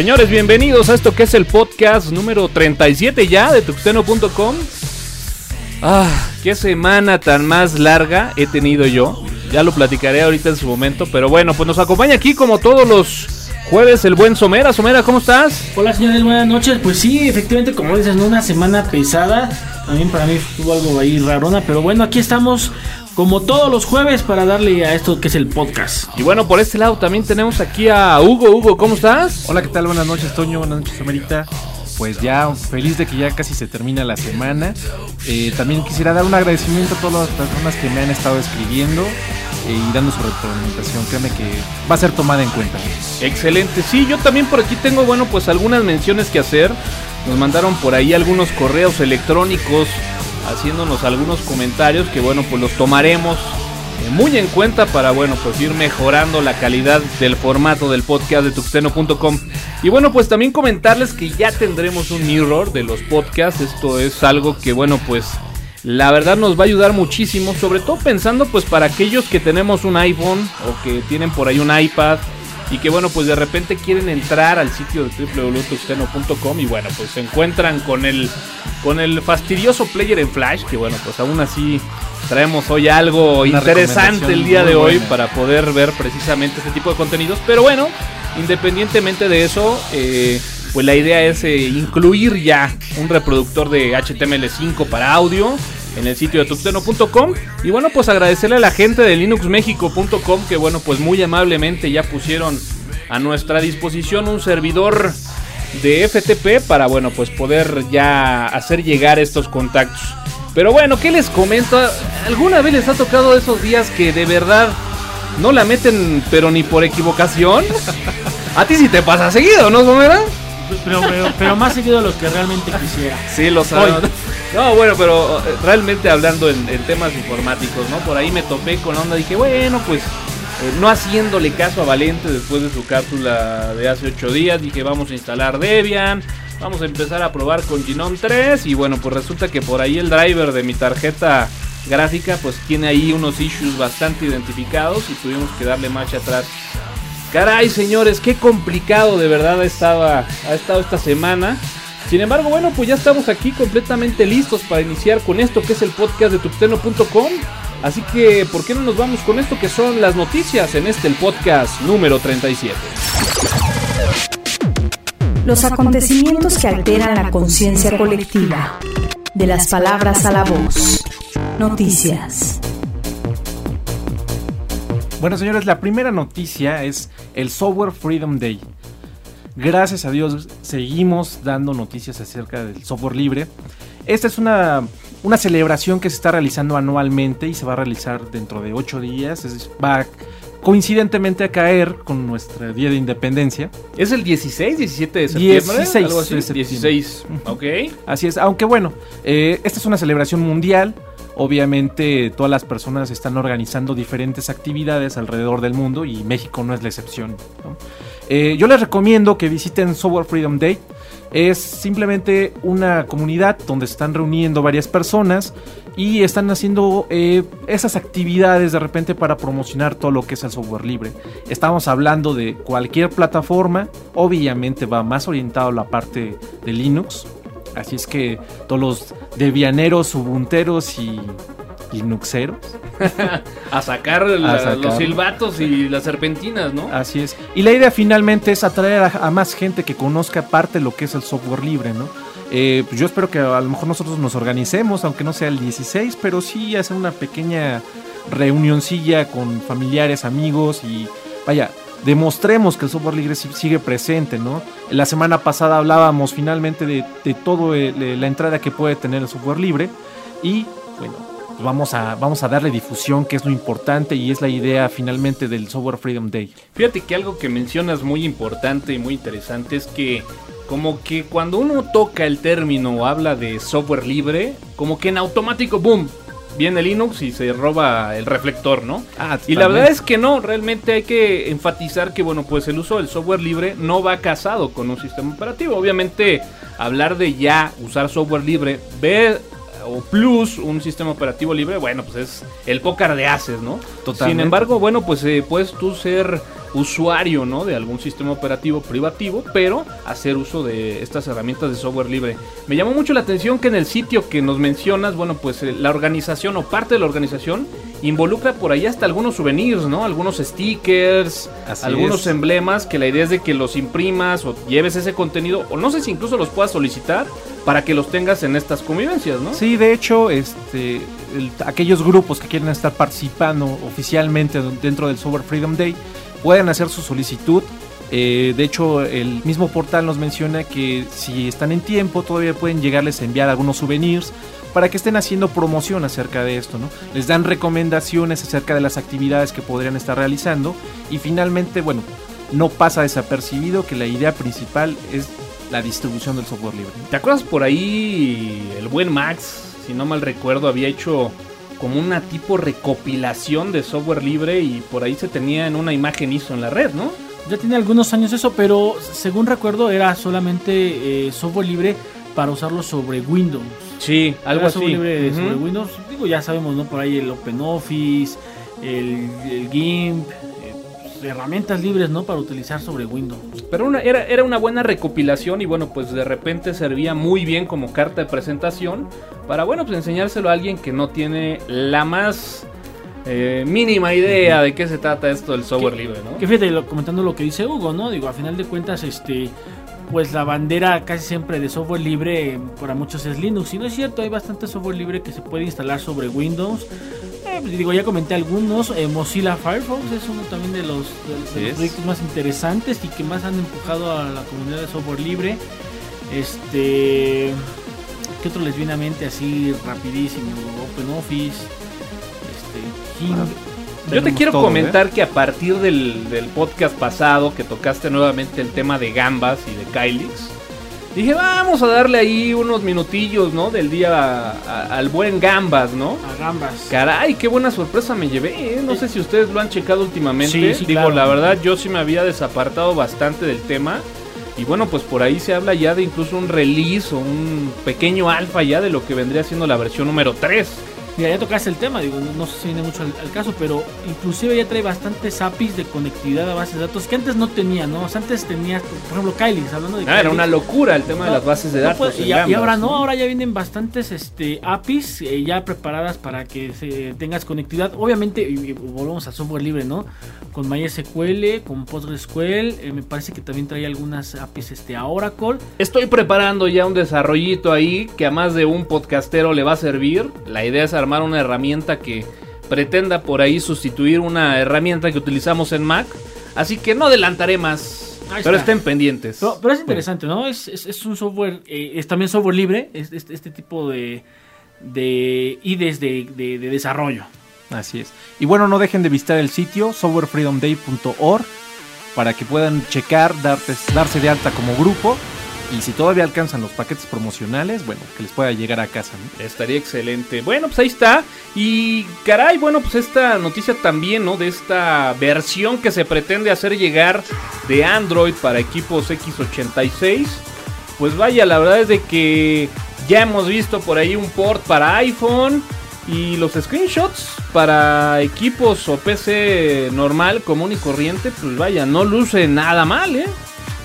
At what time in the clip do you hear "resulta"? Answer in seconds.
139.14-139.46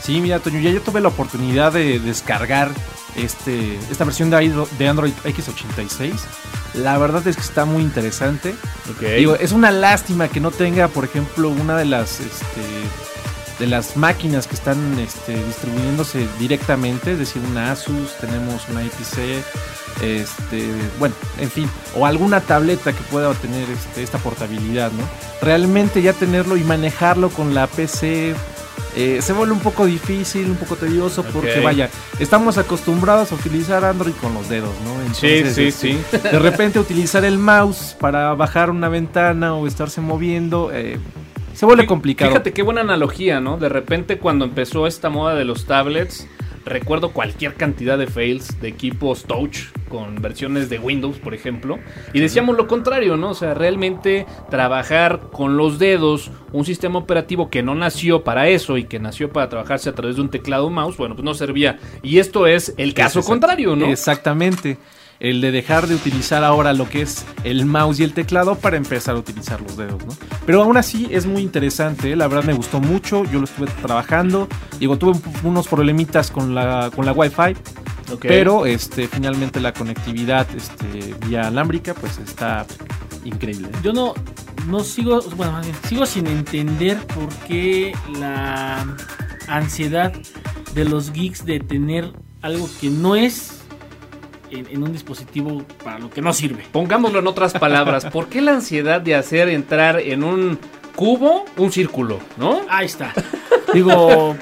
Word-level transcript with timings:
Sí, 0.05 0.21
mira, 0.21 0.39
Toño, 0.39 0.59
ya 0.59 0.69
yo 0.69 0.81
tuve 0.81 1.01
la 1.01 1.07
oportunidad 1.07 1.71
de 1.73 1.99
descargar 1.99 2.69
este, 3.15 3.75
esta 3.89 4.03
versión 4.03 4.29
de 4.29 4.37
Andro- 4.37 4.67
de 4.77 4.87
Android 4.87 5.13
X86. 5.23 6.13
La 6.75 6.97
verdad 6.97 7.25
es 7.27 7.35
que 7.35 7.41
está 7.41 7.65
muy 7.65 7.81
interesante. 7.81 8.53
Digo, 9.17 9.35
es 9.35 9.51
una 9.51 9.71
lástima 9.71 10.27
que 10.27 10.39
no 10.39 10.51
tenga, 10.51 10.89
por 10.89 11.05
ejemplo, 11.05 11.49
una 11.49 11.75
de 11.77 11.85
las 11.85 12.19
este, 12.19 12.61
de 13.59 13.67
las 13.67 13.95
máquinas 13.97 14.45
que 14.47 14.55
están 14.55 14.99
este, 14.99 15.41
distribuyéndose 15.43 16.27
directamente, 16.37 17.13
es 17.13 17.19
decir, 17.19 17.41
una 17.49 17.71
Asus, 17.71 18.15
tenemos 18.19 18.67
una 18.69 18.83
IPC, 18.83 19.43
este, 20.03 20.69
bueno, 20.99 21.15
en 21.39 21.49
fin, 21.49 21.69
o 21.95 22.05
alguna 22.05 22.41
tableta 22.41 22.91
que 22.91 23.01
pueda 23.09 23.33
tener 23.35 23.67
este, 23.69 24.03
esta 24.03 24.17
portabilidad, 24.17 24.91
¿no? 24.91 25.03
Realmente 25.41 26.01
ya 26.01 26.11
tenerlo 26.13 26.57
y 26.57 26.63
manejarlo 26.65 27.29
con 27.29 27.55
la 27.55 27.67
PC 27.67 28.35
eh, 28.95 29.21
se 29.21 29.33
vuelve 29.33 29.53
un 29.53 29.59
poco 29.59 29.85
difícil, 29.85 30.49
un 30.49 30.55
poco 30.55 30.75
tedioso, 30.75 31.23
porque 31.23 31.59
vaya, 31.59 31.89
estamos 32.19 32.57
acostumbrados 32.57 33.31
a 33.31 33.35
utilizar 33.35 33.83
Android 33.83 34.13
con 34.21 34.33
los 34.33 34.47
dedos, 34.47 34.71
¿no? 34.83 35.13
sí, 35.13 35.27
Entonces, 35.27 35.75
sí, 35.75 35.89
este, 35.89 36.19
sí. 36.19 36.29
de 36.31 36.39
repente 36.39 36.79
utilizar 36.79 37.25
el 37.25 37.37
mouse 37.37 37.95
para 37.99 38.33
bajar 38.35 38.69
una 38.69 38.89
ventana 38.89 39.55
o 39.55 39.67
estarse 39.67 40.01
moviendo 40.01 40.71
eh, 40.73 40.97
se 41.53 41.65
vuelve 41.65 41.85
complicado. 41.85 42.31
Fíjate 42.31 42.51
qué 42.51 42.63
buena 42.63 42.81
analogía, 42.81 43.39
¿no? 43.39 43.57
De 43.57 43.69
repente 43.69 44.17
cuando 44.17 44.43
empezó 44.45 44.87
esta 44.87 45.09
moda 45.09 45.35
de 45.35 45.45
los 45.45 45.65
tablets, 45.65 46.27
recuerdo 46.65 47.11
cualquier 47.11 47.53
cantidad 47.53 47.97
de 47.97 48.07
fails 48.07 48.59
de 48.59 48.67
equipos 48.67 49.25
touch 49.25 49.71
con 49.87 50.21
versiones 50.21 50.69
de 50.69 50.79
Windows, 50.79 51.19
por 51.19 51.33
ejemplo, 51.33 51.79
y 52.11 52.19
decíamos 52.19 52.57
lo 52.57 52.67
contrario, 52.67 53.17
¿no? 53.17 53.29
O 53.29 53.33
sea, 53.35 53.53
realmente 53.53 54.25
trabajar 54.49 55.29
con 55.31 55.57
los 55.57 55.79
dedos 55.79 56.31
un 56.51 56.65
sistema 56.65 56.99
operativo 56.99 57.49
que 57.49 57.63
no 57.63 57.75
nació 57.75 58.23
para 58.23 58.49
eso 58.49 58.77
y 58.77 58.85
que 58.85 58.99
nació 58.99 59.31
para 59.31 59.47
trabajarse 59.49 59.89
a 59.89 59.93
través 59.93 60.15
de 60.15 60.23
un 60.23 60.29
teclado 60.29 60.65
o 60.65 60.69
mouse, 60.69 60.97
bueno, 60.97 61.15
pues 61.15 61.23
no 61.23 61.33
servía. 61.33 61.77
Y 62.01 62.19
esto 62.19 62.47
es 62.47 62.73
el 62.77 62.93
caso 62.93 63.19
Exacto. 63.19 63.29
contrario, 63.29 63.75
¿no? 63.75 63.85
Exactamente. 63.87 64.77
El 65.19 65.41
de 65.41 65.51
dejar 65.51 65.87
de 65.87 65.95
utilizar 65.95 66.43
ahora 66.43 66.73
lo 66.73 66.89
que 66.89 67.01
es 67.01 67.25
el 67.43 67.65
mouse 67.65 67.99
y 67.99 68.03
el 68.03 68.13
teclado 68.13 68.55
para 68.55 68.77
empezar 68.77 69.15
a 69.15 69.19
utilizar 69.19 69.61
los 69.61 69.77
dedos, 69.77 70.05
¿no? 70.05 70.13
Pero 70.45 70.61
aún 70.61 70.77
así 70.77 71.07
es 71.11 71.25
muy 71.25 71.41
interesante, 71.41 72.11
¿eh? 72.11 72.15
la 72.15 72.27
verdad 72.27 72.43
me 72.43 72.53
gustó 72.53 72.79
mucho, 72.79 73.23
yo 73.25 73.39
lo 73.39 73.45
estuve 73.45 73.67
trabajando, 73.81 74.47
digo, 74.79 74.97
tuve 74.97 75.19
unos 75.43 75.67
problemitas 75.67 76.31
con 76.31 76.53
la, 76.53 76.91
con 76.93 77.05
la 77.05 77.13
Wi-Fi, 77.13 77.55
pero 78.21 78.65
este, 78.65 79.07
finalmente 79.07 79.59
la 79.59 79.73
conectividad 79.73 80.47
este, 80.55 81.15
vía 81.27 81.47
alámbrica 81.47 81.93
pues 81.93 82.17
está 82.19 82.65
increíble. 83.23 83.69
Yo 83.83 83.93
no, 83.93 84.13
no 84.67 84.81
sigo, 84.81 85.21
bueno, 85.35 85.53
más 85.53 85.65
bien, 85.65 85.77
sigo 85.87 86.05
sin 86.05 86.27
entender 86.27 86.97
por 87.07 87.29
qué 87.47 87.93
la 88.19 88.85
ansiedad 89.47 90.13
de 90.73 90.85
los 90.85 91.11
geeks 91.11 91.45
de 91.45 91.59
tener 91.59 92.11
algo 92.41 92.69
que 92.79 92.89
no 92.89 93.15
es 93.15 93.64
en, 94.55 94.67
en 94.69 94.83
un 94.83 94.91
dispositivo 94.91 95.63
para 95.83 95.99
lo 95.99 96.09
que 96.09 96.21
no 96.21 96.33
sirve. 96.33 96.63
Pongámoslo 96.71 97.19
en 97.19 97.27
otras 97.27 97.53
palabras, 97.53 98.05
¿por 98.11 98.27
qué 98.27 98.41
la 98.41 98.53
ansiedad 98.53 99.01
de 99.01 99.15
hacer 99.15 99.49
entrar 99.49 99.99
en 99.99 100.23
un 100.23 100.57
cubo 100.95 101.45
un 101.57 101.71
círculo, 101.71 102.19
no? 102.37 102.61
Ahí 102.69 102.85
está. 102.85 103.13
Digo, 103.73 104.35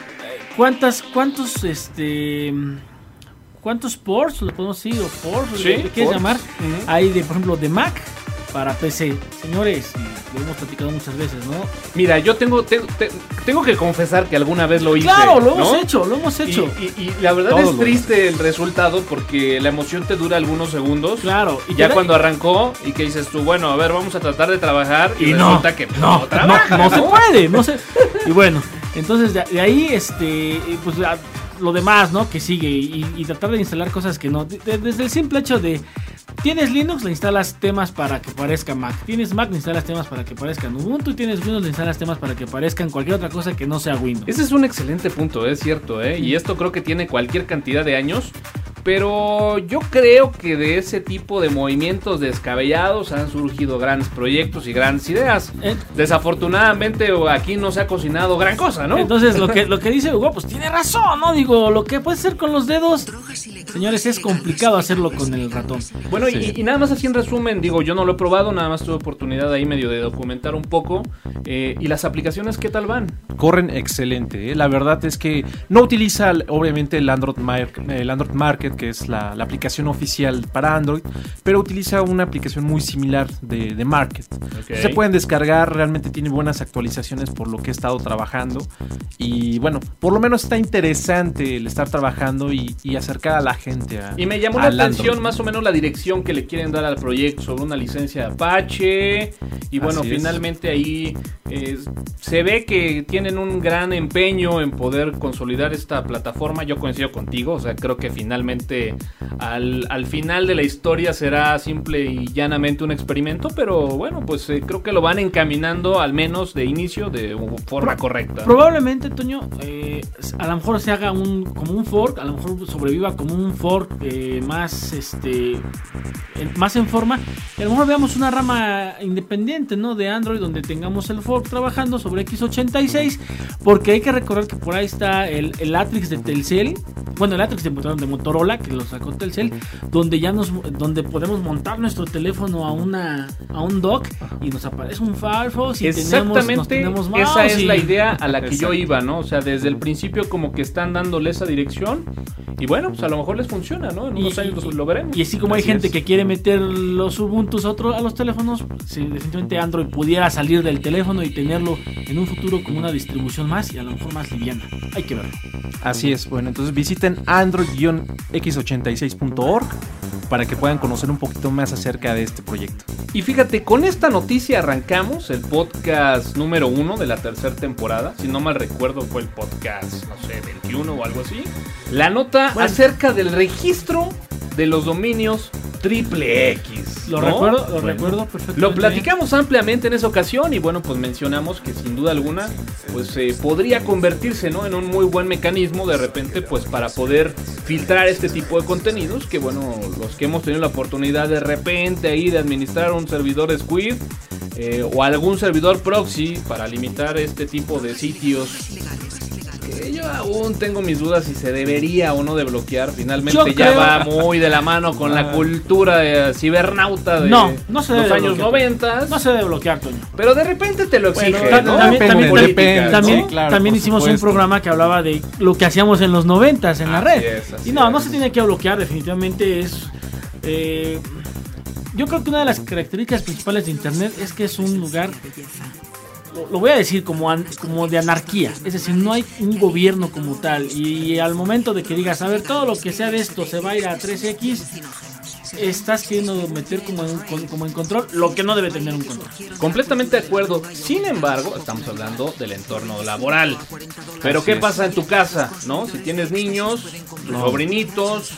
¿cuántas, 0.55 1.01
cuántos, 1.01 1.63
este, 1.63 2.53
cuántos 3.62 3.98
ports, 3.98 4.41
lo 4.41 4.53
podemos 4.53 4.82
decir, 4.84 5.01
o 5.01 5.08
ports, 5.27 5.58
Sí, 5.58 5.63
¿le 5.70 5.75
quieres 5.89 5.93
ports. 5.93 6.12
llamar? 6.12 6.38
Hay 6.88 7.10
de, 7.10 7.22
por 7.22 7.32
ejemplo, 7.32 7.58
de 7.58 7.70
Mac 7.70 8.00
para 8.53 8.74
PC. 8.74 9.17
Señores, 9.41 9.91
lo 10.36 10.41
hemos 10.41 10.55
platicado 10.57 10.91
muchas 10.91 11.17
veces, 11.17 11.45
¿no? 11.48 11.55
Mira, 11.95 12.19
yo 12.19 12.36
tengo, 12.36 12.63
te- 12.63 12.79
te- 12.98 13.10
tengo 13.45 13.63
que 13.63 13.75
confesar 13.75 14.27
que 14.27 14.36
alguna 14.36 14.67
vez 14.67 14.81
lo 14.83 14.95
hice. 14.95 15.07
Claro, 15.07 15.39
lo 15.39 15.53
hemos 15.55 15.74
hecho, 15.81 16.05
lo 16.05 16.15
hemos 16.15 16.39
hecho. 16.39 16.69
y- 16.79 16.86
y 17.01 17.13
la 17.22 17.33
verdad 17.33 17.51
Todos 17.51 17.72
es 17.72 17.79
triste 17.79 18.27
el 18.27 18.38
resultado 18.38 19.01
porque 19.01 19.60
la 19.60 19.69
emoción 19.69 20.05
te 20.05 20.15
dura 20.15 20.38
algunos 20.38 20.69
segundos. 20.69 21.19
Claro, 21.22 21.60
y 21.67 21.75
ya 21.75 21.89
cuando 21.89 22.13
arrancó 22.15 22.74
y 22.86 22.91
que 22.93 23.03
dices 23.03 23.27
tú, 23.27 23.41
bueno, 23.41 23.69
a 23.72 23.75
ver, 23.75 23.91
vamos 23.91 24.13
a 24.15 24.19
tratar 24.19 24.50
de 24.51 24.60
trabajar 24.60 25.12
y, 25.19 25.31
Y 25.31 25.33
no, 25.33 25.48
resulta 25.50 25.75
que 25.75 25.88
no, 25.88 26.19
no, 26.19 26.25
trabaja, 26.27 26.77
no, 26.77 26.89
se 26.89 27.01
puede, 27.01 27.50
no 27.50 27.63
se. 27.63 27.77
Y 28.25 28.31
bueno, 28.31 28.62
entonces 28.95 29.33
de, 29.33 29.43
de 29.51 29.60
ahí, 29.62 29.88
este, 29.91 30.62
pues 30.83 30.95
lo 31.63 31.74
demás, 31.74 32.12
¿no? 32.12 32.29
Que 32.29 32.39
sigue 32.39 32.70
y, 32.70 33.05
y 33.17 33.25
tratar 33.25 33.51
de 33.51 33.58
instalar 33.58 33.89
cosas 33.91 34.20
que 34.20 34.29
no. 34.29 34.46
de- 34.46 34.60
de- 34.60 34.77
desde 34.77 35.03
el 35.03 35.10
simple 35.10 35.39
hecho 35.39 35.60
de 35.60 35.82
tienes 36.43 36.72
Linux, 36.72 37.03
le 37.03 37.12
instalas 37.12 37.55
temas 37.60 37.91
para 37.91 38.22
que 38.22 38.32
parezca 38.32 38.75
Mac. 38.75 38.96
Tienes 39.05 39.34
Mac, 39.34 39.50
le 39.50 39.55
instalas 39.55 39.86
temas 39.86 40.08
para 40.08 40.24
que 40.25 40.36
parezcan 40.36 40.75
Ubuntu. 40.75 41.12
Y 41.12 41.13
tienes 41.15 41.39
Windows, 41.39 41.63
le 41.63 41.70
instalas 41.70 41.98
temas 41.98 42.17
para 42.17 42.36
que 42.36 42.46
parezcan 42.46 42.89
cualquier 42.89 43.15
otra 43.15 43.29
cosa 43.29 43.55
que 43.55 43.65
no 43.65 43.79
sea 43.79 43.96
Windows. 43.96 44.27
Ese 44.27 44.43
es 44.43 44.51
un 44.51 44.65
excelente 44.65 45.10
punto, 45.10 45.46
es 45.48 45.60
cierto, 45.60 46.01
¿eh? 46.03 46.20
Y 46.20 46.36
esto 46.36 46.55
creo 46.58 46.72
que 46.72 46.82
tiene 46.82 47.08
cualquier 47.08 47.46
cantidad 47.46 47.86
de 47.86 47.96
años. 47.96 48.32
Pero 48.84 49.58
yo 49.60 49.80
creo 49.80 50.32
que 50.32 50.58
de 50.58 50.78
ese 50.78 51.00
tipo 51.00 51.40
de 51.42 51.50
movimientos 51.50 52.20
descabellados 52.20 53.12
han 53.12 53.30
surgido 53.30 53.80
grandes 53.80 54.10
proyectos 54.10 54.68
y 54.68 54.74
grandes 54.74 55.10
ideas. 55.10 55.54
Eh, 55.62 55.75
Desafortunadamente 55.96 57.10
aquí 57.30 57.56
no 57.58 57.72
se 57.72 57.82
ha 57.82 57.88
cocinado 57.88 58.38
gran 58.38 58.58
cosa, 58.58 58.88
¿no? 58.88 58.98
Entonces 58.98 59.38
lo 59.38 59.48
que, 59.48 59.66
lo 59.68 59.80
que 59.80 59.90
dice 59.92 60.13
Hugo, 60.13 60.32
pues 60.32 60.46
tiene 60.48 60.70
razón, 60.70 61.20
¿no? 61.20 61.34
Digo, 61.34 61.70
lo 61.72 61.84
que 61.84 62.00
puede 62.00 62.18
ser 62.18 62.36
con 62.38 62.52
los 62.52 62.68
dedos, 62.68 63.08
señores, 63.72 64.06
es 64.06 64.20
complicado 64.20 64.78
hacerlo 64.78 65.12
con 65.12 65.34
el 65.34 65.52
ratón. 65.52 65.80
Bueno, 66.10 66.28
Sí. 66.28 66.54
y, 66.56 66.62
y 66.62 66.63
nada 66.63 66.78
más 66.78 66.92
así 66.92 67.08
en 67.08 67.13
resumen, 67.13 67.62
digo, 67.62 67.82
yo 67.82 67.94
no 67.96 68.06
lo 68.06 68.13
he 68.13 68.16
probado, 68.16 68.52
nada 68.52 68.70
más 68.70 68.84
tuve 68.84 68.96
oportunidad 68.96 69.52
ahí 69.52 69.66
medio 69.66 69.90
de 69.90 70.00
documentar 70.00 70.56
un 70.56 70.62
poco. 70.63 71.04
eh, 71.46 71.75
¿Y 71.80 71.88
las 71.88 72.06
aplicaciones 72.06 72.58
qué 72.58 72.70
tal 72.70 72.86
van? 72.86 73.08
corren 73.38 73.70
excelente. 73.70 74.52
¿eh? 74.52 74.56
La 74.56 74.68
verdad 74.68 75.04
es 75.06 75.18
que 75.18 75.44
no 75.70 75.82
utiliza 75.82 76.32
obviamente 76.48 76.98
el 76.98 77.10
Android, 77.10 77.38
Mar- 77.38 77.70
el 77.90 78.10
Android 78.10 78.32
Market, 78.32 78.73
que 78.75 78.89
es 78.89 79.08
la, 79.08 79.36
la 79.36 79.44
aplicación 79.44 79.88
oficial 79.88 80.46
para 80.51 80.75
Android, 80.75 81.01
pero 81.44 81.60
utiliza 81.60 82.01
una 82.01 82.24
aplicación 82.24 82.65
muy 82.65 82.82
similar 82.82 83.27
de, 83.42 83.75
de 83.75 83.86
Market. 83.86 84.25
Se 84.74 84.89
pueden 84.89 85.12
descargar, 85.12 85.75
realmente 85.75 86.10
tiene 86.10 86.30
buenas 86.30 86.62
actualizaciones 86.62 87.30
por 87.30 87.48
lo 87.48 87.58
que 87.58 87.70
he 87.70 87.72
estado 87.72 87.98
trabajando. 87.98 88.65
Y 89.18 89.60
bueno, 89.60 89.80
por 90.00 90.13
lo 90.13 90.20
menos 90.20 90.44
está 90.44 90.58
interesante 90.58 91.58
el 91.58 91.68
estar 91.68 91.89
trabajando 91.89 92.51
y, 92.51 92.75
y 92.84 92.96
acercar 92.96 93.36
a 93.38 93.42
la 93.42 93.53
gente 93.53 94.00
a. 94.00 94.13
Y 94.18 94.25
me 94.25 94.39
llamó 94.39 94.60
la 94.60 94.68
atención 94.68 95.10
Android. 95.10 95.24
más 95.24 95.39
o 95.39 95.44
menos 95.44 95.63
la 95.63 95.72
dirección 95.72 96.24
que 96.24 96.34
le 96.34 96.46
quieren 96.46 96.72
dar 96.72 96.86
al 96.86 96.96
proyecto 96.96 97.42
sobre 97.44 97.63
una 97.63 97.75
licencia 97.75 98.27
Apache. 98.27 99.34
Y 99.72 99.80
bueno, 99.80 100.01
Así 100.01 100.12
es. 100.12 100.18
finalmente 100.18 100.70
ahí 100.70 101.15
eh, 101.50 101.77
se 102.20 102.44
ve 102.44 102.65
que 102.65 103.03
tienen 103.03 103.38
un 103.38 103.60
gran 103.60 103.94
empeño 103.94 104.62
en 104.62 104.72
poder 104.72 105.13
consolidar 105.13 105.74
esta 105.74 106.03
plataforma. 106.03 106.63
Yo 106.63 106.77
coincido 106.77 107.12
contigo, 107.12 107.53
o 107.53 107.60
sea, 107.60 107.75
creo 107.75 107.98
que 107.98 108.10
finalmente 108.10 108.62
al, 109.39 109.86
al 109.89 110.05
final 110.05 110.48
de 110.48 110.55
la 110.55 110.63
historia 110.63 111.13
será 111.13 111.58
simple 111.60 112.05
y 112.05 112.27
llanamente 112.27 112.84
un 112.84 112.91
experimento. 112.91 113.50
Pero 113.55 113.88
bueno, 113.88 114.25
pues 114.25 114.50
eh, 114.50 114.62
creo 114.65 114.84
que 114.84 114.91
lo 114.91 115.01
van 115.01 115.20
encaminando 115.20 116.00
al 116.00 116.13
menos 116.13 116.53
de 116.53 116.65
inicio 116.65 117.10
de 117.10 117.36
forma 117.65 117.98
correcta. 117.98 118.43
Probablemente, 118.43 119.10
Toño, 119.10 119.50
eh, 119.62 120.01
a 120.38 120.48
lo 120.48 120.55
mejor 120.55 120.79
se 120.79 120.91
haga 120.91 121.12
un 121.12 121.43
como 121.43 121.74
un 121.74 121.86
fork, 121.86 122.20
a 122.20 122.25
lo 122.25 122.34
mejor 122.34 122.67
sobreviva 122.67 123.15
como 123.15 123.36
un 123.36 123.53
fork 123.53 123.91
eh, 124.01 124.41
más 124.46 124.93
este 124.93 125.60
más 126.58 126.75
en 126.75 126.88
forma. 126.88 127.20
Y 127.58 127.62
a 127.62 127.65
lo 127.65 127.72
mejor 127.72 127.88
veamos 127.88 128.15
una 128.15 128.32
rama 128.32 128.96
independiente, 129.01 129.77
¿no? 129.77 129.96
De 129.96 130.10
Android 130.10 130.39
donde 130.39 130.62
tengamos 130.62 131.10
el 131.10 131.22
fork 131.22 131.48
trabajando 131.50 132.00
sobre 132.00 132.25
x86, 132.25 133.20
porque 133.63 133.91
hay 133.91 134.01
que 134.01 134.12
recordar 134.12 134.48
que 134.48 134.55
por 134.55 134.75
ahí 134.75 134.86
está 134.86 135.27
el, 135.29 135.53
el 135.60 135.75
Atrix 135.75 136.10
de 136.10 136.17
Telcel, 136.17 136.75
bueno, 137.17 137.36
el 137.36 137.41
Atrix 137.41 137.63
de 137.63 137.70
Motorola 137.70 138.52
que 138.57 138.72
lo 138.72 138.83
sacó 138.83 139.12
Telcel, 139.13 139.51
donde 139.91 140.19
ya 140.19 140.31
nos 140.31 140.51
donde 140.77 141.03
podemos 141.03 141.41
montar 141.41 141.79
nuestro 141.79 142.05
teléfono 142.05 142.65
a 142.65 142.72
una 142.72 143.27
a 143.50 143.62
un 143.62 143.81
dock 143.81 144.07
y 144.41 144.50
nos 144.50 144.65
aparece 144.65 145.01
un 145.03 145.15
Firefox 145.15 145.81
y 145.81 145.91
tenemos, 145.91 146.48
nos 147.10 147.22
esa 147.22 147.45
es 147.45 147.60
y- 147.60 147.65
la 147.65 147.75
idea 147.75 148.12
a 148.12 148.27
la 148.27 148.41
que 148.41 148.55
yo 148.55 148.74
iba, 148.74 149.01
¿no? 149.01 149.19
O 149.19 149.24
sea, 149.24 149.39
desde 149.41 149.67
el 149.67 149.77
principio 149.77 150.27
como 150.29 150.51
que 150.51 150.62
están 150.62 150.93
dándole 150.93 151.29
esa 151.29 151.45
dirección 151.45 152.05
y 152.60 152.65
bueno, 152.65 152.89
pues 152.89 153.03
a 153.03 153.10
lo 153.10 153.17
mejor 153.17 153.36
les 153.38 153.48
funciona, 153.48 153.89
¿no? 153.91 154.07
En 154.07 154.15
unos 154.17 154.38
Y- 154.38 154.41
años 154.41 154.63
y- 154.65 154.75
lo 154.75 154.86
veremos. 154.86 155.17
Y 155.17 155.22
así 155.24 155.38
como 155.38 155.55
hay 155.55 155.63
gente 155.63 155.88
es. 155.88 155.93
que 155.93 156.03
quiere 156.03 156.24
meter 156.24 156.62
los 156.62 157.19
Ubuntu 157.19 157.57
a, 157.65 157.69
otro- 157.69 157.93
a 157.95 158.00
los 158.01 158.13
teléfonos, 158.15 158.63
si 158.86 159.01
definitivamente 159.01 159.57
Android 159.57 159.88
pudiera 159.88 160.29
salir 160.29 160.63
del 160.63 160.79
teléfono 160.79 161.24
y 161.24 161.29
tenerlo 161.29 161.77
en 161.86 162.17
un 162.19 162.27
futuro 162.27 162.63
como 162.63 162.79
una 162.79 162.91
distribución 162.91 163.50
más 163.50 163.74
y 163.74 163.79
a 163.79 163.83
lo 163.83 163.91
mejor 163.91 164.13
más 164.13 164.31
liviana. 164.31 164.63
Hay 164.95 165.03
que 165.03 165.15
verlo. 165.15 165.31
Así 165.83 166.13
es, 166.13 166.29
bueno, 166.29 166.48
entonces 166.48 166.74
visiten 166.74 167.17
android-x86.org 168.52 169.66
para 170.30 170.46
que 170.46 170.56
puedan 170.56 170.78
conocer 170.78 171.10
un 171.12 171.18
poquito 171.18 171.52
más 171.52 171.74
acerca 171.74 172.14
de 172.14 172.24
este 172.24 172.42
proyecto. 172.42 172.86
Y 173.14 173.22
fíjate, 173.22 173.64
con 173.64 173.84
esta 173.84 174.10
noticia 174.10 174.60
arrancamos 174.60 175.30
el 175.30 175.42
podcast 175.42 176.36
número 176.38 176.68
uno 176.68 176.98
de 176.98 177.06
la 177.06 177.18
tercera 177.18 177.56
temporada. 177.56 178.14
Si 178.20 178.28
no 178.28 178.40
mal 178.40 178.56
recuerdo 178.56 179.02
fue 179.02 179.22
el 179.22 179.28
podcast, 179.28 180.06
no 180.08 180.28
sé, 180.28 180.42
21 180.46 180.92
o 180.94 181.04
algo 181.06 181.22
así. 181.22 181.44
La 181.92 182.10
nota 182.10 182.52
Bueno. 182.54 182.66
acerca 182.70 183.14
del 183.14 183.32
registro 183.32 184.10
de 184.56 184.66
los 184.68 184.86
dominios 184.86 185.52
triple 185.82 186.52
X. 186.52 187.10
Lo 187.10 187.20
¿no? 187.20 187.28
recuerdo, 187.28 187.58
lo 187.66 187.72
Bueno. 187.74 187.88
recuerdo 187.88 188.18
perfectamente. 188.26 188.62
Lo 188.62 188.74
platicamos 188.74 189.34
ampliamente 189.34 189.88
en 189.88 189.94
esa 189.94 190.08
ocasión 190.08 190.54
y 190.54 190.60
bueno, 190.60 190.82
pues 190.82 190.98
mencionamos 190.98 191.60
que 191.60 191.74
sin 191.74 191.98
duda 191.98 192.12
alguna, 192.12 192.48
pues 192.94 193.18
eh, 193.18 193.36
podría 193.42 193.84
convertirse, 193.84 194.50
¿no? 194.50 194.66
En 194.66 194.74
un 194.76 194.86
muy 194.86 195.04
buen 195.06 195.28
mecanismo 195.28 195.86
de 195.86 195.98
repente, 195.98 196.42
pues 196.42 196.64
para 196.64 196.88
poder 196.88 197.36
filtrar 197.66 198.08
este 198.08 198.30
tipo 198.34 198.60
de 198.60 198.66
contenidos, 198.68 199.28
que 199.28 199.38
bueno, 199.40 199.75
los 200.00 200.16
que 200.16 200.25
hemos 200.25 200.42
tenido 200.44 200.60
la 200.62 200.68
oportunidad 200.68 201.30
de 201.30 201.40
repente 201.40 202.10
ahí 202.10 202.30
de 202.30 202.40
administrar 202.40 202.92
un 202.92 203.08
servidor 203.08 203.58
Squid 203.58 203.96
eh, 204.56 204.84
o 204.94 205.04
algún 205.04 205.38
servidor 205.38 205.80
proxy 205.80 206.40
para 206.48 206.68
limitar 206.68 207.18
este 207.18 207.46
tipo 207.46 207.80
de 207.80 207.96
sitios. 207.96 208.50
Que 209.66 209.94
yo 209.94 210.04
aún 210.12 210.56
tengo 210.56 210.82
mis 210.82 211.00
dudas 211.00 211.24
si 211.24 211.34
se 211.36 211.54
debería 211.54 212.13
o 212.13 212.22
no 212.22 212.36
de 212.36 212.44
bloquear. 212.44 212.92
Finalmente 212.92 213.32
Yo 213.38 213.48
ya 213.48 213.54
creo- 213.70 213.78
va 213.78 214.00
muy 214.04 214.38
de 214.38 214.50
la 214.50 214.62
mano 214.62 214.94
con 214.94 215.16
la 215.16 215.22
Ah. 215.22 215.32
cultura 215.32 216.04
eh, 216.06 216.34
cibernauta 216.34 217.22
de 217.22 217.30
No, 217.30 217.54
no 217.70 217.82
se 217.82 217.94
los 217.96 218.12
años. 218.12 218.38
90. 218.38 219.06
No 219.10 219.20
se 219.20 219.30
debe 219.30 219.46
bloquear, 219.46 219.80
Toño. 219.80 219.96
Pero 220.18 220.36
de 220.36 220.44
repente 220.44 220.86
te 220.88 221.00
lo 221.00 221.10
exige, 221.10 221.32
Bueno, 221.32 221.50
ta- 221.50 221.62
¿no? 221.62 221.78
también- 221.78 221.94
Depende, 221.94 222.13
también- 222.28 222.48
depende, 222.48 222.92
También, 222.92 223.20
¿no? 223.22 223.28
Claro, 223.28 223.50
también 223.52 223.74
por 223.74 223.78
hicimos 223.80 224.04
un 224.06 224.20
programa 224.20 224.62
que 224.62 224.70
hablaba 224.70 225.02
de 225.02 225.22
lo 225.40 225.56
que 225.58 225.66
hacíamos 225.66 226.02
en 226.02 226.12
los 226.12 226.25
noventas 226.25 226.82
en 226.82 226.92
la 226.92 227.00
red. 227.02 227.24
y 227.66 227.72
no, 227.72 227.90
no 227.90 227.98
es. 228.00 228.04
se 228.04 228.10
tiene 228.13 228.32
que 228.32 228.41
bloquear, 228.41 228.77
definitivamente 228.77 229.60
es... 229.62 229.88
eh, 230.43 231.00
yo 231.96 232.05
creo 232.08 232.24
que 232.24 232.29
una 232.29 232.39
de 232.39 232.46
las 232.46 232.60
características 232.60 233.24
principales 233.24 233.65
de 233.65 233.72
Internet 233.72 234.13
es 234.22 234.34
que 234.34 234.43
es 234.46 234.60
un 234.60 234.79
lugar, 234.79 235.10
lo, 236.36 236.48
lo 236.51 236.60
voy 236.60 236.70
a 236.72 236.75
decir 236.75 237.03
como, 237.03 237.29
an- 237.32 237.46
como 237.60 237.88
de 237.88 237.98
anarquía, 237.98 238.51
es 238.63 238.74
decir, 238.74 238.96
no 238.96 239.13
hay 239.13 239.25
un 239.39 239.60
gobierno 239.60 240.10
como 240.12 240.36
tal. 240.36 240.72
Y 240.72 241.20
al 241.20 241.34
momento 241.36 241.74
de 241.74 241.82
que 241.84 241.96
digas, 241.96 242.22
a 242.22 242.27
ver, 242.27 242.41
todo 242.43 242.65
lo 242.65 242.75
que 242.75 242.91
sea 242.93 243.10
de 243.12 243.17
esto 243.17 243.46
se 243.46 243.60
va 243.60 243.72
a 243.72 243.77
ir 243.77 243.88
a 243.88 243.98
3X, 243.98 244.62
estás 245.60 246.03
queriendo 246.07 246.48
meter 246.50 246.81
como 246.83 247.03
en, 247.05 247.17
con- 247.19 247.48
como 247.48 247.65
en 247.65 247.74
control 247.74 248.07
lo 248.13 248.33
que 248.36 248.43
no 248.43 248.55
debe 248.55 248.72
tener 248.72 248.93
un 248.93 249.03
control. 249.03 249.29
Completamente 249.57 250.19
de 250.19 250.25
acuerdo. 250.27 250.62
Sin 250.74 251.05
embargo, 251.05 251.55
estamos 251.57 251.88
hablando 251.88 252.33
del 252.38 252.53
entorno 252.53 253.01
laboral. 253.03 253.57
Pero 254.22 254.43
¿qué 254.43 254.55
pasa 254.57 254.86
en 254.86 254.93
tu 254.93 255.05
casa? 255.05 255.51
¿No? 255.65 255.88
Si 255.88 256.00
tienes 256.00 256.31
niños, 256.31 256.83
tus 257.25 257.36
sobrinitos, 257.38 258.31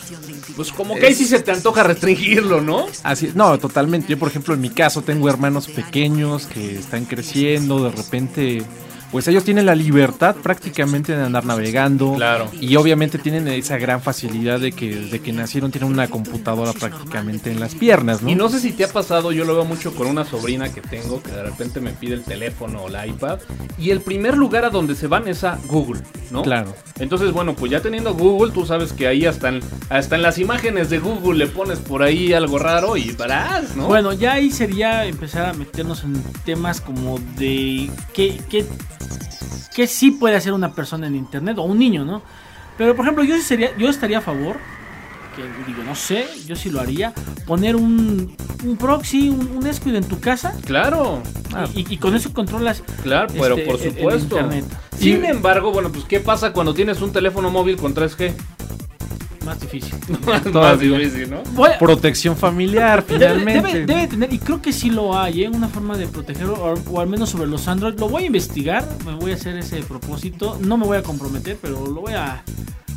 pues 0.56 0.72
como 0.72 0.94
que 0.94 1.06
ahí 1.06 1.14
sí 1.14 1.24
se 1.26 1.40
te 1.40 1.50
antoja 1.52 1.82
restringirlo, 1.82 2.60
¿no? 2.60 2.86
Así, 3.02 3.30
no, 3.34 3.58
totalmente. 3.58 4.08
Yo, 4.08 4.18
por 4.18 4.28
ejemplo, 4.28 4.54
en 4.54 4.60
mi 4.60 4.70
caso 4.70 5.02
tengo 5.02 5.28
hermanos 5.28 5.68
pequeños 5.68 6.46
que 6.46 6.78
están 6.78 7.04
creciendo, 7.04 7.82
de 7.84 7.90
repente, 7.90 8.62
pues 9.10 9.28
ellos 9.28 9.44
tienen 9.44 9.66
la 9.66 9.74
libertad 9.74 10.36
prácticamente 10.36 11.16
de 11.16 11.22
andar 11.22 11.44
navegando. 11.44 12.14
Claro. 12.14 12.50
Y 12.60 12.76
obviamente 12.76 13.18
tienen 13.18 13.48
esa 13.48 13.78
gran 13.78 14.00
facilidad 14.00 14.60
de 14.60 14.72
que 14.72 14.94
desde 14.94 15.20
que 15.20 15.32
nacieron 15.32 15.70
tienen 15.70 15.90
una 15.90 16.08
computadora 16.08 16.72
prácticamente 16.72 17.50
en 17.50 17.60
las 17.60 17.74
piernas, 17.74 18.22
¿no? 18.22 18.30
Y 18.30 18.34
no 18.34 18.48
sé 18.48 18.60
si 18.60 18.72
te 18.72 18.84
ha 18.84 18.88
pasado, 18.88 19.32
yo 19.32 19.44
lo 19.44 19.54
veo 19.54 19.64
mucho 19.64 19.94
con 19.94 20.06
una 20.06 20.24
sobrina 20.24 20.72
que 20.72 20.80
tengo 20.80 21.22
que 21.22 21.30
de 21.30 21.42
repente 21.42 21.80
me 21.80 21.90
pide 21.90 22.14
el 22.14 22.24
teléfono 22.24 22.84
o 22.84 22.88
la 22.88 23.06
iPad 23.06 23.38
y 23.78 23.90
el 23.90 24.00
primer 24.00 24.36
lugar 24.36 24.64
a 24.64 24.70
donde 24.70 24.94
se 24.94 25.06
van 25.06 25.28
es 25.28 25.44
a 25.44 25.58
Google, 25.66 26.02
¿no? 26.30 26.42
Claro. 26.42 26.74
Entonces, 26.98 27.32
bueno, 27.32 27.54
pues 27.54 27.70
ya 27.70 27.80
teniendo 27.80 28.14
Google, 28.14 28.52
tú 28.52 28.66
sabes 28.66 28.92
que 28.92 29.06
ahí 29.06 29.26
hasta 29.26 29.48
en, 29.48 29.60
hasta 29.88 30.16
en 30.16 30.22
las 30.22 30.38
imágenes 30.38 30.90
de 30.90 30.98
Google 30.98 31.38
le 31.38 31.46
pones 31.46 31.78
por 31.78 32.02
ahí 32.02 32.32
algo 32.32 32.58
raro 32.58 32.96
y 32.96 33.12
verás, 33.12 33.76
¿no? 33.76 33.86
Bueno, 33.86 34.12
ya 34.12 34.34
ahí 34.34 34.50
sería 34.50 35.04
empezar 35.06 35.46
a 35.46 35.52
meternos 35.52 36.04
en 36.04 36.22
temas 36.44 36.80
como 36.80 37.18
de 37.36 37.90
qué, 38.14 38.40
qué, 38.48 38.66
qué 39.74 39.86
sí 39.86 40.10
puede 40.10 40.36
hacer 40.36 40.52
una 40.52 40.72
persona 40.74 41.06
en 41.06 41.14
internet 41.16 41.58
o 41.58 41.62
un 41.62 41.78
niño, 41.78 42.04
¿no? 42.04 42.22
Pero 42.78 42.94
por 42.94 43.04
ejemplo, 43.04 43.24
yo 43.24 43.38
sería, 43.40 43.76
yo 43.76 43.88
estaría 43.88 44.18
a 44.18 44.20
favor, 44.22 44.56
que 45.34 45.42
digo, 45.66 45.82
no 45.84 45.94
sé, 45.94 46.26
yo 46.46 46.56
sí 46.56 46.70
lo 46.70 46.80
haría, 46.80 47.12
poner 47.46 47.76
un, 47.76 48.34
un 48.64 48.76
proxy, 48.76 49.28
un, 49.28 49.50
un 49.56 49.66
escudo 49.66 49.96
en 49.96 50.04
tu 50.04 50.18
casa 50.20 50.54
claro, 50.64 51.22
y, 51.74 51.80
y- 51.80 51.86
y 51.94 51.96
con 51.98 52.14
eso 52.14 52.32
controlas 52.32 52.82
claro, 53.02 53.28
pero 53.38 53.56
este, 53.56 53.70
por 53.70 53.80
el- 53.80 53.86
el 53.86 53.94
supuesto. 53.96 54.36
internet. 54.40 54.64
Sin 54.98 55.24
embargo, 55.26 55.72
bueno, 55.72 55.90
pues 55.92 56.04
¿qué 56.06 56.20
pasa 56.20 56.52
cuando 56.52 56.72
tienes 56.74 57.00
un 57.02 57.12
teléfono 57.12 57.50
móvil 57.50 57.76
con 57.76 57.94
3G? 57.94 58.32
Más 59.46 59.58
difícil. 59.60 59.94
Más 60.52 60.78
difícil, 60.78 61.30
¿no? 61.30 61.64
A- 61.64 61.78
Protección 61.78 62.36
familiar, 62.36 63.02
finalmente. 63.06 63.68
debe- 63.84 63.86
debe 63.86 64.06
tener, 64.08 64.32
y 64.32 64.38
creo 64.38 64.60
que 64.60 64.72
sí 64.72 64.90
lo 64.90 65.18
hay, 65.18 65.44
¿eh? 65.44 65.48
una 65.48 65.68
forma 65.68 65.96
de 65.96 66.06
proteger, 66.06 66.46
o, 66.46 66.74
o 66.90 67.00
al 67.00 67.06
menos 67.06 67.30
sobre 67.30 67.46
los 67.46 67.66
Android. 67.68 67.98
Lo 67.98 68.08
voy 68.08 68.24
a 68.24 68.26
investigar, 68.26 68.86
me 69.06 69.14
voy 69.14 69.30
a 69.32 69.34
hacer 69.36 69.56
ese 69.56 69.78
propósito. 69.82 70.58
No 70.60 70.76
me 70.76 70.84
voy 70.86 70.98
a 70.98 71.02
comprometer, 71.02 71.56
pero 71.62 71.86
lo 71.86 72.00
voy 72.02 72.12
a. 72.12 72.42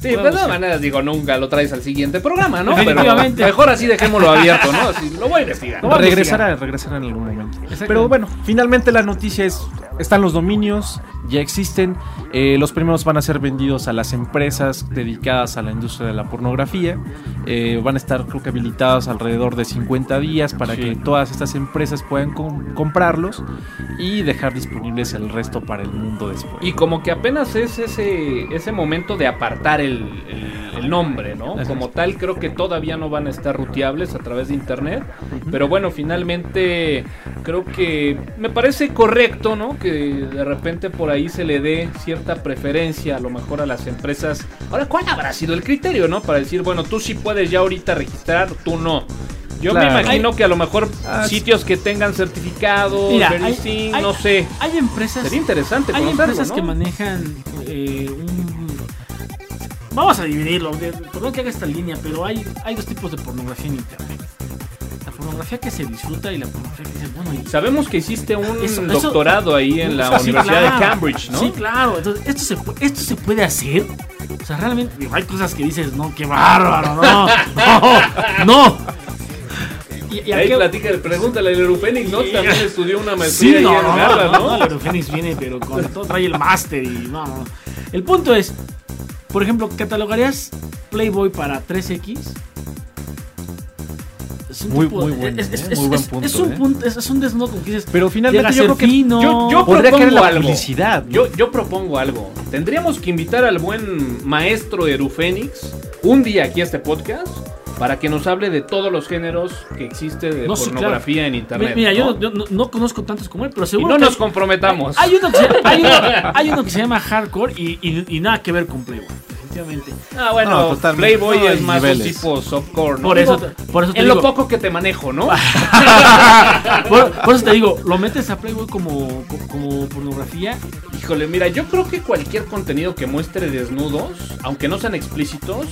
Sí, 0.01 0.08
pero 0.12 0.24
de 0.24 0.32
todas 0.32 0.48
maneras, 0.48 0.79
digo, 0.79 1.01
nunca 1.01 1.38
lo 1.38 1.50
traes 1.50 1.74
al 1.74 1.82
siguiente 1.84 2.22
programa, 2.22 2.63
¿no? 2.63 2.74
Pero 2.74 2.86
Definitivamente. 2.91 3.44
mejor 3.44 3.70
así 3.70 3.86
dejémoslo 3.86 4.29
abierto, 4.32 4.72
¿no? 4.72 4.79
Así, 4.89 5.10
lo 5.20 5.27
voy 5.27 5.39
a 5.39 5.41
investigar. 5.44 5.84
Regresará, 6.00 6.56
regresará 6.56 6.98
en 6.98 7.03
algún 7.03 7.25
momento. 7.25 7.60
Pero 7.86 8.08
bueno, 8.08 8.27
finalmente 8.46 8.94
la 8.94 9.03
noticia 9.03 9.44
es, 9.44 9.60
están 10.00 10.22
los 10.22 10.34
dominios, 10.34 11.01
ya 11.27 11.41
existen, 11.41 11.96
eh, 12.34 12.58
los 12.60 12.72
primeros 12.72 13.03
van 13.06 13.18
a 13.18 13.22
ser 13.22 13.39
vendidos 13.39 13.88
a 13.88 13.94
las 13.94 14.13
empresas 14.13 14.89
dedicadas 14.89 15.58
a 15.58 15.62
la 15.62 15.72
industria 15.72 16.08
de 16.08 16.13
la 16.13 16.24
pornografía, 16.29 16.98
eh, 17.46 17.79
van 17.84 17.96
a 17.96 17.98
estar 17.98 18.25
creo 18.25 18.41
que 18.41 18.50
habilitados 18.50 19.08
alrededor 19.08 19.56
de 19.56 19.65
50 19.65 20.20
días 20.20 20.53
para 20.53 20.75
Sí. 20.75 20.82
que 20.82 20.96
todas 20.96 21.32
estas 21.32 21.53
empresas 21.56 22.01
puedan 22.03 22.32
com- 22.34 22.74
comprarlos 22.74 23.44
y 24.00 24.22
dejar 24.22 24.53
disponibles 24.53 25.13
el 25.13 25.29
resto 25.29 25.62
para 25.62 25.84
el 25.84 25.91
mundo 25.91 26.29
después. 26.29 26.56
Y 26.62 26.72
como 26.74 27.03
que 27.03 27.12
apenas 27.12 27.56
es 27.56 27.77
ese, 27.79 28.44
ese 28.56 28.72
momento 28.72 29.18
de 29.18 29.27
apartar 29.27 29.82
el, 29.82 30.24
el- 30.27 30.68
el 30.79 30.89
nombre, 30.89 31.36
¿no? 31.36 31.55
Como 31.67 31.89
tal, 31.89 32.17
creo 32.17 32.36
que 32.36 32.50
todavía 32.50 32.98
no 32.98 33.09
van 33.09 33.27
a 33.27 33.29
estar 33.29 33.55
ruteables 33.55 34.15
a 34.15 34.19
través 34.19 34.48
de 34.50 34.55
internet. 34.55 35.03
Pero 35.51 35.67
bueno, 35.67 35.91
finalmente 35.91 37.03
creo 37.43 37.63
que 37.65 38.17
me 38.38 38.50
parece 38.50 38.89
correcto, 38.89 39.55
¿no? 39.55 39.77
Que 39.77 39.91
de 40.13 40.43
repente 40.43 40.89
por 40.89 41.09
ahí 41.09 41.29
se 41.29 41.43
le 41.45 41.59
dé 41.59 41.89
cierta 42.03 42.43
preferencia 42.43 43.17
a 43.17 43.19
lo 43.19 43.29
mejor 43.29 43.62
a 43.62 43.65
las 43.65 43.88
empresas. 43.88 44.45
Ahora, 44.71 44.86
¿cuál 44.88 45.07
habrá 45.07 45.33
sido 45.33 45.53
el 45.53 45.63
criterio, 45.63 46.07
¿no? 46.07 46.21
Para 46.21 46.39
decir, 46.39 46.62
bueno, 46.62 46.83
tú 46.83 47.00
sí 47.00 47.13
puedes 47.13 47.50
ya 47.51 47.59
ahorita 47.59 47.95
registrar, 47.95 48.49
tú 48.63 48.77
no. 48.77 49.06
Yo 49.62 49.71
Claro. 49.71 49.93
me 49.93 50.01
imagino 50.01 50.34
que 50.34 50.45
a 50.45 50.47
lo 50.47 50.56
mejor 50.56 50.88
Ah, 51.06 51.27
sitios 51.27 51.65
que 51.65 51.75
tengan 51.75 52.13
certificado, 52.13 53.10
Mira, 53.12 53.30
hay- 53.30 53.91
no 54.01 54.13
sé. 54.13 54.47
Hay 54.62 54.77
empresas. 54.77 55.23
Sería 55.23 55.39
interesante 55.39 55.91
Hay 55.93 56.08
empresas 56.08 56.47
¿no? 56.47 56.56
que 56.56 56.62
manejan 56.62 57.36
eh, 57.67 58.10
un. 58.10 58.68
Vamos 59.93 60.19
a 60.19 60.23
dividirlo, 60.23 60.71
perdón 60.71 61.32
que 61.34 61.41
haga 61.41 61.49
esta 61.49 61.65
línea, 61.65 61.97
pero 62.02 62.23
hay, 62.25 62.45
hay 62.63 62.75
dos 62.75 62.86
tipos 62.86 63.12
de 63.12 63.17
pornografía 63.17 63.67
en 63.67 63.75
internet. 63.75 64.21
La 65.06 65.12
pornografía 65.12 65.58
que 65.58 65.71
se 65.71 65.84
disfruta 65.86 66.32
y 66.32 66.38
la 66.38 66.45
pornografía 66.47 66.86
que 66.86 66.99
se. 66.99 67.08
Bueno, 67.08 67.34
y 67.34 67.47
Sabemos 67.49 67.88
que 67.89 67.97
hiciste 67.97 68.36
un 68.36 68.63
Eso- 68.63 68.86
eso- 68.86 69.02
doctorado 69.02 69.56
ahí 69.56 69.82
en 69.82 69.97
la 69.97 70.10
sea, 70.10 70.19
sí, 70.19 70.30
Universidad 70.30 70.60
claro. 70.62 70.75
de 70.80 70.86
Cambridge, 70.86 71.30
¿no? 71.32 71.39
Sí, 71.39 71.52
claro. 71.52 71.97
Entonces, 71.97 72.28
¿esto 72.28 72.41
se, 72.43 72.86
esto 72.86 73.02
se 73.02 73.15
puede 73.15 73.43
hacer. 73.43 73.86
O 74.41 74.45
sea, 74.45 74.58
realmente 74.58 74.93
digo, 74.99 75.15
hay 75.15 75.23
cosas 75.23 75.54
que 75.56 75.63
dices, 75.63 75.93
no, 75.93 76.13
qué 76.15 76.25
bárbaro, 76.25 76.95
no, 76.95 77.28
no, 77.56 78.45
no. 78.45 78.78
Y, 80.12 80.28
y 80.28 80.32
Ahí 80.32 80.47
platica, 80.49 80.89
pregúntale 81.04 81.49
a 81.49 81.54
Lerufénix, 81.54 82.10
¿no? 82.10 82.21
Sí. 82.23 82.32
También 82.32 82.56
estudió 82.56 82.99
una 82.99 83.13
Sí, 83.13 83.17
maestría 83.19 83.58
ahí 83.58 83.63
no, 83.63 83.80
en 83.80 83.84
no, 83.86 83.95
no, 84.32 84.39
¿no? 84.39 84.58
la 84.58 84.65
Eurofénix 84.65 85.12
viene, 85.12 85.36
pero 85.39 85.60
con 85.60 85.84
todo 85.89 86.06
trae 86.06 86.25
el 86.25 86.38
máster 86.38 86.84
y 86.84 87.08
no, 87.10 87.25
no. 87.28 87.43
El 87.91 88.04
punto 88.04 88.34
es, 88.34 88.54
por 89.32 89.44
ejemplo, 89.44 89.70
¿catalogarías 89.76 90.52
Playboy 90.92 91.30
para 91.30 91.62
3X? 91.65 92.20
Es 94.50 94.62
un 94.63 94.70
Muy- 94.72 94.88
tipo- 94.88 95.02
muy 95.02 95.12
bueno, 95.12 95.39
es, 95.39 95.50
es- 95.54 95.62
¿eh? 95.62 95.68
es- 95.72 95.80
Muy 95.80 95.88
buen 95.89 96.00
es- 96.02 96.08
punto, 96.08 96.26
es 96.26 96.36
un 96.36 96.52
¿eh? 96.54 96.56
punto, 96.58 96.86
es, 96.86 96.98
es 96.98 97.10
un 97.12 97.20
desnudo 97.20 97.52
que 97.63 97.72
dices, 97.72 97.86
Pero 97.92 98.10
finalmente 98.10 98.52
yo 98.54 98.63
creo 98.63 98.78
que 98.78 98.88
fino. 98.88 99.22
yo- 99.22 99.52
yo 99.52 99.65
podría 99.65 99.92
propongo 99.92 100.12
la 100.15 100.28
algo. 100.28 100.42
publicidad. 100.42 101.04
¿no? 101.06 101.12
Yo, 101.12 101.32
yo 101.34 101.52
propongo 101.52 102.00
algo. 102.00 102.32
Tendríamos 102.50 103.00
que 103.00 103.12
invitar 103.12 103.46
al 103.46 103.60
buen 103.60 104.28
maestro 104.28 104.88
Erufénix 104.88 105.72
un 106.02 106.24
día 106.24 106.46
aquí 106.46 106.62
a 106.62 106.63
este 106.63 106.80
podcast 106.80 107.28
para 107.80 107.98
que 107.98 108.10
nos 108.10 108.28
hable 108.28 108.50
de 108.50 108.62
todos 108.62 108.92
los 108.92 109.08
géneros 109.08 109.65
que 109.78 109.86
existe 109.86 110.30
de 110.30 110.48
No, 110.48 110.56
sí, 110.56 110.65
pornografía 110.70 111.26
en 111.26 111.36
internet. 111.36 111.74
Mira, 111.76 111.94
yo, 111.94 112.06
¿no? 112.08 112.12
no, 112.13 112.20
yo 112.20 112.30
no- 112.32 112.46
no 112.50 112.70
conozco 112.70 113.04
tantos 113.04 113.30
como 113.30 113.46
él, 113.46 113.52
pero 113.54 113.65
y 113.65 113.70
seguro 113.70 113.94
no 113.94 114.00
que 114.00 114.06
nos 114.06 114.18
comprometamos. 114.18 114.98
hay 114.98 115.15
uno, 115.15 115.32
que 115.32 115.38
se, 115.38 115.48
hay, 115.63 115.80
uno, 115.82 115.92
hay 116.36 116.50
uno 116.52 116.63
que 116.63 116.70
se 116.70 116.80
llama 116.80 117.00
Hardcore 117.00 117.54
y, 117.56 117.80
y- 117.82 118.06
y 118.18 118.20
nada 118.20 118.42
que 118.44 118.52
ver 118.52 118.68
con 118.68 118.84
Playboy, 118.84 119.08
definitivamente. 119.63 120.15
Ah, 120.17 120.32
bueno, 120.32 120.76
No. 120.82 120.95
Playboy 120.95 121.39
No, 121.39 121.50
es 121.50 121.62
más 121.62 121.82
niveles. 121.82 122.08
un 122.08 122.13
tipo 122.13 122.41
softcore, 122.41 123.02
¿no? 123.02 123.08
Por 123.08 123.17
eso 123.19 123.39
por 123.72 123.84
eso 123.84 123.93
te 123.93 124.00
en 124.00 124.08
lo 124.08 124.22
poco 124.22 124.48
que 124.48 124.58
te 124.58 124.69
manejo, 124.69 125.13
¿no? 125.13 125.30
Por, 126.89 127.12
por 127.12 127.36
eso 127.36 127.45
te 127.45 127.52
digo, 127.52 127.78
lo 127.86 127.98
metes 127.98 128.30
a 128.30 128.38
Playboy 128.39 128.67
como, 128.67 129.24
como, 129.28 129.48
como 129.48 129.86
pornografía. 129.89 130.58
Híjole, 130.98 131.28
mira, 131.28 131.48
yo 131.48 131.65
creo 131.65 131.88
que 131.88 132.02
cualquier 132.02 132.45
contenido 132.45 132.95
que 132.95 133.06
muestre 133.08 133.50
desnudos, 133.50 134.12
aunque 134.43 134.67
no 134.67 134.78
sean 134.80 134.95
explícitos, 134.95 135.65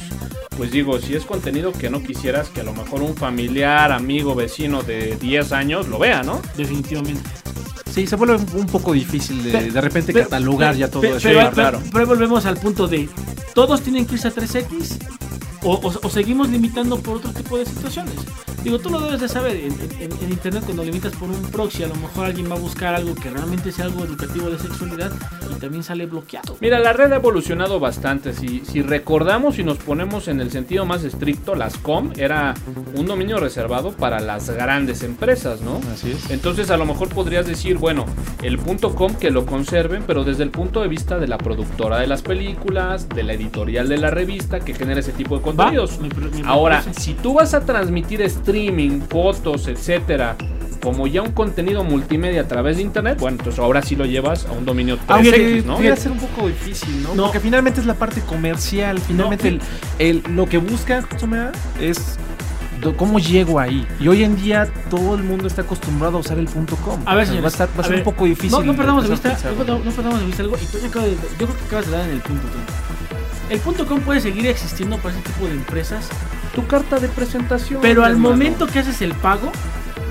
pues 0.55 0.71
digo, 0.71 0.99
si 0.99 1.15
es 1.15 1.25
contenido 1.25 1.71
que 1.71 1.89
no 1.89 2.01
quisieras 2.01 2.49
que 2.49 2.61
a 2.61 2.63
lo 2.63 2.73
mejor 2.73 3.01
un 3.01 3.15
familiar, 3.15 3.91
amigo, 3.91 4.35
vecino 4.35 4.81
de 4.83 5.15
10 5.19 5.51
años 5.51 5.87
lo 5.87 5.99
vea, 5.99 6.23
¿no? 6.23 6.41
Definitivamente. 6.55 7.21
Sí, 7.91 8.05
se 8.07 8.15
vuelve 8.15 8.35
un 8.53 8.67
poco 8.67 8.93
difícil 8.93 9.43
de, 9.43 9.51
Pe- 9.51 9.71
de 9.71 9.81
repente 9.81 10.13
Pero- 10.13 10.25
catalogar 10.25 10.75
ya 10.75 10.89
todo 10.89 11.03
eso. 11.03 11.19
Pero, 11.23 11.39
pero- 11.39 11.51
claro. 11.51 11.81
pero 11.91 12.05
volvemos 12.05 12.45
al 12.45 12.57
punto 12.57 12.87
de, 12.87 13.09
¿todos 13.57 13.81
tienen 13.81 14.05
que 14.05 14.13
irse 14.13 14.27
a 14.27 14.31
3X? 14.31 15.16
O, 15.67 15.73
o- 15.73 15.99
o 16.01 16.09
seguimos 16.09 16.49
limitando 16.49 16.97
por 16.99 17.17
otro 17.17 17.31
tipo 17.31 17.57
de 17.57 17.65
situaciones? 17.65 18.15
Digo, 18.63 18.79
tú 18.79 18.89
lo 18.89 18.99
debes 18.99 19.21
de 19.21 19.27
saber, 19.29 19.55
en, 19.57 19.73
en- 20.01 20.11
en 20.23 20.29
internet 20.29 20.63
cuando 20.65 20.83
limitas 20.83 21.13
por 21.13 21.29
un 21.29 21.41
proxy, 21.51 21.83
a 21.83 21.87
lo 21.87 21.95
mejor 21.95 22.25
alguien 22.25 22.49
va 22.49 22.55
a 22.55 22.59
buscar 22.59 22.95
algo 22.95 23.13
que 23.15 23.29
realmente 23.29 23.71
sea 23.71 23.85
algo 23.85 24.03
educativo 24.03 24.49
de 24.49 24.57
sexualidad 24.59 25.11
y 25.55 25.59
también 25.59 25.83
sale 25.83 26.05
bloqueado. 26.05 26.57
Mira, 26.59 26.79
la 26.79 26.91
red 26.93 27.11
ha 27.11 27.17
evolucionado 27.17 27.79
bastante. 27.79 28.33
Si, 28.33 28.61
si 28.65 28.81
recordamos 28.81 29.57
y 29.59 29.63
nos 29.63 29.77
ponemos 29.77 30.27
en 30.27 30.41
el 30.41 30.51
sentido 30.51 30.85
más 30.85 31.03
estricto, 31.03 31.55
las 31.55 31.77
COM 31.77 32.11
era 32.17 32.55
un 32.95 33.05
dominio 33.05 33.37
reservado 33.39 33.91
para 33.91 34.19
las 34.19 34.49
grandes 34.49 35.03
empresas, 35.03 35.61
¿no? 35.61 35.79
Así 35.93 36.11
es. 36.11 36.29
Entonces 36.29 36.69
a 36.71 36.77
lo 36.77 36.85
mejor 36.85 37.09
podrías 37.09 37.45
decir, 37.45 37.77
bueno, 37.77 38.05
el 38.41 38.57
punto 38.57 38.95
com 38.95 39.13
que 39.15 39.31
lo 39.31 39.45
conserven, 39.45 40.03
pero 40.07 40.23
desde 40.23 40.43
el 40.43 40.49
punto 40.51 40.81
de 40.81 40.87
vista 40.87 41.19
de 41.19 41.27
la 41.27 41.37
productora 41.37 41.99
de 41.99 42.07
las 42.07 42.21
películas, 42.21 43.07
de 43.09 43.23
la 43.23 43.33
editorial 43.33 43.87
de 43.87 43.97
la 43.97 44.09
revista 44.11 44.59
que 44.59 44.73
genera 44.73 44.99
ese 44.99 45.11
tipo 45.13 45.35
de 45.37 45.41
contenidos. 45.57 45.99
Ahora, 46.45 46.81
parece. 46.81 47.01
si 47.01 47.13
tú 47.15 47.33
vas 47.33 47.53
a 47.53 47.61
transmitir 47.61 48.21
streaming, 48.21 49.01
fotos, 49.09 49.67
etcétera, 49.67 50.35
como 50.81 51.07
ya 51.07 51.21
un 51.23 51.31
contenido 51.31 51.83
multimedia 51.83 52.41
a 52.41 52.47
través 52.47 52.77
de 52.77 52.83
internet, 52.83 53.17
bueno, 53.19 53.37
entonces 53.39 53.59
ahora 53.59 53.81
sí 53.81 53.95
lo 53.95 54.05
llevas 54.05 54.45
a 54.45 54.51
un 54.51 54.63
dominio 54.65 54.97
3X, 54.97 55.07
Aunque 55.07 55.63
¿no? 55.65 55.75
pudiera 55.77 55.95
ser 55.95 56.11
un 56.11 56.19
poco 56.19 56.47
difícil, 56.47 57.03
¿no? 57.03 57.15
No. 57.15 57.23
Porque 57.23 57.39
finalmente 57.39 57.79
es 57.79 57.85
la 57.85 57.95
parte 57.95 58.21
comercial, 58.21 58.99
finalmente 58.99 59.51
No. 59.51 59.59
el, 59.99 60.23
el- 60.25 60.35
lo 60.35 60.45
que 60.47 60.59
busca 60.59 61.03
es 61.79 62.17
cómo 62.95 63.19
llego 63.19 63.59
ahí. 63.59 63.85
Y 63.99 64.07
hoy 64.07 64.23
en 64.23 64.35
día 64.35 64.71
todo 64.89 65.15
el 65.15 65.23
mundo 65.23 65.47
está 65.47 65.63
acostumbrado 65.63 66.17
a 66.17 66.19
usar 66.21 66.37
el 66.37 66.45
punto 66.45 66.75
.com. 66.77 67.01
A 67.05 67.15
ver, 67.15 67.23
O 67.23 67.25
sea, 67.25 67.33
señores, 67.35 67.43
va 67.43 67.47
a, 67.47 67.49
estar, 67.49 67.67
va 67.69 67.77
a 67.77 67.81
a 67.81 67.83
ser 67.83 67.91
ver, 67.97 67.99
un 68.07 68.13
poco 68.13 68.25
difícil. 68.25 68.51
No, 68.51 68.61
no 68.63 68.75
perdamos 68.75 69.03
de 69.03 69.09
vista, 69.09 69.29
no, 69.29 69.65
perdamos 69.91 70.19
de 70.19 70.25
vista 70.25 70.43
algo. 70.43 70.55
Y 70.61 70.65
tú 70.67 70.77
acabas 70.87 71.09
de- 71.09 71.15
yo 71.15 71.47
creo 71.47 71.57
que 71.57 71.65
acabas 71.65 71.85
de 71.87 71.91
dar 71.91 72.05
en 72.07 72.11
el 72.15 72.21
punto. 72.21 72.43
El 73.49 73.59
punto 73.59 73.85
.com 73.85 74.01
puede 74.01 74.19
seguir 74.21 74.47
existiendo 74.47 74.97
para 74.97 75.15
ese 75.15 75.23
tipo 75.23 75.45
de 75.45 75.51
empresas, 75.53 76.09
Tu 76.55 76.65
carta 76.67 76.99
de 76.99 77.07
presentación. 77.07 77.81
pero 77.81 78.03
al 78.03 78.17
momento 78.17 78.67
que 78.67 78.79
haces 78.79 79.01
el 79.01 79.13
pago, 79.13 79.51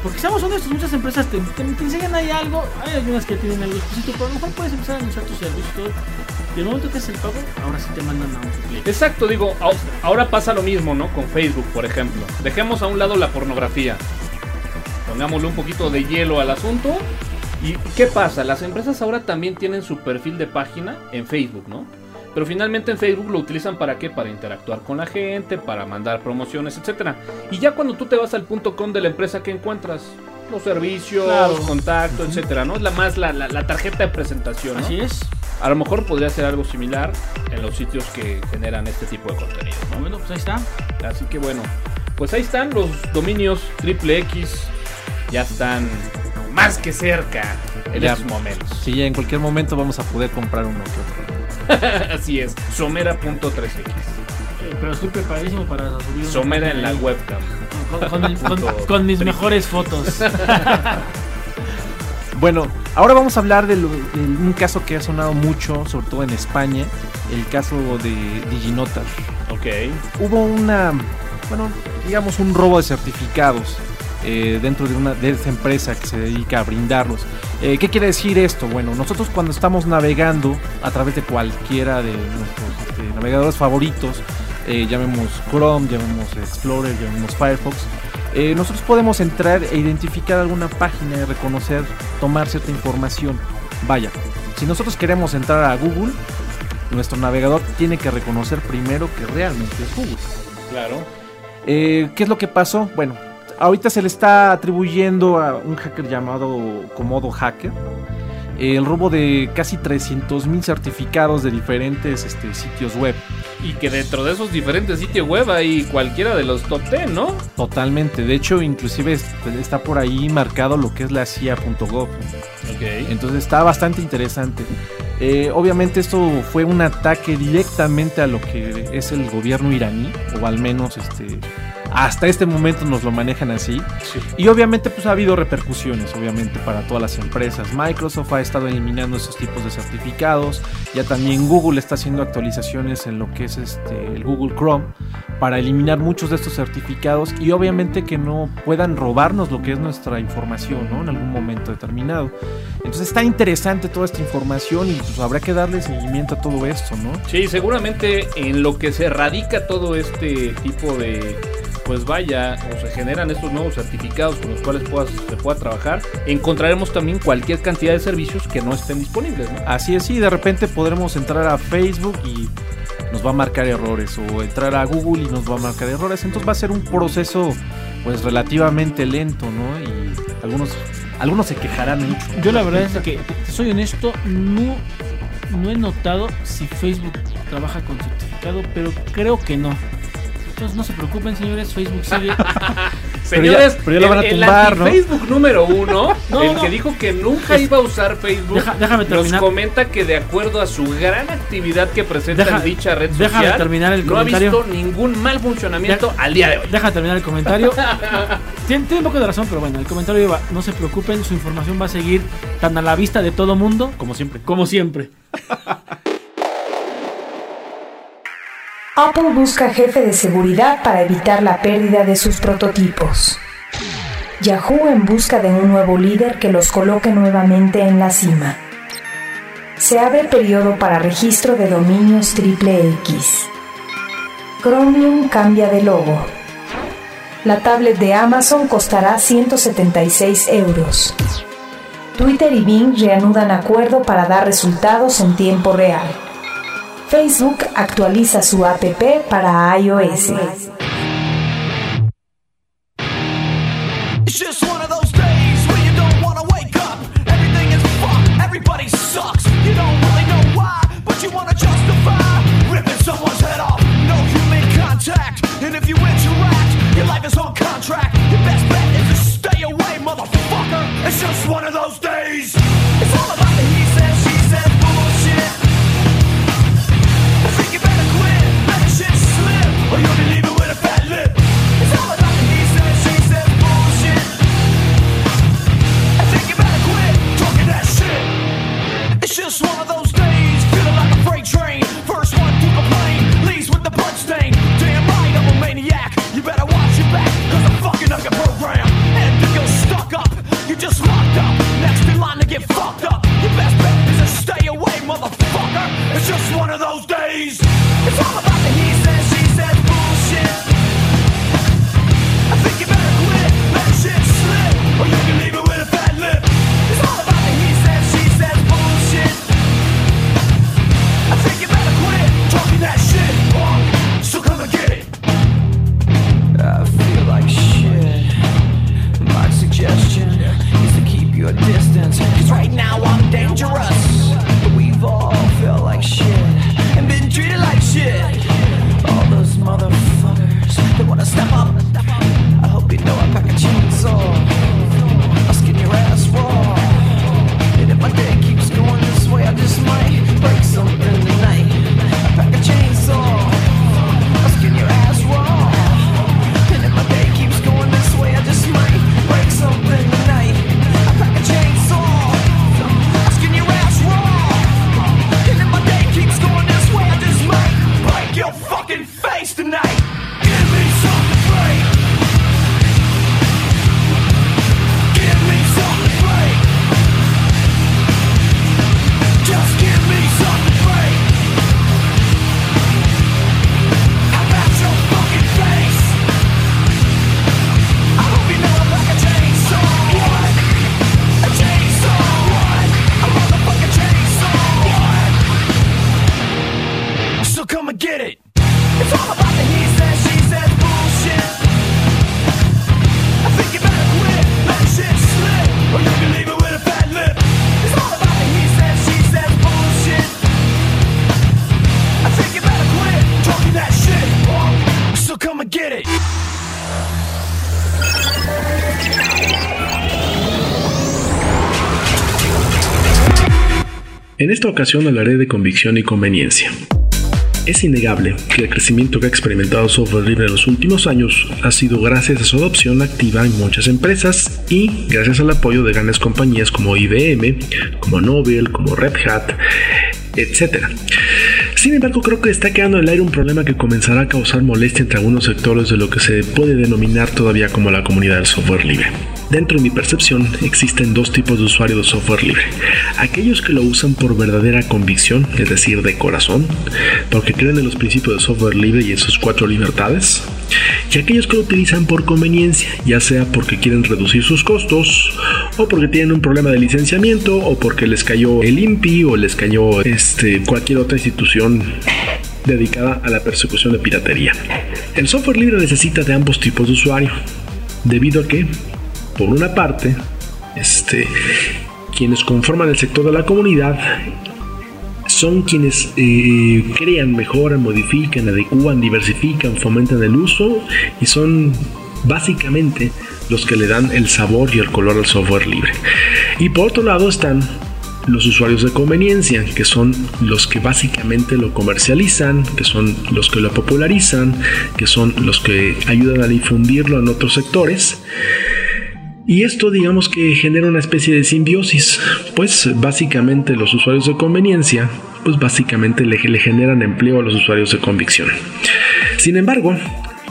porque 0.03 0.19
seamos 0.21 0.43
honestos, 0.43 0.71
muchas 0.73 0.93
empresas 0.93 1.27
te, 1.27 1.39
te, 1.39 1.65
te 1.65 1.85
enseñan 1.85 2.15
ahí 2.15 2.31
algo, 2.31 2.65
hay 2.85 2.95
algunas 2.95 3.27
que 3.27 3.37
tienen 3.37 3.63
algo 3.63 3.77
explícito, 3.77 4.13
pero 4.13 4.27
a 4.27 4.29
lo 4.29 4.35
mejor 4.35 4.51
puedes 4.51 4.73
empezar 4.73 4.97
a 4.97 4.99
anunciar 5.01 5.25
tus 5.25 5.39
servicios 5.39 5.91
y 6.57 6.61
el 6.61 6.65
momento 6.67 6.91
que 6.91 6.99
haces 6.99 7.11
el 7.11 7.21
pago, 7.21 7.35
ahora 7.65 7.79
sí 7.79 7.87
te 7.95 8.03
mandan 8.03 8.35
a 8.37 8.39
un 8.41 8.51
clic. 8.69 8.87
Exacto, 8.87 9.27
digo, 9.27 9.55
ahora 10.03 10.29
pasa 10.31 10.55
lo 10.55 10.63
mismo, 10.63 10.95
¿no? 10.95 11.09
Con 11.13 11.25
Facebook, 11.25 11.65
por 11.75 11.85
ejemplo. 11.85 12.23
Dejemos 12.43 12.81
a 12.83 12.87
un 12.87 12.99
lado 12.99 13.17
la 13.17 13.29
pornografía. 13.29 13.97
Pongámosle 15.09 15.49
un 15.49 15.55
poquito 15.55 15.91
de 15.91 16.05
hielo 16.05 16.41
al 16.41 16.51
asunto. 16.51 16.97
¿Y 17.63 17.75
qué 17.97 18.07
pasa? 18.07 18.45
Las 18.45 18.63
empresas 18.63 19.03
ahora 19.03 19.21
también 19.21 19.55
tienen 19.55 19.83
su 19.83 19.99
perfil 19.99 20.39
de 20.39 20.47
página 20.47 20.97
en 21.13 21.27
Facebook, 21.27 21.65
¿no? 21.69 21.85
Pero 22.37 22.45
finalmente 22.45 22.91
en 22.93 22.99
Facebook 22.99 23.31
lo 23.31 23.39
utilizan 23.39 23.79
para 23.79 23.99
qué? 23.99 24.11
Para 24.11 24.29
interactuar 24.29 24.81
con 24.81 24.99
la 24.99 25.07
gente, 25.07 25.57
para 25.57 25.87
mandar 25.87 26.21
promociones, 26.21 26.77
etcétera. 26.77 27.17
Y 27.51 27.59
ya 27.61 27.73
cuando 27.73 27.95
tú 27.95 28.05
te 28.05 28.17
vas 28.17 28.35
al 28.35 28.43
punto 28.43 28.77
com 28.77 28.93
de 28.93 29.01
la 29.01 29.09
empresa 29.09 29.43
que 29.43 29.53
encuentras 29.53 30.03
los 30.53 30.61
servicios, 30.63 31.25
Claro. 31.25 31.57
contacto, 31.67 32.25
etcétera, 32.25 32.67
¿no? 32.67 32.77
Es 32.77 32.83
la 32.83 32.91
más 32.91 33.17
la, 33.17 33.33
la- 33.33 33.49
la 33.49 33.67
tarjeta 33.67 33.97
de 33.97 34.09
presentación, 34.09 34.77
¿no? 34.77 34.85
Así 34.85 35.01
es. 35.01 35.19
A 35.63 35.71
lo 35.71 35.77
mejor 35.77 36.05
podría 36.05 36.29
ser 36.29 36.45
algo 36.45 36.63
similar 36.63 37.11
en 37.51 37.63
los 37.63 37.75
sitios 37.75 38.05
que 38.09 38.39
generan 38.51 38.87
este 38.87 39.07
tipo 39.07 39.33
de 39.33 39.39
contenido, 39.39 39.77
¿no? 39.93 40.01
Bueno, 40.01 40.19
pues 40.19 40.31
ahí 40.33 40.37
está. 40.37 40.61
Así 41.09 41.25
que 41.25 41.39
bueno, 41.39 41.63
pues 42.17 42.35
ahí 42.35 42.43
están 42.43 42.69
los 42.75 42.91
dominios 43.15 43.63
triple 43.79 44.19
X. 44.19 44.69
Ya 45.33 45.41
están 45.41 45.89
más 46.53 46.77
que 46.77 46.93
cerca 46.93 47.57
en 47.95 48.03
Ya. 48.03 48.13
estos 48.13 48.27
momentos. 48.27 48.69
Sí, 48.85 49.01
en 49.03 49.15
cualquier 49.15 49.41
momento 49.41 49.75
vamos 49.75 49.99
a 49.99 50.03
poder 50.03 50.29
comprar 50.33 50.67
uno 50.67 50.85
que 50.85 50.91
otro. 50.91 51.36
Así 52.15 52.41
es, 52.41 52.55
somera.3x. 52.75 53.65
Eh, 53.67 54.77
Pero 54.81 54.93
estoy 54.93 55.09
preparadísimo 55.11 55.65
para 55.65 55.91
subir 56.01 56.25
Somera 56.27 56.71
en 56.71 56.83
la 56.83 56.89
ahí. 56.89 56.97
webcam. 56.97 57.39
Con, 57.91 58.09
con 58.09 58.25
el- 58.25 58.39
con- 58.39 58.63
con 58.87 59.07
mis 59.07 59.21
mejores 59.21 59.67
fotos. 59.67 60.21
Bueno, 62.39 62.67
ahora 62.95 63.15
vamos 63.15 63.37
a 63.37 63.41
hablar 63.41 63.67
de, 63.67 63.77
lo- 63.77 63.89
de 63.89 64.21
un 64.21 64.53
caso 64.53 64.85
que 64.85 64.97
ha 64.97 65.01
sonado 65.01 65.33
mucho, 65.33 65.87
sobre 65.87 66.07
todo 66.09 66.23
en 66.23 66.31
España, 66.31 66.85
el 67.33 67.47
caso 67.49 67.77
de 68.03 68.43
Diginotar. 68.51 69.05
Ok. 69.51 69.67
Hubo 70.21 70.45
una, 70.45 70.93
bueno, 71.49 71.71
digamos 72.07 72.39
un 72.39 72.53
robo 72.53 72.77
de 72.77 72.83
certificados 72.83 73.77
eh, 74.25 74.59
dentro 74.61 74.87
de 74.87 74.95
una 74.95 75.15
de 75.15 75.31
esa 75.31 75.49
empresa 75.49 75.95
que 75.95 76.07
se 76.07 76.19
dedica 76.19 76.61
a 76.61 76.65
brindarlos. 76.65 77.21
Eh, 77.63 77.79
¿Qué 77.79 77.89
quiere 77.89 78.07
decir 78.07 78.39
esto? 78.39 78.69
Bueno, 78.69 78.95
nosotros 78.95 79.29
cuando 79.33 79.53
estamos 79.53 79.87
navegando 79.87 80.57
a 80.83 80.91
través 80.91 81.15
de 81.15 81.23
cualquiera 81.23 82.03
de 82.03 82.13
nuestros 82.13 82.89
este, 82.89 83.03
navegadores 83.15 83.57
favoritos, 83.57 84.23
eh, 84.67 84.87
llamemos 84.89 85.29
Chrome, 85.51 85.89
llamemos 85.89 86.37
Explorer, 86.37 86.95
llamemos 87.01 87.37
Firefox, 87.37 87.77
eh, 88.35 88.55
nosotros 88.55 88.83
podemos 88.83 89.21
entrar 89.21 89.65
e 89.65 89.79
identificar 89.79 90.39
alguna 90.39 90.69
página 90.69 91.17
y 91.17 91.25
reconocer, 91.25 91.85
tomar 92.21 92.49
cierta 92.49 92.71
información. 92.71 93.39
Vaya, 93.87 94.11
si 94.57 94.67
nosotros 94.67 94.97
queremos 94.97 95.33
entrar 95.33 95.65
a 95.65 95.75
Google, 95.77 96.13
nuestro 96.91 97.17
navegador 97.17 97.63
tiene 97.79 97.97
que 97.97 98.11
reconocer 98.11 98.61
primero 98.61 99.09
que 99.17 99.25
realmente 99.27 99.75
es 99.83 99.97
Google. 99.97 100.17
Claro. 100.71 100.99
Eh, 101.67 102.11
¿Qué 102.15 102.25
es 102.25 102.29
lo 102.29 102.37
que 102.37 102.47
pasó? 102.47 102.91
Bueno, 102.95 103.17
ahorita 103.59 103.91
se 103.91 104.03
le 104.03 104.09
está 104.09 104.53
atribuyendo 104.53 105.39
a 105.39 105.57
un 105.57 105.77
hacker 105.77 106.09
llamado 106.09 106.85
Komodo 106.95 107.31
Hacker 107.31 107.73
el 108.59 108.85
robo 108.85 109.11
de 109.11 109.51
casi 109.55 109.77
300 109.77 110.47
mil 110.47 110.63
certificados 110.63 111.43
de 111.43 111.51
diferentes 111.51 112.25
este, 112.25 112.55
sitios 112.55 112.97
web. 112.97 113.15
Y 113.63 113.73
que 113.75 113.91
dentro 113.91 114.25
de 114.25 114.33
esos 114.33 114.53
diferentes 114.53 115.01
sitios 115.01 115.27
web 115.27 115.51
hay 115.51 115.85
cualquiera 115.85 116.37
de 116.37 116.45
los 116.45 116.63
top 116.63 116.83
10, 116.91 117.11
¿no? 117.11 117.35
Totalmente. 117.57 118.23
De 118.23 118.35
hecho, 118.35 118.63
inclusive 118.63 119.19
está 119.59 119.79
por 119.83 119.99
ahí 119.99 120.29
marcado 120.29 120.77
lo 120.77 120.95
que 120.95 121.05
es 121.05 121.11
la 121.11 121.27
CIA.gov. 121.27 122.09
Ok. 122.09 122.83
Entonces 123.09 123.39
está 123.39 123.63
bastante 123.63 124.01
interesante. 124.01 124.65
Eh, 125.19 125.51
obviamente 125.53 126.01
esto 126.01 126.43
fue 126.53 126.65
un 126.65 126.83
ataque 126.83 127.37
directamente 127.37 128.21
a 128.21 128.27
lo 128.27 128.41
que 128.41 128.91
es 128.93 129.13
el 129.13 129.29
gobierno 129.31 129.73
iraní, 129.73 130.13
o 130.41 130.47
al 130.47 130.59
menos 130.59 130.99
este, 130.99 131.39
hasta 131.93 132.27
este 132.27 132.47
momento 132.47 132.85
nos 132.85 133.05
lo 133.05 133.11
manejan 133.11 133.51
así. 133.51 133.81
Sí. 134.03 134.21
Y 134.37 134.49
obviamente 134.49 134.91
pues 134.91 135.07
ha 135.07 135.13
habido 135.13 135.37
repercusiones, 135.37 136.15
obviamente 136.15 136.59
para 136.61 136.87
todas 136.87 137.03
las 137.03 137.19
empresas. 137.19 137.73
Microsoft 137.75 138.33
ha 138.33 138.41
estado 138.41 138.69
eliminando 138.69 139.17
esos 139.17 139.37
tipos 139.37 139.65
de 139.65 139.71
certificados. 139.71 140.63
Ya 140.95 141.05
también 141.05 141.49
Google 141.49 141.79
está 141.79 141.95
haciendo 141.95 142.23
actualizaciones 142.23 143.07
en 143.07 143.19
lo 143.19 143.33
que 143.33 143.45
es 143.45 143.57
este, 143.59 144.07
el 144.15 144.25
Google 144.25 144.55
Chrome 144.57 144.85
para 145.41 145.59
eliminar 145.59 145.99
muchos 145.99 146.31
de 146.31 146.37
estos 146.37 146.55
certificados 146.55 147.35
y 147.41 147.51
obviamente 147.51 148.05
que 148.05 148.19
no 148.19 148.49
puedan 148.65 148.97
robarnos 148.97 149.51
lo 149.51 149.63
que 149.63 149.73
es 149.73 149.79
nuestra 149.79 150.19
información, 150.21 150.89
¿no? 150.91 151.03
En 151.03 151.11
algún 151.11 151.31
momento 151.31 151.71
determinado. 151.71 152.31
Entonces 152.77 153.09
está 153.09 153.23
interesante 153.23 153.89
toda 153.89 154.07
esta 154.07 154.21
información 154.21 154.89
y 154.89 154.95
pues 154.95 155.19
habrá 155.19 155.41
que 155.41 155.53
darle 155.53 155.83
seguimiento 155.83 156.35
a 156.35 156.41
todo 156.41 156.67
esto, 156.67 156.97
¿no? 156.97 157.13
Sí, 157.29 157.49
seguramente 157.49 158.29
en 158.37 158.63
lo 158.63 158.79
que 158.79 158.93
se 158.93 159.09
radica 159.11 159.67
todo 159.67 159.97
este 159.97 160.55
tipo 160.63 160.95
de, 160.95 161.37
pues 161.87 162.05
vaya, 162.05 162.57
o 162.77 162.81
se 162.81 162.89
generan 162.93 163.31
estos 163.31 163.53
nuevos 163.53 163.75
certificados 163.77 164.37
con 164.37 164.51
los 164.51 164.61
cuales 164.61 164.89
puedas- 164.89 165.11
se 165.11 165.37
pueda 165.37 165.59
trabajar, 165.59 166.03
encontraremos 166.27 166.93
también 166.93 167.19
cualquier 167.21 167.61
cantidad 167.63 167.93
de 167.93 168.01
servicios 168.01 168.47
que 168.49 168.61
no 168.61 168.75
estén 168.75 168.99
disponibles, 168.99 169.51
¿no? 169.53 169.59
Así 169.67 169.95
es, 169.95 170.03
sí, 170.05 170.19
de 170.19 170.29
repente 170.29 170.67
podremos 170.69 171.15
entrar 171.17 171.47
a 171.47 171.57
Facebook 171.59 172.19
y 172.25 172.49
nos 173.13 173.25
va 173.25 173.31
a 173.31 173.35
marcar 173.35 173.67
errores 173.67 174.19
o 174.19 174.43
entrar 174.43 174.75
a 174.75 174.85
Google 174.85 175.23
y 175.23 175.27
nos 175.29 175.49
va 175.51 175.55
a 175.55 175.59
marcar 175.59 175.89
errores. 175.89 176.25
Entonces 176.25 176.47
va 176.49 176.53
a 176.53 176.57
ser 176.57 176.73
un 176.73 176.81
proceso 176.83 177.55
pues 178.03 178.23
relativamente 178.23 179.07
lento, 179.07 179.47
¿no? 179.47 179.81
Y 179.81 180.13
algunos 180.43 180.71
algunos 181.21 181.47
se 181.47 181.55
quejarán 181.55 182.07
mucho. 182.09 182.27
Yo 182.43 182.53
la 182.53 182.63
verdad 182.63 182.83
es 182.83 182.93
que, 182.99 183.19
soy 183.51 183.71
honesto, 183.71 184.13
no, 184.27 184.75
no 185.57 185.71
he 185.71 185.77
notado 185.77 186.27
si 186.45 186.67
Facebook 186.67 187.15
trabaja 187.49 187.81
con 187.83 187.97
certificado, 187.99 188.63
pero 188.75 188.93
creo 189.13 189.39
que 189.39 189.57
no. 189.57 189.71
Entonces 190.57 190.75
no 190.75 190.85
se 190.85 190.95
preocupen, 190.95 191.37
señores, 191.37 191.75
Facebook 191.75 192.03
sigue. 192.03 192.33
Pero 193.29 193.43
ya- 193.45 193.59
Señores, 193.59 193.77
pero 193.85 193.97
ya 193.97 194.01
lo 194.01 194.09
van 194.09 194.19
a 194.19 194.21
el- 194.23 194.27
el 194.27 194.41
tumbar, 194.41 194.77
¿no? 194.77 194.85
Facebook 194.87 195.29
número 195.29 195.65
uno, 195.67 196.15
No, 196.31 196.43
el 196.45 196.55
no. 196.55 196.61
que 196.63 196.71
dijo 196.71 196.95
que 196.99 197.13
nunca 197.13 197.59
iba 197.59 197.77
a 197.77 197.81
usar 197.81 198.17
Facebook, 198.17 198.55
Deja- 198.55 198.75
déjame 198.79 199.03
nos 199.03 199.09
terminar. 199.09 199.41
comenta 199.41 199.85
que 199.87 200.05
de 200.05 200.17
acuerdo 200.17 200.61
a 200.63 200.67
su 200.69 200.85
gran 200.99 201.29
actividad 201.29 201.91
que 201.91 202.05
presenta 202.05 202.45
Deja- 202.45 202.57
en 202.59 202.63
dicha 202.65 202.95
red 202.95 203.11
déjame 203.11 203.45
social, 203.47 203.59
terminar 203.59 203.93
el 203.95 204.07
no 204.07 204.17
ha 204.17 204.23
visto 204.23 204.65
ningún 204.71 205.21
mal 205.21 205.41
funcionamiento 205.41 206.15
al 206.17 206.33
día 206.35 206.49
de 206.51 206.59
hoy. 206.59 206.67
Deja 206.71 206.91
terminar 206.93 207.17
el 207.17 207.23
comentario. 207.25 207.73
Tiene, 208.69 208.85
tiene 208.87 208.99
un 208.99 209.05
poco 209.05 209.19
de 209.21 209.27
razón, 209.27 209.47
pero 209.49 209.61
bueno, 209.61 209.79
el 209.81 209.87
comentario 209.87 210.23
iba, 210.23 210.41
no 210.53 210.63
se 210.63 210.73
preocupen, 210.73 211.23
su 211.25 211.35
información 211.35 211.79
va 211.83 211.87
a 211.87 211.89
seguir 211.89 212.23
tan 212.61 212.79
a 212.79 212.83
la 212.83 212.95
vista 212.97 213.23
de 213.23 213.31
todo 213.33 213.57
mundo 213.57 213.93
Como 213.99 214.15
siempre. 214.15 214.41
como 214.45 214.67
siempre. 214.67 215.11
Apple 218.99 219.35
busca 219.35 219.75
jefe 219.75 220.01
de 220.01 220.15
seguridad 220.15 220.83
para 220.83 221.03
evitar 221.03 221.43
la 221.43 221.61
pérdida 221.61 222.03
de 222.07 222.17
sus 222.17 222.41
prototipos. 222.41 223.39
Yahoo 224.41 224.89
en 224.89 225.05
busca 225.05 225.39
de 225.39 225.51
un 225.51 225.71
nuevo 225.71 225.99
líder 225.99 226.39
que 226.39 226.51
los 226.51 226.73
coloque 226.73 227.11
nuevamente 227.11 227.83
en 227.83 227.99
la 227.99 228.09
cima. 228.09 228.57
Se 229.77 229.99
abre 229.99 230.25
periodo 230.25 230.79
para 230.79 230.99
registro 230.99 231.57
de 231.57 231.69
dominios 231.69 232.33
triple 232.33 232.89
X. 233.05 233.45
Chromium 234.63 235.29
cambia 235.29 235.69
de 235.69 235.83
logo. 235.83 236.25
La 237.45 237.59
tablet 237.59 237.99
de 237.99 238.15
Amazon 238.15 238.67
costará 238.67 239.19
176 239.19 240.49
euros. 240.49 241.15
Twitter 242.17 242.51
y 242.51 242.65
Bing 242.65 242.97
reanudan 242.99 243.51
acuerdo 243.51 244.01
para 244.01 244.25
dar 244.25 244.47
resultados 244.47 245.21
en 245.21 245.37
tiempo 245.37 245.75
real. 245.75 246.26
Facebook 247.09 247.59
actualiza 247.75 248.43
su 248.43 248.65
app 248.65 248.83
para 249.31 249.79
iOS. 249.79 250.31
It's 254.27 254.39
just 254.39 254.63
one 254.63 254.83
of 254.83 254.91
those 254.91 255.13
days 255.13 255.67
where 255.69 255.85
you 255.85 255.97
you 298.09 298.31
program. 298.31 298.87
And 298.87 299.45
if 299.45 299.55
you're 299.55 299.75
stuck 299.85 300.13
up, 300.15 300.31
you 300.69 300.77
just 300.77 301.01
locked 301.05 301.39
up. 301.39 301.55
Next 301.81 302.09
in 302.09 302.21
line 302.21 302.39
to 302.39 302.47
get 302.47 302.63
fucked 302.63 303.05
up. 303.05 303.25
Your 303.43 303.51
best 303.59 303.77
bet 303.79 304.09
is 304.11 304.19
to 304.21 304.27
stay 304.27 304.67
away, 304.69 304.97
motherfucker. 305.11 306.17
It's 306.17 306.29
just 306.29 306.57
one 306.57 306.71
of 306.71 306.81
those 306.81 307.07
days. 307.07 307.61
It's 307.61 308.19
all 308.19 308.39
about 308.39 308.61
the 308.63 308.71
heat. 308.71 309.06
Suggestion 329.77 330.31
is 330.31 330.95
to 330.97 331.05
keep 331.05 331.35
your 331.35 331.53
distance. 331.53 332.19
Cause 332.19 332.51
right 332.51 332.73
now 332.73 332.99
I'm 333.03 333.31
dangerous. 333.31 333.96
Esta 424.57 424.69
ocasión 424.69 425.07
hablaré 425.07 425.37
de 425.37 425.47
convicción 425.47 425.99
y 425.99 426.03
conveniencia. 426.03 426.73
Es 427.67 427.85
innegable 427.85 428.37
que 428.49 428.63
el 428.63 428.71
crecimiento 428.71 429.21
que 429.21 429.27
ha 429.27 429.29
experimentado 429.29 429.87
software 429.87 430.27
libre 430.27 430.47
en 430.47 430.53
los 430.53 430.67
últimos 430.67 431.07
años 431.07 431.47
ha 431.63 431.71
sido 431.71 432.01
gracias 432.01 432.41
a 432.41 432.45
su 432.45 432.57
adopción 432.57 433.03
activa 433.03 433.45
en 433.45 433.53
muchas 433.59 433.87
empresas 433.87 434.63
y 434.71 435.09
gracias 435.11 435.41
al 435.41 435.51
apoyo 435.51 435.83
de 435.83 435.93
grandes 435.93 436.19
compañías 436.19 436.71
como 436.71 436.97
IBM, 436.97 437.59
como 438.01 438.23
Nobel, 438.23 438.73
como 438.73 438.97
Red 438.97 439.17
Hat, 439.29 439.53
etc. 440.37 440.87
Sin 441.75 441.93
embargo, 441.93 442.23
creo 442.23 442.41
que 442.41 442.49
está 442.49 442.73
quedando 442.73 442.97
en 442.97 443.05
el 443.05 443.11
aire 443.11 443.21
un 443.21 443.31
problema 443.31 443.63
que 443.63 443.77
comenzará 443.77 444.23
a 444.23 444.29
causar 444.29 444.63
molestia 444.63 445.03
entre 445.03 445.19
algunos 445.19 445.45
sectores 445.45 445.91
de 445.91 445.99
lo 445.99 446.09
que 446.09 446.21
se 446.21 446.43
puede 446.43 446.77
denominar 446.77 447.29
todavía 447.29 447.69
como 447.69 447.91
la 447.91 448.03
comunidad 448.03 448.37
del 448.37 448.47
software 448.47 448.87
libre. 448.87 449.11
Dentro 449.51 449.79
de 449.79 449.85
mi 449.85 449.91
percepción 449.91 450.49
existen 450.63 451.15
dos 451.15 451.31
tipos 451.31 451.59
de 451.59 451.67
usuarios 451.67 451.99
de 451.99 452.05
software 452.05 452.43
libre. 452.43 452.63
Aquellos 453.19 453.63
que 453.63 453.73
lo 453.73 453.83
usan 453.83 454.15
por 454.15 454.37
verdadera 454.37 454.83
convicción, 454.89 455.47
es 455.57 455.69
decir, 455.69 456.03
de 456.03 456.19
corazón, 456.19 456.67
porque 457.31 457.53
creen 457.53 457.79
en 457.79 457.85
los 457.85 457.95
principios 457.95 458.37
de 458.37 458.43
software 458.43 458.75
libre 458.75 459.05
y 459.05 459.13
en 459.13 459.19
sus 459.19 459.39
cuatro 459.39 459.69
libertades. 459.69 460.43
Y 461.15 461.19
aquellos 461.19 461.47
que 461.47 461.57
lo 461.57 461.63
utilizan 461.63 462.07
por 462.07 462.25
conveniencia, 462.25 462.89
ya 463.05 463.21
sea 463.21 463.45
porque 463.45 463.79
quieren 463.79 464.03
reducir 464.03 464.43
sus 464.43 464.65
costos, 464.65 465.33
o 465.77 465.87
porque 465.89 466.09
tienen 466.09 466.33
un 466.33 466.41
problema 466.41 466.71
de 466.71 466.81
licenciamiento, 466.81 467.57
o 467.57 467.79
porque 467.79 468.09
les 468.09 468.25
cayó 468.25 468.65
el 468.65 468.81
INPI, 468.81 469.25
o 469.25 469.37
les 469.37 469.55
cayó 469.55 470.03
este, 470.03 470.63
cualquier 470.63 470.99
otra 470.99 471.17
institución 471.17 471.85
dedicada 472.65 473.21
a 473.23 473.31
la 473.31 473.45
persecución 473.45 473.93
de 473.93 474.01
piratería. 474.01 474.53
El 475.15 475.29
software 475.29 475.57
libre 475.57 475.79
necesita 475.79 476.23
de 476.23 476.35
ambos 476.35 476.59
tipos 476.59 476.89
de 476.89 476.95
usuario, 476.95 477.31
debido 478.03 478.41
a 478.43 478.49
que, 478.49 478.67
por 479.37 479.49
una 479.49 479.75
parte, 479.75 480.17
este, 480.77 481.27
quienes 482.17 482.45
conforman 482.45 482.89
el 482.89 482.97
sector 482.97 483.25
de 483.25 483.33
la 483.33 483.45
comunidad 483.45 483.99
son 485.27 485.63
quienes 485.63 486.13
eh, 486.17 486.85
crean, 486.97 487.35
mejoran, 487.35 487.83
modifican, 487.83 488.49
adecúan, 488.49 489.01
diversifican, 489.01 489.77
fomentan 489.77 490.23
el 490.23 490.37
uso 490.37 490.79
y 491.21 491.27
son 491.27 491.73
básicamente 492.25 493.13
los 493.49 493.67
que 493.67 493.77
le 493.77 493.87
dan 493.87 494.11
el 494.13 494.29
sabor 494.29 494.75
y 494.75 494.79
el 494.79 494.91
color 494.91 495.17
al 495.17 495.27
software 495.27 495.67
libre. 495.67 495.93
Y 496.59 496.69
por 496.71 496.89
otro 496.89 497.03
lado 497.03 497.29
están 497.29 497.61
los 498.27 498.45
usuarios 498.47 498.83
de 498.83 498.91
conveniencia, 498.91 499.65
que 499.65 499.85
son 499.85 500.15
los 500.41 500.67
que 500.67 500.81
básicamente 500.81 501.57
lo 501.57 501.73
comercializan, 501.73 502.65
que 502.77 502.85
son 502.85 503.15
los 503.31 503.51
que 503.51 503.61
lo 503.61 503.71
popularizan, 503.73 504.61
que 504.97 505.07
son 505.07 505.35
los 505.45 505.61
que 505.61 505.97
ayudan 506.07 506.43
a 506.43 506.49
difundirlo 506.49 507.21
en 507.21 507.29
otros 507.29 507.55
sectores. 507.55 508.19
Y 509.47 509.63
esto 509.63 509.91
digamos 509.91 510.29
que 510.29 510.55
genera 510.57 510.89
una 510.89 510.99
especie 510.99 511.35
de 511.35 511.45
simbiosis, 511.45 512.21
pues 512.57 512.91
básicamente 512.97 513.77
los 513.77 513.95
usuarios 513.95 514.27
de 514.27 514.37
conveniencia, 514.37 515.09
pues 515.45 515.57
básicamente 515.59 516.25
le, 516.27 516.37
le, 516.37 516.59
generan 516.59 517.03
empleo 517.03 517.39
a 517.39 517.43
los 517.43 517.55
usuarios 517.55 517.93
de 517.93 517.99
convicción. 517.99 518.49
Sin 519.39 519.57
embargo, 519.57 519.97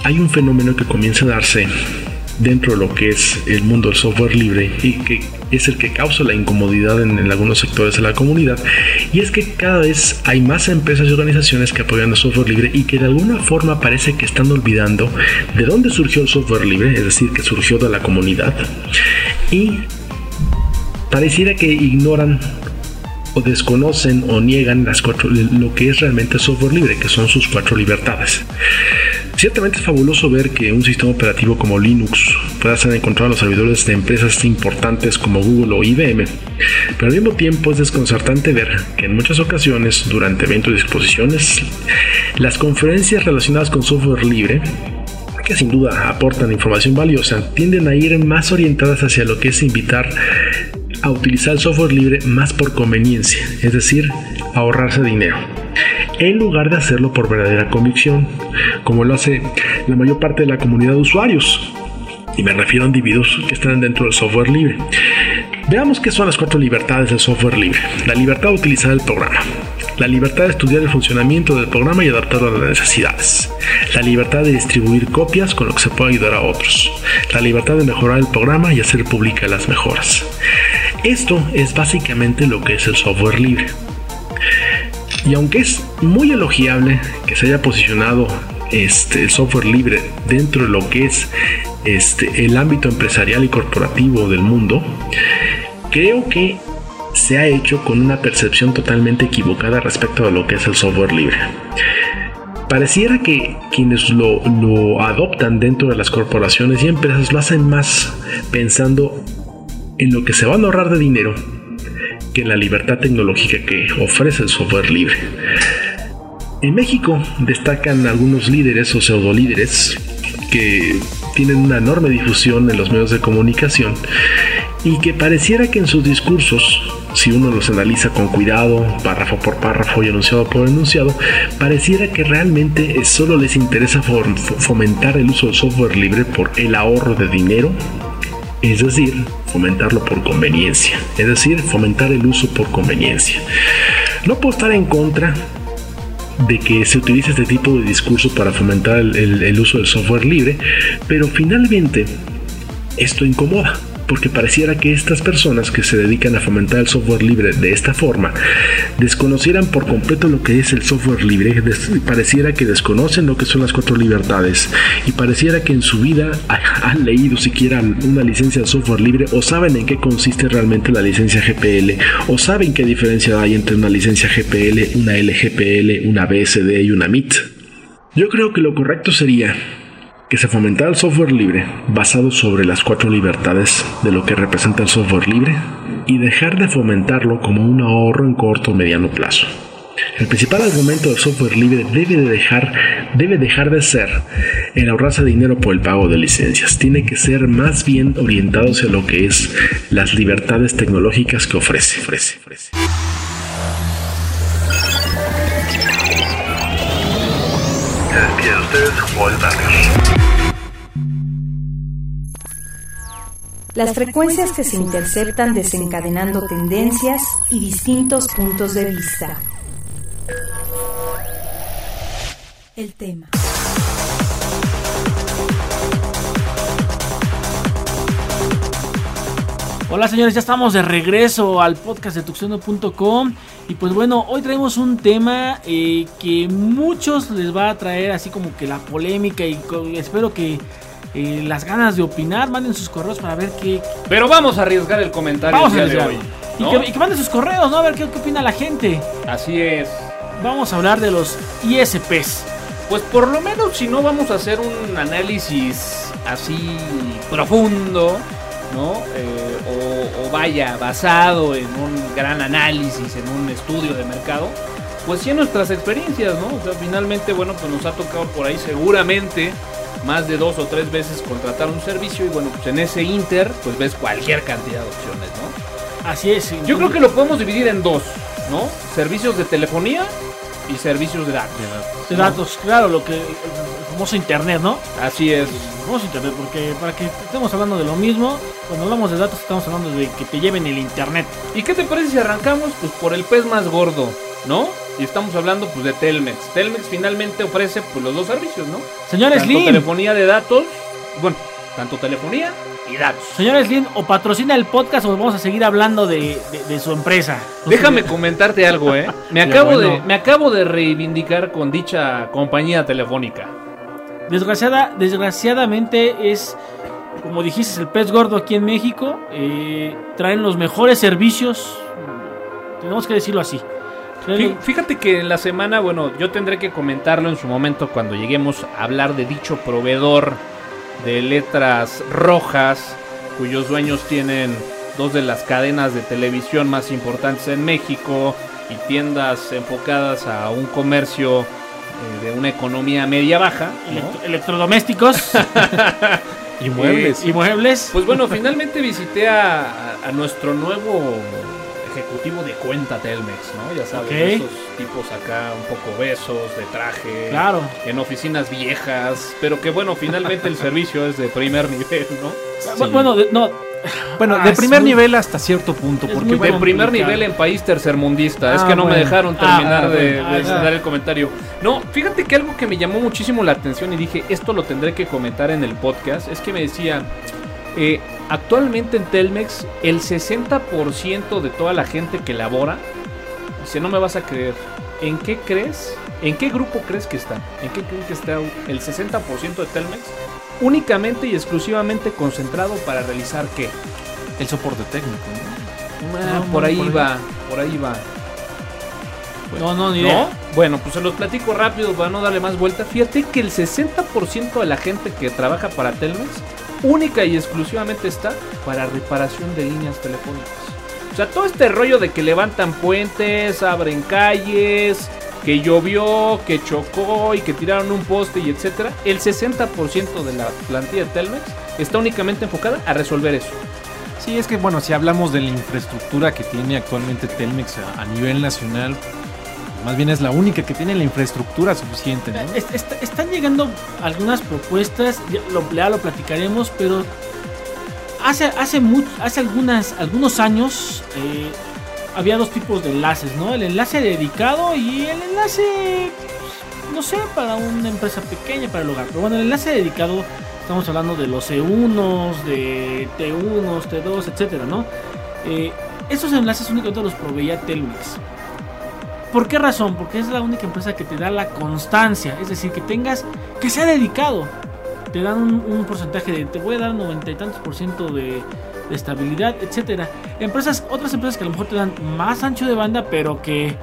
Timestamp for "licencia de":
168.24-168.68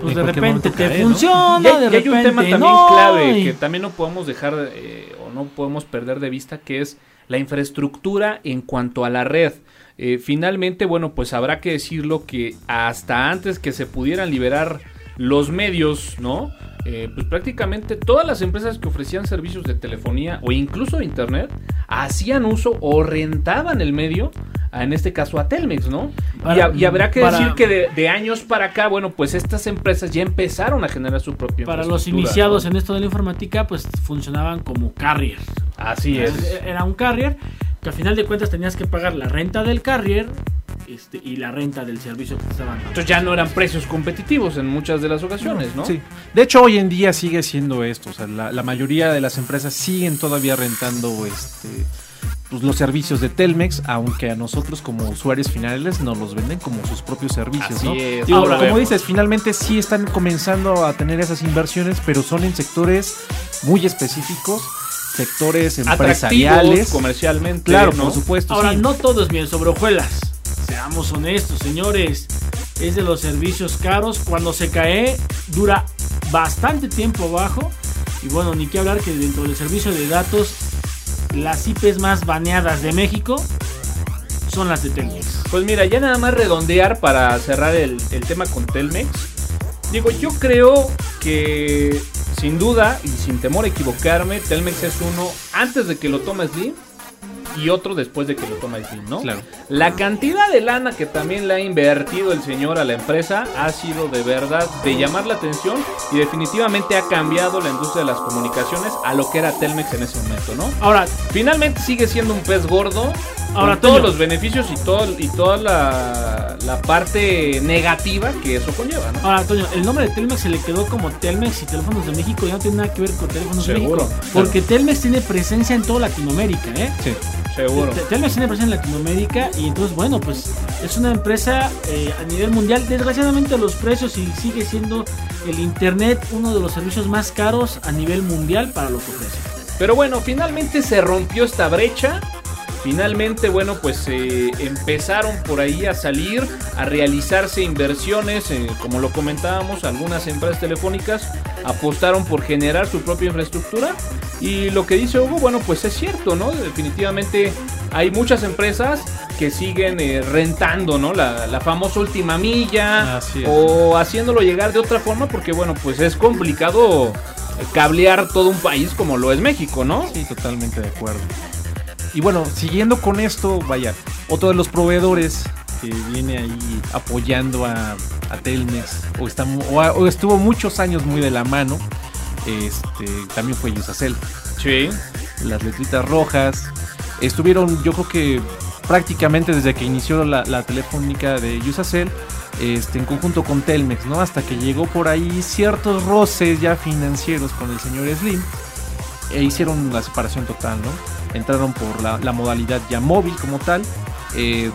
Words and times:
pues 0.00 0.14
de 0.14 0.22
repente 0.22 0.70
te 0.70 0.76
cae, 0.76 0.98
¿no? 1.02 1.08
funciona, 1.08 1.60
Y 1.62 1.66
hay, 1.66 1.80
de 1.90 1.96
y 1.98 2.00
hay 2.02 2.08
un 2.08 2.22
tema 2.22 2.42
también 2.42 2.60
no, 2.60 2.86
clave 2.88 3.38
y- 3.38 3.44
que 3.44 3.52
también 3.52 3.82
no 3.82 3.90
podemos 3.90 4.26
dejar 4.26 4.54
eh, 4.74 5.12
o 5.26 5.32
no 5.34 5.44
podemos 5.44 5.84
perder 5.84 6.20
de 6.20 6.30
vista, 6.30 6.58
que 6.58 6.80
es 6.80 6.98
la 7.26 7.38
infraestructura 7.38 8.40
en 8.44 8.62
cuanto 8.62 9.04
a 9.04 9.10
la 9.10 9.24
red. 9.24 9.52
Eh, 9.98 10.18
finalmente, 10.18 10.86
bueno, 10.86 11.14
pues 11.14 11.32
habrá 11.32 11.60
que 11.60 11.72
decirlo 11.72 12.24
que 12.26 12.54
hasta 12.68 13.28
antes 13.30 13.58
que 13.58 13.72
se 13.72 13.86
pudieran 13.86 14.30
liberar 14.30 14.80
los 15.16 15.50
medios, 15.50 16.16
¿no? 16.20 16.52
Eh, 16.84 17.10
pues 17.14 17.26
prácticamente 17.26 17.96
todas 17.96 18.26
las 18.26 18.40
empresas 18.40 18.78
que 18.78 18.88
ofrecían 18.88 19.26
servicios 19.26 19.64
de 19.64 19.74
telefonía 19.74 20.38
o 20.42 20.52
incluso 20.52 20.96
de 20.98 21.04
internet 21.04 21.50
hacían 21.86 22.44
uso 22.44 22.76
o 22.80 23.02
rentaban 23.02 23.80
el 23.80 23.92
medio, 23.92 24.30
en 24.72 24.92
este 24.92 25.12
caso 25.12 25.38
a 25.38 25.48
Telmex, 25.48 25.88
¿no? 25.88 26.10
y, 26.36 26.38
Para- 26.40 26.66
ha- 26.66 26.74
y 26.74 26.84
habrá 26.84 27.10
que 27.10 27.20
para- 27.20 27.38
decir 27.38 27.54
que 27.54 27.66
de, 27.66 27.88
de 27.94 28.08
años 28.08 28.40
para 28.40 28.66
acá, 28.66 28.88
bueno, 28.88 29.10
pues 29.10 29.34
estas 29.34 29.66
empresas 29.66 30.10
ya 30.12 30.22
empezaron 30.22 30.82
a 30.84 30.88
generar 30.88 31.20
su 31.20 31.34
propia 31.34 31.66
Para 31.66 31.84
los 31.84 32.06
iniciados 32.08 32.64
¿no? 32.64 32.70
en 32.70 32.76
esto 32.76 32.94
de 32.94 33.00
la 33.00 33.06
informática, 33.06 33.66
pues 33.66 33.86
funcionaban 34.04 34.60
como 34.60 34.92
carrier. 34.94 35.38
Así 35.76 36.18
es. 36.18 36.60
Era 36.64 36.84
un 36.84 36.94
carrier 36.94 37.36
que 37.82 37.88
a 37.90 37.92
final 37.92 38.16
de 38.16 38.24
cuentas 38.24 38.50
tenías 38.50 38.76
que 38.76 38.86
pagar 38.86 39.14
la 39.14 39.26
renta 39.28 39.62
del 39.62 39.82
carrier 39.82 40.26
este, 40.88 41.20
y 41.22 41.36
la 41.36 41.50
renta 41.50 41.84
del 41.84 41.98
servicio 41.98 42.38
que 42.38 42.48
estaban 42.48 42.74
dando. 42.76 42.88
Entonces 42.88 43.06
ya 43.06 43.20
no 43.20 43.32
eran 43.34 43.48
precios 43.50 43.86
competitivos 43.86 44.56
en 44.56 44.66
muchas 44.66 45.02
de 45.02 45.08
las 45.08 45.22
ocasiones, 45.22 45.76
¿no? 45.76 45.84
Sí. 45.84 46.00
De 46.34 46.42
hecho, 46.42 46.62
hoy 46.62 46.78
en 46.78 46.88
día 46.88 47.12
sigue 47.12 47.42
siendo 47.42 47.84
esto. 47.84 48.10
O 48.10 48.12
sea, 48.12 48.26
la, 48.26 48.52
la 48.52 48.62
mayoría 48.62 49.12
de 49.12 49.20
las 49.20 49.38
empresas 49.38 49.74
siguen 49.74 50.18
todavía 50.18 50.56
rentando 50.56 51.26
este, 51.26 51.68
pues, 52.50 52.62
los 52.62 52.76
servicios 52.76 53.20
de 53.20 53.28
Telmex, 53.28 53.82
aunque 53.86 54.30
a 54.30 54.34
nosotros 54.36 54.80
como 54.80 55.08
usuarios 55.08 55.50
finales 55.50 56.00
nos 56.00 56.16
los 56.16 56.34
venden 56.34 56.58
como 56.58 56.84
sus 56.86 57.02
propios 57.02 57.32
servicios. 57.32 57.70
Así 57.72 57.86
¿no? 57.86 57.94
es. 57.94 58.26
Digo, 58.26 58.38
Ahora, 58.38 58.58
como 58.58 58.78
dices, 58.78 59.04
finalmente 59.04 59.52
sí 59.52 59.78
están 59.78 60.06
comenzando 60.06 60.86
a 60.86 60.94
tener 60.94 61.20
esas 61.20 61.42
inversiones, 61.42 61.98
pero 62.06 62.22
son 62.22 62.44
en 62.44 62.56
sectores 62.56 63.16
muy 63.64 63.84
específicos, 63.84 64.62
sectores 65.14 65.78
Atractivos 65.78 66.00
empresariales. 66.00 66.90
comercialmente. 66.90 67.64
Claro, 67.64 67.92
¿no? 67.92 68.04
por 68.04 68.12
supuesto. 68.14 68.54
Ahora, 68.54 68.70
sí. 68.70 68.76
no 68.76 68.94
todo 68.94 69.22
es 69.22 69.28
bien 69.28 69.46
sobre 69.46 69.68
hojuelas. 69.70 70.20
Seamos 70.68 71.12
honestos, 71.12 71.58
señores. 71.60 72.26
Es 72.80 72.94
de 72.94 73.02
los 73.02 73.20
servicios 73.20 73.78
caros. 73.78 74.20
Cuando 74.20 74.52
se 74.52 74.70
cae, 74.70 75.16
dura 75.48 75.86
bastante 76.30 76.88
tiempo 76.88 77.24
abajo. 77.24 77.72
Y 78.22 78.28
bueno, 78.28 78.54
ni 78.54 78.66
que 78.66 78.78
hablar 78.78 79.00
que 79.00 79.12
dentro 79.14 79.44
del 79.44 79.56
servicio 79.56 79.92
de 79.92 80.06
datos, 80.08 80.54
las 81.34 81.66
IPs 81.66 82.00
más 82.00 82.26
baneadas 82.26 82.82
de 82.82 82.92
México 82.92 83.42
son 84.52 84.68
las 84.68 84.82
de 84.82 84.90
Telmex. 84.90 85.44
Pues 85.50 85.64
mira, 85.64 85.86
ya 85.86 86.00
nada 86.00 86.18
más 86.18 86.34
redondear 86.34 87.00
para 87.00 87.38
cerrar 87.38 87.74
el, 87.74 87.98
tema 88.26 88.44
con 88.46 88.66
Telmex. 88.66 89.08
Digo, 89.90 90.10
yo 90.10 90.28
creo 90.30 90.90
que 91.20 91.98
sin 92.38 92.58
duda 92.58 93.00
y 93.04 93.08
sin 93.08 93.40
temor 93.40 93.64
a 93.64 93.68
equivocarme, 93.68 94.40
Telmex 94.40 94.82
es 94.82 94.94
uno 95.00 95.30
antes 95.54 95.86
de 95.88 95.96
que 95.96 96.08
lo 96.08 96.20
tome 96.20 96.46
Slim 96.48 96.74
y 97.56 97.68
otro 97.68 97.94
después 97.94 98.28
de 98.28 98.36
que 98.36 98.46
lo 98.46 98.56
tome 98.56 98.84
Slim, 98.84 99.08
¿no? 99.08 99.20
Claro. 99.20 99.40
La 99.68 99.94
cantidad 99.94 100.50
de 100.50 100.60
lana 100.60 100.92
que 100.92 101.06
también 101.06 101.48
le 101.48 101.54
ha 101.54 101.60
invertido 101.60 102.32
el 102.32 102.42
señor 102.42 102.78
a 102.78 102.84
la 102.84 102.94
empresa 102.94 103.46
ha 103.56 103.70
sido 103.70 104.08
de 104.08 104.22
verdad 104.22 104.68
de 104.84 104.96
llamar 104.96 105.26
la 105.26 105.34
atención 105.34 105.76
y 106.12 106.18
definitivamente 106.18 106.96
ha 106.96 107.06
cambiado 107.08 107.60
la 107.60 107.70
industria 107.70 108.04
de 108.04 108.12
las 108.12 108.20
comunicaciones 108.20 108.92
a 109.04 109.14
lo 109.14 109.30
que 109.30 109.38
era 109.38 109.52
Telmex 109.52 109.92
en 109.94 110.02
ese 110.02 110.18
momento, 110.18 110.54
¿no? 110.56 110.70
Ahora, 110.80 111.06
Finalmente 111.30 111.80
sigue 111.80 112.06
siendo 112.06 112.34
un 112.34 112.40
pez 112.40 112.66
gordo. 112.66 113.12
Ahora, 113.54 113.72
con 113.72 113.80
todos 113.80 114.02
los 114.02 114.18
beneficios 114.18 114.66
y, 114.70 114.84
todo, 114.84 115.06
y 115.18 115.28
toda 115.28 115.56
la, 115.56 116.56
la 116.66 116.82
parte 116.82 117.60
negativa 117.62 118.30
que 118.42 118.56
eso 118.56 118.72
conlleva, 118.72 119.10
¿no? 119.12 119.20
Ahora, 119.20 119.38
Antonio, 119.38 119.66
el 119.74 119.82
nombre 119.84 120.08
de 120.08 120.14
Telmex 120.14 120.40
se 120.40 120.48
le 120.48 120.58
quedó 120.58 120.86
como 120.86 121.10
Telmex 121.10 121.62
y 121.62 121.66
Teléfonos 121.66 122.06
de 122.06 122.12
México 122.12 122.46
ya 122.46 122.54
no 122.54 122.58
tiene 122.58 122.76
nada 122.78 122.92
que 122.92 123.02
ver 123.02 123.10
con 123.12 123.28
Teléfonos 123.28 123.64
Seguro, 123.64 124.04
de 124.04 124.14
México. 124.14 124.30
Porque 124.32 124.62
Telmex 124.62 125.00
tiene 125.00 125.20
presencia 125.20 125.74
en 125.74 125.82
toda 125.82 126.00
Latinoamérica, 126.00 126.70
¿eh? 126.76 126.92
Sí. 127.02 127.14
Seguro. 127.58 127.90
Te- 127.90 128.02
Telmex 128.02 128.34
tiene 128.34 128.46
presencia 128.46 128.72
en 128.72 128.80
Latinoamérica 128.80 129.50
y 129.58 129.66
entonces, 129.66 129.96
bueno, 129.96 130.20
pues 130.20 130.44
es 130.84 130.96
una 130.96 131.10
empresa 131.10 131.70
eh, 131.88 132.14
a 132.20 132.22
nivel 132.24 132.52
mundial. 132.52 132.86
Desgraciadamente 132.88 133.58
los 133.58 133.74
precios 133.74 134.16
y 134.16 134.26
sigue 134.40 134.64
siendo 134.64 135.04
el 135.44 135.58
Internet 135.58 136.24
uno 136.30 136.54
de 136.54 136.60
los 136.60 136.72
servicios 136.72 137.08
más 137.08 137.32
caros 137.32 137.80
a 137.82 137.90
nivel 137.90 138.22
mundial 138.22 138.70
para 138.70 138.90
lo 138.90 138.98
que 138.98 139.10
ofrece. 139.10 139.36
Pero 139.76 139.96
bueno, 139.96 140.20
finalmente 140.20 140.82
se 140.82 141.00
rompió 141.00 141.44
esta 141.44 141.68
brecha. 141.68 142.20
Finalmente, 142.90 143.50
bueno, 143.50 143.74
pues 143.82 144.08
eh, 144.08 144.50
empezaron 144.60 145.36
por 145.42 145.60
ahí 145.60 145.84
a 145.84 145.92
salir, 145.92 146.48
a 146.74 146.86
realizarse 146.86 147.60
inversiones, 147.60 148.50
eh, 148.50 148.66
como 148.80 148.98
lo 148.98 149.12
comentábamos, 149.12 149.84
algunas 149.84 150.26
empresas 150.26 150.58
telefónicas 150.58 151.28
apostaron 151.66 152.24
por 152.24 152.40
generar 152.40 152.88
su 152.88 153.02
propia 153.02 153.26
infraestructura. 153.26 153.94
Y 154.40 154.70
lo 154.70 154.86
que 154.86 154.94
dice 154.94 155.20
Hugo, 155.20 155.36
bueno, 155.38 155.60
pues 155.66 155.84
es 155.84 155.92
cierto, 155.92 156.34
¿no? 156.34 156.50
Definitivamente 156.50 157.52
hay 157.92 158.10
muchas 158.10 158.42
empresas 158.42 159.02
que 159.38 159.50
siguen 159.50 160.00
eh, 160.00 160.22
rentando, 160.22 160.96
¿no? 160.96 161.12
La, 161.12 161.46
la 161.46 161.60
famosa 161.60 162.00
última 162.00 162.38
milla 162.38 163.20
o 163.46 163.98
haciéndolo 163.98 164.40
llegar 164.40 164.72
de 164.72 164.78
otra 164.78 164.98
forma, 164.98 165.28
porque 165.28 165.52
bueno, 165.52 165.74
pues 165.82 166.00
es 166.00 166.16
complicado 166.16 167.12
eh, 167.58 167.64
cablear 167.74 168.28
todo 168.28 168.48
un 168.48 168.58
país 168.58 168.94
como 168.96 169.18
lo 169.18 169.30
es 169.30 169.40
México, 169.40 169.84
¿no? 169.84 170.08
Sí, 170.14 170.24
totalmente 170.24 170.80
de 170.80 170.88
acuerdo. 170.88 171.20
Y 172.14 172.20
bueno, 172.20 172.44
siguiendo 172.54 173.00
con 173.00 173.20
esto, 173.20 173.58
vaya, 173.60 173.94
otro 174.28 174.48
de 174.48 174.54
los 174.54 174.68
proveedores 174.68 175.44
que 175.80 175.90
viene 176.12 176.38
ahí 176.38 176.80
apoyando 176.92 177.64
a, 177.64 177.92
a 178.30 178.36
Telmex, 178.42 179.02
o, 179.20 179.28
está, 179.28 179.44
o, 179.70 179.80
a- 179.80 179.92
o 179.92 180.06
estuvo 180.06 180.36
muchos 180.36 180.80
años 180.80 181.04
muy 181.06 181.20
de 181.20 181.30
la 181.30 181.44
mano, 181.44 181.78
este, 182.46 183.06
también 183.34 183.56
fue 183.56 183.72
Yusacel. 183.72 184.16
Sí. 184.60 184.88
Las 185.44 185.62
letritas 185.62 186.04
rojas, 186.08 186.64
estuvieron 187.20 187.82
yo 187.84 187.92
creo 187.92 188.08
que 188.08 188.40
prácticamente 188.88 189.54
desde 189.54 189.74
que 189.74 189.84
inició 189.84 190.24
la, 190.24 190.42
la 190.44 190.62
telefónica 190.64 191.34
de 191.38 191.60
Yusacel, 191.60 192.10
este, 192.60 192.98
en 192.98 193.04
conjunto 193.04 193.44
con 193.44 193.60
Telmex, 193.62 194.06
¿no? 194.06 194.20
Hasta 194.20 194.42
que 194.42 194.56
llegó 194.56 194.86
por 194.86 195.06
ahí 195.06 195.42
ciertos 195.42 196.02
roces 196.04 196.60
ya 196.60 196.74
financieros 196.74 197.52
con 197.52 197.70
el 197.70 197.78
señor 197.78 198.08
Slim 198.16 198.42
e 199.30 199.42
hicieron 199.44 199.92
la 199.92 200.02
separación 200.02 200.44
total, 200.46 200.78
¿no? 200.82 200.90
Entraron 201.34 201.72
por 201.72 202.02
la, 202.02 202.18
la 202.18 202.32
modalidad 202.32 202.80
ya 202.90 203.00
móvil 203.00 203.34
como 203.36 203.58
tal. 203.58 203.82
eh, 204.34 204.70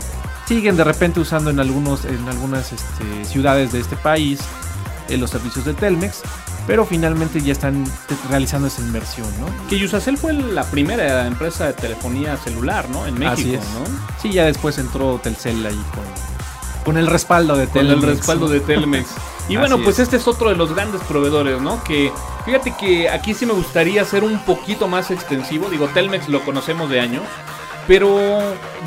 siguen 0.48 0.76
de 0.76 0.84
repente 0.84 1.20
usando 1.22 1.50
en 1.50 1.60
algunos 1.60 2.04
en 2.06 2.28
algunas 2.28 2.74
este, 2.74 3.24
ciudades 3.26 3.72
de 3.72 3.80
este 3.80 3.96
país 3.96 4.40
eh, 5.10 5.18
los 5.18 5.30
servicios 5.30 5.64
de 5.66 5.74
Telmex, 5.74 6.22
pero 6.68 6.86
finalmente 6.86 7.42
ya 7.42 7.54
están 7.54 7.86
realizando 8.30 8.68
esa 8.68 8.82
inversión, 8.82 9.28
¿no? 9.40 9.46
Que 9.70 9.80
Yusacel 9.80 10.18
fue 10.18 10.34
la 10.34 10.64
primera 10.66 11.28
empresa 11.28 11.68
de 11.68 11.74
telefonía 11.74 12.36
celular, 12.38 12.90
¿no? 12.90 13.06
En 13.08 13.14
México, 13.18 13.34
Así 13.34 13.54
es. 13.56 13.62
¿no? 13.62 13.86
Sí, 14.22 14.32
ya 14.34 14.46
después 14.46 14.78
entró 14.78 15.18
Telcel 15.24 15.66
ahí 15.66 15.82
con, 15.96 16.84
con 16.84 16.98
el 16.98 17.08
respaldo 17.08 17.56
de 17.56 17.66
Con 17.66 17.74
Telmex. 17.88 18.04
el 18.04 18.10
respaldo 18.18 18.48
de 18.50 18.60
Telmex. 18.60 19.08
Y 19.50 19.56
Así 19.56 19.58
bueno, 19.58 19.78
pues 19.84 20.00
es. 20.00 20.04
este 20.04 20.18
es 20.18 20.28
otro 20.28 20.50
de 20.50 20.56
los 20.56 20.74
grandes 20.74 21.02
proveedores, 21.02 21.60
¿no? 21.62 21.84
Que 21.84 22.12
fíjate 22.46 22.74
que 22.80 23.10
aquí 23.10 23.34
sí 23.34 23.46
me 23.46 23.54
gustaría 23.54 24.06
ser 24.06 24.24
un 24.24 24.40
poquito 24.40 24.88
más 24.88 25.12
extensivo. 25.12 25.70
Digo, 25.70 25.88
Telmex 25.90 26.30
lo 26.30 26.42
conocemos 26.46 26.90
de 26.90 27.00
años. 27.00 27.24
Pero 27.86 28.18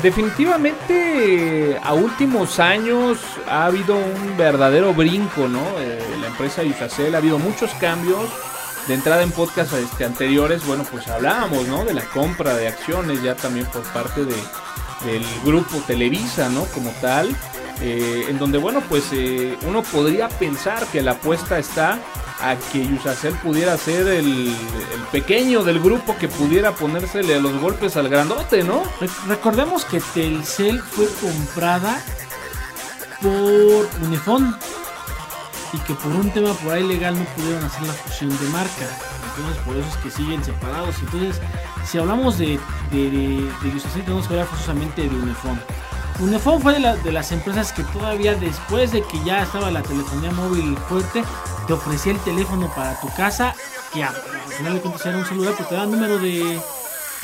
definitivamente 0.01 1.79
a 1.83 1.93
últimos 1.93 2.59
años 2.59 3.19
ha 3.47 3.65
habido 3.65 3.95
un 3.95 4.35
verdadero 4.37 4.93
brinco, 4.93 5.47
¿no? 5.47 5.61
Eh, 5.77 6.03
la 6.19 6.27
empresa 6.27 6.63
Yusacel 6.63 7.13
ha 7.13 7.19
habido 7.19 7.37
muchos 7.37 7.71
cambios. 7.75 8.23
De 8.87 8.93
entrada 8.93 9.21
en 9.21 9.31
podcast 9.31 9.73
este, 9.73 10.05
anteriores, 10.05 10.65
bueno, 10.65 10.85
pues 10.89 11.07
hablábamos, 11.09 11.67
¿no? 11.67 11.83
De 11.83 11.93
la 11.93 12.05
compra 12.05 12.53
de 12.55 12.69
acciones 12.69 13.21
ya 13.21 13.35
también 13.35 13.65
por 13.67 13.83
parte 13.91 14.23
de, 14.23 14.35
del 15.05 15.25
grupo 15.43 15.77
Televisa, 15.85 16.49
¿no? 16.49 16.63
Como 16.65 16.89
tal. 17.01 17.35
Eh, 17.81 18.25
en 18.29 18.39
donde, 18.39 18.57
bueno, 18.57 18.81
pues 18.89 19.05
eh, 19.11 19.57
uno 19.67 19.83
podría 19.83 20.29
pensar 20.29 20.85
que 20.87 21.01
la 21.01 21.11
apuesta 21.11 21.59
está 21.59 21.99
a 22.39 22.55
que 22.71 22.85
Yusacel 22.87 23.33
pudiera 23.35 23.77
ser 23.77 24.07
el, 24.07 24.55
pequeño 25.11 25.63
del 25.63 25.79
grupo 25.79 26.15
que 26.17 26.27
pudiera 26.27 26.71
ponérsele 26.73 27.35
a 27.35 27.39
los 27.39 27.59
golpes 27.59 27.97
al 27.97 28.09
grandote, 28.09 28.63
¿no? 28.63 28.83
Re- 29.01 29.09
Recordemos 29.27 29.85
que 29.85 29.99
Telcel 30.13 30.79
fue 30.81 31.07
comprada 31.21 31.99
por 33.21 33.89
Unifón 34.05 34.55
y 35.73 35.77
que 35.79 35.93
por 35.95 36.11
un 36.11 36.29
tema 36.31 36.53
por 36.53 36.73
ahí 36.73 36.83
legal 36.87 37.17
no 37.17 37.25
pudieron 37.25 37.63
hacer 37.63 37.83
la 37.87 37.93
fusión 37.93 38.29
de 38.29 38.49
marca. 38.49 38.87
Entonces 39.35 39.63
por 39.65 39.75
eso 39.77 39.87
es 39.89 39.97
que 39.97 40.11
siguen 40.11 40.43
separados. 40.43 40.95
Entonces, 40.99 41.41
si 41.85 41.97
hablamos 41.97 42.37
de, 42.37 42.59
de, 42.91 43.49
tenemos 44.05 44.27
que 44.27 44.33
hablar 44.33 44.47
forzosamente 44.47 45.01
de 45.03 45.09
Unifón. 45.15 45.59
Unifón 46.19 46.61
fue 46.61 46.73
de, 46.73 46.79
la- 46.79 46.95
de 46.95 47.11
las 47.11 47.31
empresas 47.31 47.71
que 47.71 47.83
todavía 47.83 48.33
después 48.35 48.91
de 48.91 49.01
que 49.03 49.23
ya 49.23 49.43
estaba 49.43 49.69
la 49.71 49.83
telefonía 49.83 50.31
móvil 50.31 50.75
fuerte, 50.89 51.23
te 51.67 51.73
ofrecía 51.73 52.13
el 52.13 52.19
teléfono 52.19 52.71
para 52.75 52.99
tu 52.99 53.07
casa, 53.15 53.53
que 53.93 54.03
al 54.03 54.15
final 54.57 54.73
de 54.75 54.79
cuentas 54.81 55.05
era 55.05 55.17
un 55.17 55.25
celular, 55.25 55.53
pero 55.55 55.69
te 55.69 55.75
daba 55.75 55.87
número 55.87 56.17
de, 56.17 56.59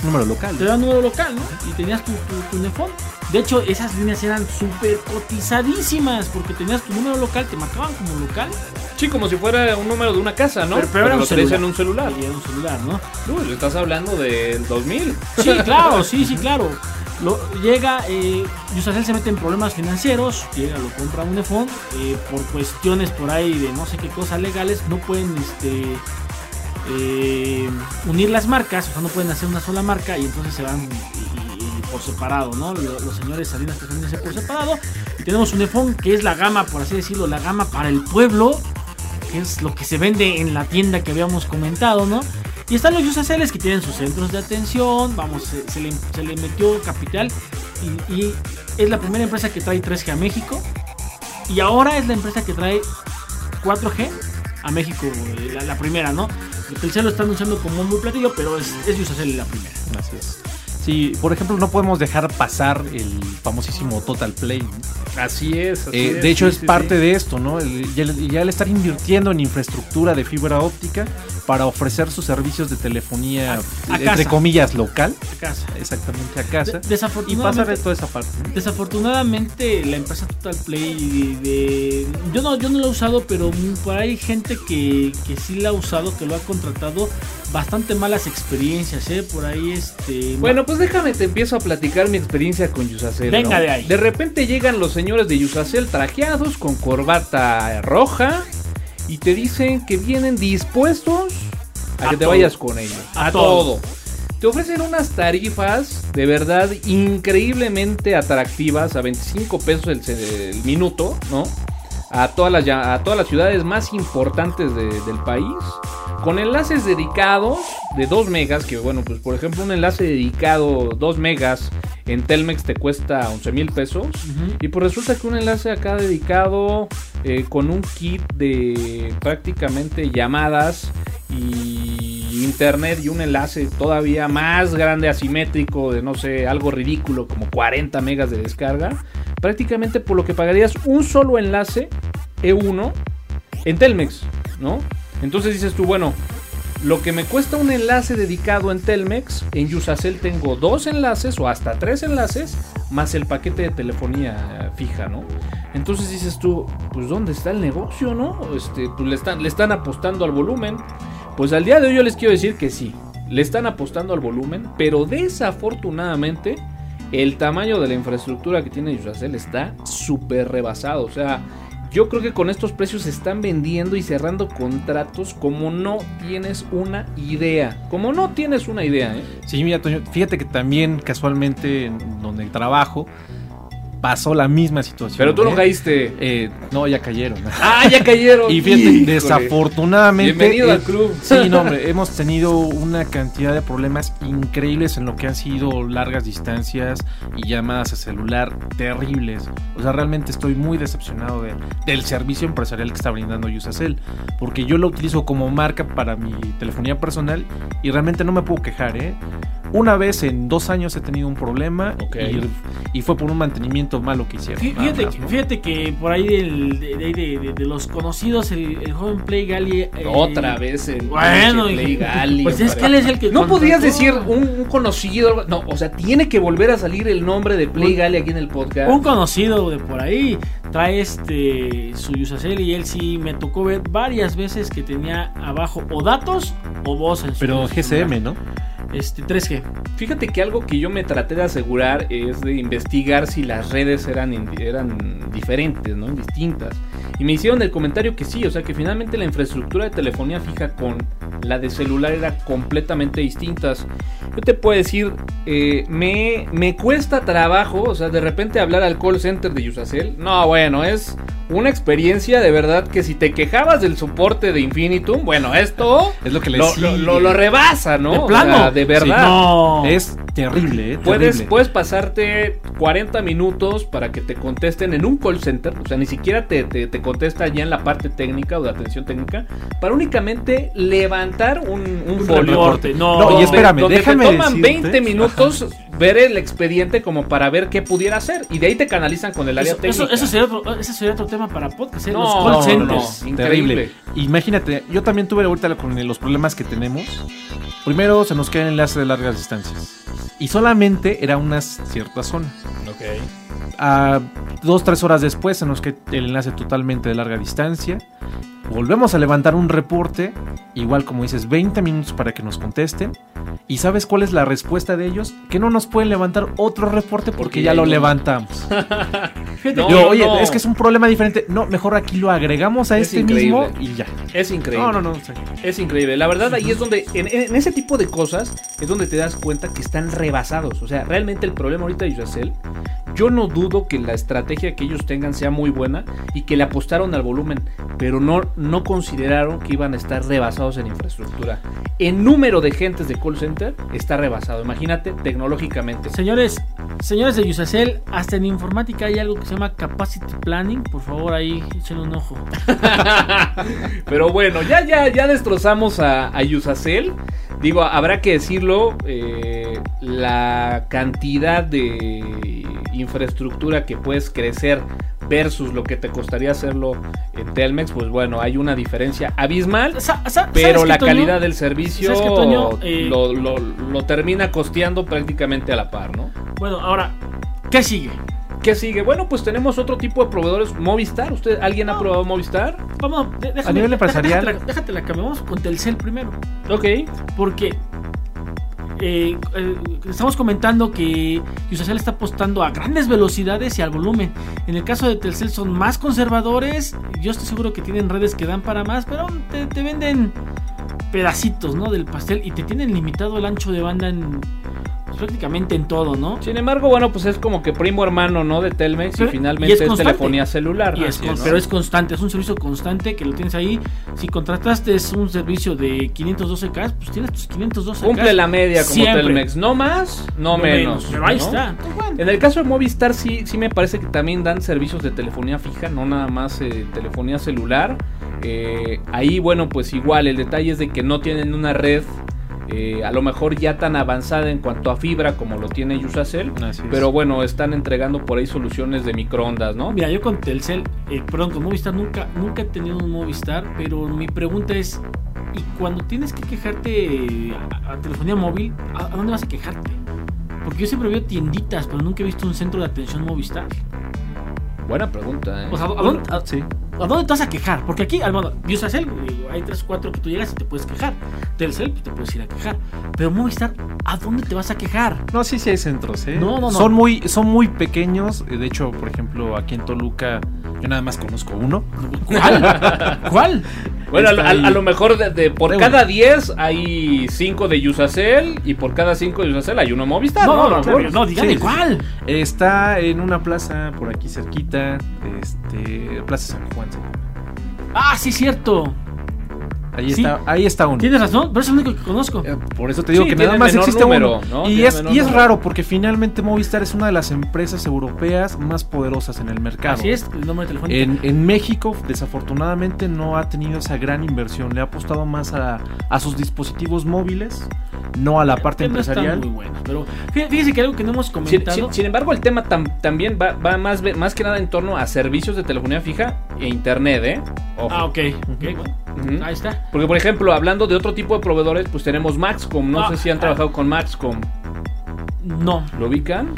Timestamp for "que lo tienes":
413.16-413.56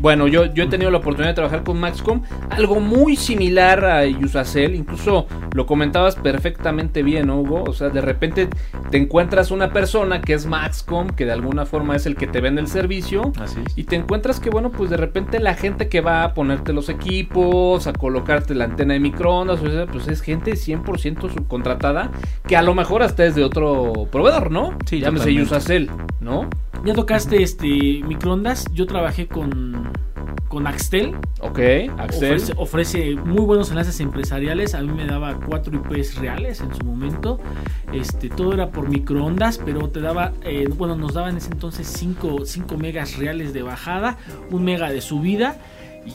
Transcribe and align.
Bueno, 0.00 0.26
yo, 0.28 0.46
yo 0.46 0.64
he 0.64 0.66
tenido 0.66 0.90
la 0.90 0.98
oportunidad 0.98 1.30
de 1.30 1.34
trabajar 1.34 1.62
con 1.64 1.78
Maxcom, 1.78 2.22
algo 2.50 2.80
muy 2.80 3.16
similar 3.16 3.84
a 3.84 4.02
Usacell, 4.04 4.74
incluso 4.74 5.26
lo 5.54 5.66
comentabas 5.66 6.16
perfectamente 6.16 7.02
bien, 7.02 7.28
¿no, 7.28 7.40
Hugo? 7.40 7.64
O 7.64 7.72
sea, 7.72 7.88
de 7.88 8.00
repente 8.00 8.48
te 8.90 8.96
encuentras 8.98 9.50
una 9.50 9.72
persona 9.72 10.20
que 10.20 10.34
es 10.34 10.46
Maxcom, 10.46 11.08
que 11.10 11.24
de 11.24 11.32
alguna 11.32 11.66
forma 11.66 11.96
es 11.96 12.06
el 12.06 12.16
que 12.16 12.26
te 12.26 12.40
vende 12.40 12.60
el 12.60 12.68
servicio, 12.68 13.32
Así 13.40 13.60
es. 13.64 13.78
y 13.78 13.84
te 13.84 13.96
encuentras 13.96 14.40
que, 14.40 14.50
bueno, 14.50 14.70
pues 14.70 14.90
de 14.90 14.96
repente 14.96 15.38
la 15.40 15.54
gente 15.54 15.88
que 15.88 16.00
va 16.00 16.24
a 16.24 16.34
ponerte 16.34 16.72
los 16.72 16.88
equipos, 16.88 17.86
a 17.86 17.92
colocarte 17.92 18.54
la 18.54 18.64
antena 18.64 18.94
de 18.94 19.00
microondas, 19.00 19.60
o 19.62 19.70
sea, 19.70 19.86
pues 19.86 20.08
es 20.08 20.20
gente 20.20 20.52
100% 20.52 21.32
subcontratada, 21.32 22.10
que 22.46 22.56
a 22.56 22.62
lo 22.62 22.74
mejor 22.74 23.02
hasta 23.02 23.24
es 23.24 23.34
de 23.34 23.44
otro 23.44 24.08
proveedor, 24.10 24.50
¿no? 24.50 24.76
Sí, 24.86 25.00
Llámese. 25.00 25.38
Usacell, 25.40 25.90
¿no? 26.20 26.48
Ya 26.84 26.94
tocaste 26.94 27.42
este 27.42 27.66
microondas. 27.66 28.66
Yo 28.72 28.86
trabajé 28.86 29.26
con, 29.26 29.92
con 30.48 30.66
Axtel. 30.66 31.14
Ok, 31.40 31.58
Axel. 31.98 32.34
Ofrece, 32.34 32.52
ofrece 32.56 33.14
muy 33.16 33.44
buenos 33.44 33.70
enlaces 33.70 34.00
empresariales. 34.00 34.74
A 34.74 34.82
mí 34.82 34.92
me 34.92 35.04
daba 35.06 35.38
4 35.38 35.72
IPs 35.74 36.16
reales 36.16 36.60
en 36.60 36.74
su 36.74 36.84
momento. 36.84 37.40
Este, 37.92 38.28
todo 38.28 38.54
era 38.54 38.70
por 38.70 38.88
microondas, 38.88 39.58
pero 39.58 39.88
te 39.90 40.00
daba, 40.00 40.32
eh, 40.42 40.68
bueno, 40.76 40.96
nos 40.96 41.14
daban 41.14 41.30
en 41.30 41.36
ese 41.38 41.50
entonces 41.52 41.86
5, 41.86 42.44
5 42.44 42.76
megas 42.76 43.16
reales 43.16 43.52
de 43.52 43.62
bajada, 43.62 44.16
un 44.50 44.64
mega 44.64 44.90
de 44.90 45.00
subida. 45.00 45.58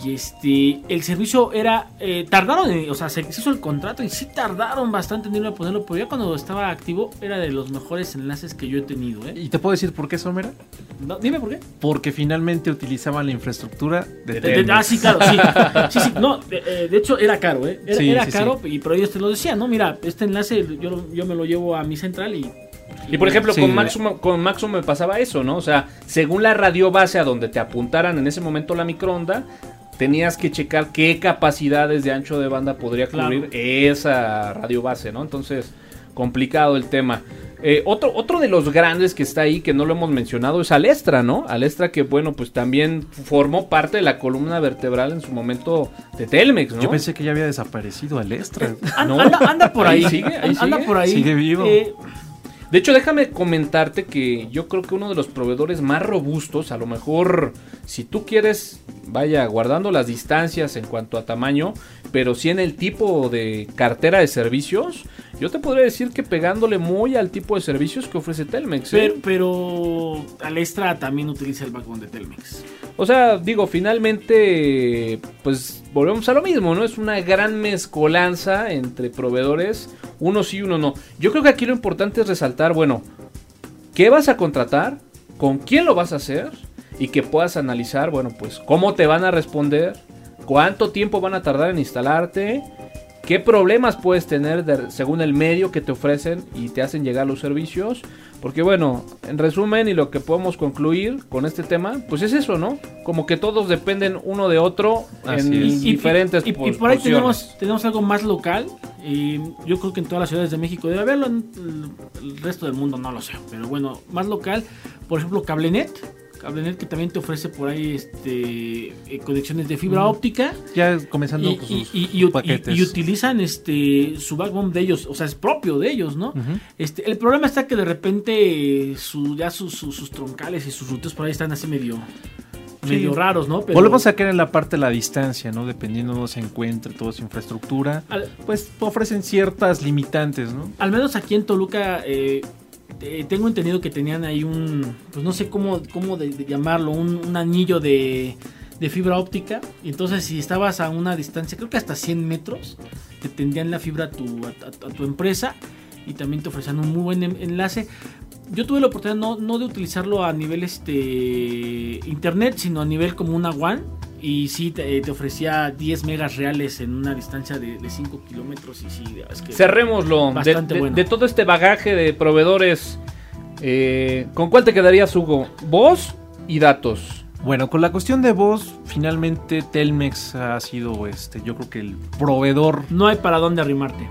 Y 0.03 0.13
este, 0.13 0.81
el 0.89 1.03
servicio 1.03 1.51
era, 1.53 1.89
eh, 1.99 2.25
tardaron, 2.29 2.71
en- 2.71 2.89
o 2.89 2.95
sea, 2.95 3.09
se 3.09 3.21
hizo 3.21 3.49
el 3.51 3.59
contrato 3.59 4.01
y 4.03 4.09
sí 4.09 4.25
tardaron 4.33 4.91
bastante 4.91 5.27
en 5.29 5.35
irme 5.35 5.49
a 5.49 5.53
ponerlo, 5.53 5.85
pero 5.85 5.97
ya 5.99 6.07
cuando 6.07 6.33
estaba 6.35 6.69
activo 6.69 7.11
era 7.21 7.37
de 7.37 7.51
los 7.51 7.69
mejores 7.69 8.15
enlaces 8.15 8.53
que 8.55 8.67
yo 8.67 8.79
he 8.79 8.81
tenido, 8.81 9.27
¿eh? 9.27 9.33
¿Y 9.37 9.49
te 9.49 9.59
puedo 9.59 9.71
decir 9.71 9.93
por 9.93 10.07
qué, 10.07 10.17
Somera? 10.17 10.51
No, 11.05 11.19
dime 11.19 11.39
por 11.39 11.49
qué. 11.49 11.59
Porque 11.79 12.11
finalmente 12.11 12.71
utilizaban 12.71 13.25
la 13.27 13.33
infraestructura 13.33 14.07
de, 14.25 14.41
De- 14.41 14.65
ah, 14.71 14.81
sí, 14.83 14.97
claro, 14.97 15.19
sí. 15.21 15.37
Sí, 15.91 15.99
sí, 15.99 16.13
no, 16.19 16.37
de, 16.39 16.63
eh, 16.65 16.87
de 16.87 16.97
hecho 16.97 17.17
era 17.19 17.39
caro, 17.39 17.67
¿eh? 17.67 17.79
Era, 17.85 17.97
Sí, 17.97 18.09
era 18.09 18.25
sí, 18.25 18.31
caro, 18.31 18.59
y 18.63 18.79
pero 18.79 18.95
ellos 18.95 19.11
te 19.11 19.19
lo 19.19 19.29
decían, 19.29 19.59
¿no? 19.59 19.67
Mira, 19.67 19.99
este 20.03 20.25
enlace 20.25 20.65
yo, 20.81 21.05
yo 21.13 21.25
me 21.25 21.35
lo 21.35 21.45
llevo 21.45 21.75
a 21.75 21.83
mi 21.83 21.97
central 21.97 22.33
y... 22.35 22.49
Y 23.09 23.17
por 23.17 23.27
ejemplo, 23.27 23.53
Sí. 23.53 23.61
con 23.61 23.73
Maxum, 23.75 24.17
con 24.17 24.39
Maxum 24.39 24.71
me 24.71 24.81
pasaba 24.83 25.19
eso, 25.19 25.43
¿no? 25.43 25.57
O 25.57 25.61
sea, 25.61 25.87
según 26.05 26.43
la 26.43 26.53
radio 26.53 26.89
base 26.91 27.19
a 27.19 27.23
donde 27.23 27.47
te 27.49 27.59
apuntaran 27.59 28.17
en 28.17 28.27
ese 28.27 28.41
momento 28.41 28.75
la 28.75 28.85
microonda, 28.85 29.43
tenías 29.97 30.37
que 30.37 30.51
checar 30.51 30.91
qué 30.91 31.19
capacidades 31.19 32.03
de 32.03 32.11
ancho 32.11 32.39
de 32.39 32.47
banda 32.47 32.77
podría 32.77 33.07
Claro. 33.07 33.27
cubrir 33.41 33.49
esa 33.53 34.53
radio 34.53 34.81
base, 34.81 35.11
¿no? 35.11 35.21
Entonces, 35.21 35.71
complicado 36.13 36.77
el 36.77 36.85
tema. 36.85 37.21
Eh, 37.65 37.81
otro, 37.85 38.11
otro 38.13 38.39
de 38.39 38.49
los 38.49 38.71
grandes 38.73 39.13
que 39.15 39.23
está 39.23 39.41
ahí, 39.41 39.61
que 39.61 39.73
no 39.73 39.85
lo 39.85 39.93
hemos 39.93 40.09
mencionado, 40.09 40.59
es 40.61 40.71
Alestra, 40.71 41.23
¿no? 41.23 41.45
Alestra 41.47 41.91
que, 41.91 42.01
bueno, 42.01 42.33
pues 42.33 42.51
también 42.51 43.03
formó 43.09 43.69
parte 43.69 43.97
de 43.97 44.03
la 44.03 44.19
columna 44.19 44.59
vertebral 44.59 45.13
en 45.13 45.21
su 45.21 45.31
momento 45.31 45.89
de 46.17 46.27
Telmex, 46.27 46.73
¿no? 46.75 46.81
Yo 46.81 46.89
pensé 46.89 47.13
que 47.13 47.23
ya 47.23 47.31
había 47.31 47.45
desaparecido 47.45 48.19
al 48.19 48.31
extra. 48.33 48.75
An- 48.97 49.07
No. 49.07 49.19
anda, 49.19 49.37
anda 49.49 49.71
por 49.73 49.87
ahí. 49.87 50.03
Ahí 50.03 50.09
sigue, 50.09 50.37
ahí 50.37 50.55
anda 50.59 50.77
sigue. 50.77 50.87
por 50.87 50.97
ahí. 50.97 51.11
Sigue 51.11 51.33
vivo. 51.35 51.63
Eh, 51.65 51.93
De 52.73 52.79
hecho, 52.79 52.91
déjame 52.91 53.29
comentarte 53.29 54.05
que 54.05 54.47
yo 54.49 54.67
creo 54.67 54.81
que 54.81 54.95
uno 54.95 55.07
de 55.07 55.13
los 55.13 55.27
proveedores 55.27 55.81
más 55.81 56.01
robustos, 56.01 56.71
a 56.71 56.77
lo 56.79 56.87
mejor 56.87 57.53
si 57.85 58.03
tú 58.03 58.25
quieres, 58.25 58.81
vaya, 59.05 59.45
guardando 59.45 59.91
las 59.91 60.07
distancias 60.07 60.75
en 60.75 60.87
cuanto 60.87 61.19
a 61.19 61.25
tamaño, 61.27 61.75
pero 62.11 62.33
sí 62.33 62.49
en 62.49 62.57
el 62.57 62.75
tipo 62.75 63.29
de 63.29 63.67
cartera 63.75 64.21
de 64.21 64.27
servicios, 64.27 65.03
yo 65.39 65.51
te 65.51 65.59
podría 65.59 65.83
decir 65.83 66.09
que 66.09 66.23
pegándole 66.23 66.79
muy 66.79 67.15
al 67.15 67.29
tipo 67.29 67.53
de 67.53 67.61
servicios 67.61 68.07
que 68.07 68.17
ofrece 68.17 68.43
Telmex. 68.43 68.91
¿eh? 68.95 69.13
pero, 69.21 69.21
pero 69.21 70.25
Alestra 70.43 70.97
también 70.97 71.29
utiliza 71.29 71.65
el 71.65 71.69
backbone 71.69 72.01
de 72.01 72.07
Telmex. 72.07 72.63
O 72.95 73.05
sea, 73.05 73.37
digo, 73.37 73.65
finalmente, 73.65 75.19
pues 75.43 75.83
volvemos 75.93 76.29
a 76.29 76.33
lo 76.33 76.43
mismo, 76.43 76.75
¿no? 76.75 76.83
Es 76.83 76.97
una 76.97 77.19
gran 77.21 77.59
mezcolanza 77.59 78.71
entre 78.71 79.09
proveedores, 79.09 79.89
uno 80.19 80.43
sí, 80.43 80.61
uno 80.61 80.77
no. 80.77 80.93
Yo 81.17 81.31
creo 81.31 81.41
que 81.41 81.49
aquí 81.49 81.65
lo 81.65 81.73
importante 81.73 82.21
es 82.21 82.27
resaltar, 82.27 82.73
bueno, 82.73 83.01
¿qué 83.95 84.09
vas 84.09 84.27
a 84.29 84.37
contratar? 84.37 84.99
¿Con 85.37 85.57
quién 85.57 85.85
lo 85.85 85.95
vas 85.95 86.13
a 86.13 86.17
hacer? 86.17 86.51
Y 86.99 87.07
que 87.07 87.23
puedas 87.23 87.57
analizar, 87.57 88.11
bueno, 88.11 88.29
pues 88.37 88.59
cómo 88.59 88.93
te 88.93 89.07
van 89.07 89.23
a 89.23 89.31
responder, 89.31 89.93
cuánto 90.45 90.91
tiempo 90.91 91.19
van 91.19 91.33
a 91.33 91.41
tardar 91.41 91.71
en 91.71 91.79
instalarte, 91.79 92.61
qué 93.25 93.39
problemas 93.39 93.95
puedes 93.95 94.25
tener 94.27 94.65
de- 94.65 94.91
según 94.91 95.21
el 95.21 95.33
medio 95.33 95.71
que 95.71 95.81
te 95.81 95.91
ofrecen 95.91 96.43
y 96.55 96.69
te 96.69 96.81
hacen 96.81 97.03
llegar 97.03 97.25
los 97.27 97.39
servicios. 97.39 98.01
Porque 98.41 98.61
bueno, 98.61 99.05
en 99.25 99.37
resumen 99.37 99.87
y 99.87 99.93
lo 99.93 100.09
que 100.11 100.19
podemos 100.19 100.57
concluir 100.57 101.23
con 101.29 101.45
este 101.45 101.63
tema, 101.63 102.01
pues 102.09 102.21
es 102.23 102.33
eso, 102.33 102.57
¿no? 102.57 102.77
Como 103.05 103.25
que 103.25 103.37
todos 103.37 103.69
dependen 103.69 104.17
uno 104.21 104.49
de 104.49 104.57
otro 104.57 105.05
Así 105.25 105.47
en 105.47 105.63
es. 105.63 105.81
diferentes 105.81 106.45
y, 106.45 106.49
y- 106.49 106.51
y 106.51 106.71
por 106.73 106.89
ahí 106.89 106.97
tenemos, 106.97 107.57
tenemos 107.57 107.85
algo 107.85 108.01
más 108.01 108.23
local. 108.23 108.65
y 109.05 109.37
yo 109.65 109.77
creo 109.79 109.91
que 109.91 109.99
en 109.99 110.05
todas 110.05 110.21
las 110.21 110.29
ciudades 110.29 110.49
de 110.51 110.57
México 110.57 110.87
debe 110.87 111.01
haberlo. 111.01 111.25
En 111.25 111.43
el 112.21 112.37
resto 112.37 112.65
del 112.65 112.73
mundo 112.75 112.97
no 112.97 113.11
lo 113.11 113.21
sé. 113.21 113.33
Pero 113.51 113.67
bueno, 113.67 113.99
más 114.13 114.27
local. 114.27 114.63
Por 115.09 115.19
ejemplo, 115.19 115.43
Cablenet. 115.43 115.91
Cablenet 116.43 116.77
que 116.77 116.85
también 116.85 117.09
te 117.09 117.19
ofrece 117.19 117.49
por 117.49 117.69
ahí 117.69 117.95
este 117.95 118.87
eh, 119.07 119.19
conexiones 119.25 119.67
de 119.67 119.77
fibra 119.77 120.05
óptica. 120.05 120.53
Ya 120.75 120.97
comenzando 121.09 121.49
Y, 121.49 121.55
con 121.57 121.65
y- 121.71 121.85
sus 121.85 121.95
y- 121.95 122.09
y- 122.13 122.27
paquetes. 122.27 122.77
y- 122.77 122.83
utilizan 122.83 123.39
este 123.41 124.15
su 124.19 124.35
backbone 124.35 124.71
de 124.73 124.81
ellos, 124.81 125.05
o 125.09 125.15
sea, 125.15 125.25
es 125.25 125.35
propio 125.35 125.79
de 125.79 125.89
ellos, 125.89 126.15
¿no? 126.17 126.33
Este, 126.77 127.09
el 127.09 127.17
problema 127.17 127.47
está 127.47 127.65
que 127.65 127.75
de 127.75 127.85
repente 127.85 128.93
su, 128.97 129.35
ya 129.35 129.49
sus, 129.49 129.73
sus, 129.73 129.95
sus 129.95 130.11
troncales 130.11 130.67
y 130.67 130.71
sus 130.71 130.89
rutos 130.89 131.13
por 131.13 131.25
ahí 131.25 131.31
están 131.31 131.51
así 131.53 131.65
medio, 131.67 131.97
medio 132.87 133.13
raros, 133.13 133.47
¿no? 133.47 133.61
Pero 133.61 133.73
Volvemos 133.75 134.05
a 134.07 134.13
caer 134.13 134.29
en 134.31 134.37
la 134.37 134.51
parte 134.51 134.75
de 134.75 134.81
la 134.81 134.89
distancia, 134.89 135.51
¿no? 135.51 135.65
Dependiendo 135.65 136.11
de 136.13 136.19
dónde 136.19 136.33
se 136.33 136.39
encuentre 136.41 136.93
toda 136.93 137.11
su 137.13 137.21
infraestructura, 137.21 138.03
al, 138.09 138.29
pues 138.45 138.69
ofrecen 138.79 139.23
ciertas 139.23 139.81
limitantes, 139.81 140.51
¿no? 140.53 140.69
al 140.77 140.91
menos 140.91 141.15
aquí 141.15 141.35
en 141.35 141.45
Toluca 141.45 142.03
eh, 142.05 142.41
tengo 143.27 143.47
entendido 143.47 143.81
que 143.81 143.89
tenían 143.89 144.23
ahí 144.23 144.43
un, 144.43 144.95
pues 145.11 145.23
no 145.23 145.33
sé 145.33 145.49
cómo, 145.49 145.81
cómo 145.91 146.17
llamarlo, 146.17 146.91
un, 146.91 147.35
anillo 147.35 147.79
de, 147.79 148.37
fibra 148.89 149.17
óptica. 149.17 149.61
Entonces 149.83 150.25
si 150.25 150.39
estabas 150.39 150.79
a 150.79 150.89
una 150.89 151.15
distancia, 151.15 151.57
creo 151.57 151.69
que 151.69 151.77
hasta 151.77 151.95
100 151.95 152.27
metros, 152.27 152.77
te 153.21 153.29
tendían 153.29 153.71
la 153.71 153.79
fibra 153.79 154.05
a 154.05 154.11
tu, 154.11 154.41
a, 154.45 154.89
tu 154.89 155.03
empresa 155.03 155.55
y 156.05 156.13
también 156.13 156.43
te 156.43 156.49
ofrecían 156.49 156.79
un 156.79 156.91
muy 156.91 157.01
buen 157.01 157.23
en- 157.23 157.41
enlace. 157.41 157.87
Yo 158.51 158.65
tuve 158.65 158.81
la 158.81 158.87
oportunidad 158.87 159.15
no, 159.15 159.37
no 159.37 159.57
de 159.57 159.65
utilizarlo 159.65 160.23
a 160.25 160.33
nivel 160.33 160.63
este 160.63 161.99
internet, 162.05 162.55
sino 162.57 162.81
a 162.81 162.85
nivel 162.85 163.15
como 163.15 163.35
una 163.35 163.51
WAN. 163.51 163.83
Y 164.25 164.47
sí, 164.47 164.71
te, 164.71 165.01
te 165.01 165.11
ofrecía 165.11 165.69
10 165.69 166.05
megas 166.05 166.37
reales 166.37 166.79
en 166.79 166.93
una 166.95 167.13
distancia 167.13 167.59
de, 167.59 167.77
de 167.77 167.89
5 167.89 168.21
kilómetros. 168.25 168.81
Y 168.81 168.89
sí, 168.89 169.03
es 169.29 169.41
que... 169.41 169.51
Cerrémoslo. 169.51 170.29
De, 170.29 170.33
Bastante 170.35 170.73
de- 170.75 170.79
bueno. 170.79 170.95
de 170.95 171.03
todo 171.03 171.25
este 171.25 171.43
bagaje 171.43 171.93
de 171.93 172.13
proveedores, 172.13 172.97
eh, 173.61 174.27
¿con 174.33 174.49
cuál 174.49 174.63
te 174.63 174.73
quedarías, 174.73 175.13
Hugo? 175.13 175.47
Voz 175.67 176.15
y 176.47 176.59
datos. 176.59 177.25
Bueno, 177.43 177.69
con 177.69 177.81
la 177.81 177.91
cuestión 177.91 178.21
de 178.21 178.31
voz, 178.31 178.73
finalmente 178.85 179.61
Telmex 179.61 180.35
ha 180.35 180.57
sido, 180.61 181.05
este, 181.07 181.41
yo 181.43 181.55
creo 181.57 181.69
que 181.69 181.79
el 181.81 181.97
proveedor, 182.17 182.83
No 182.89 183.07
hay 183.07 183.17
para 183.17 183.39
dónde 183.39 183.61
arrimarte. 183.61 184.07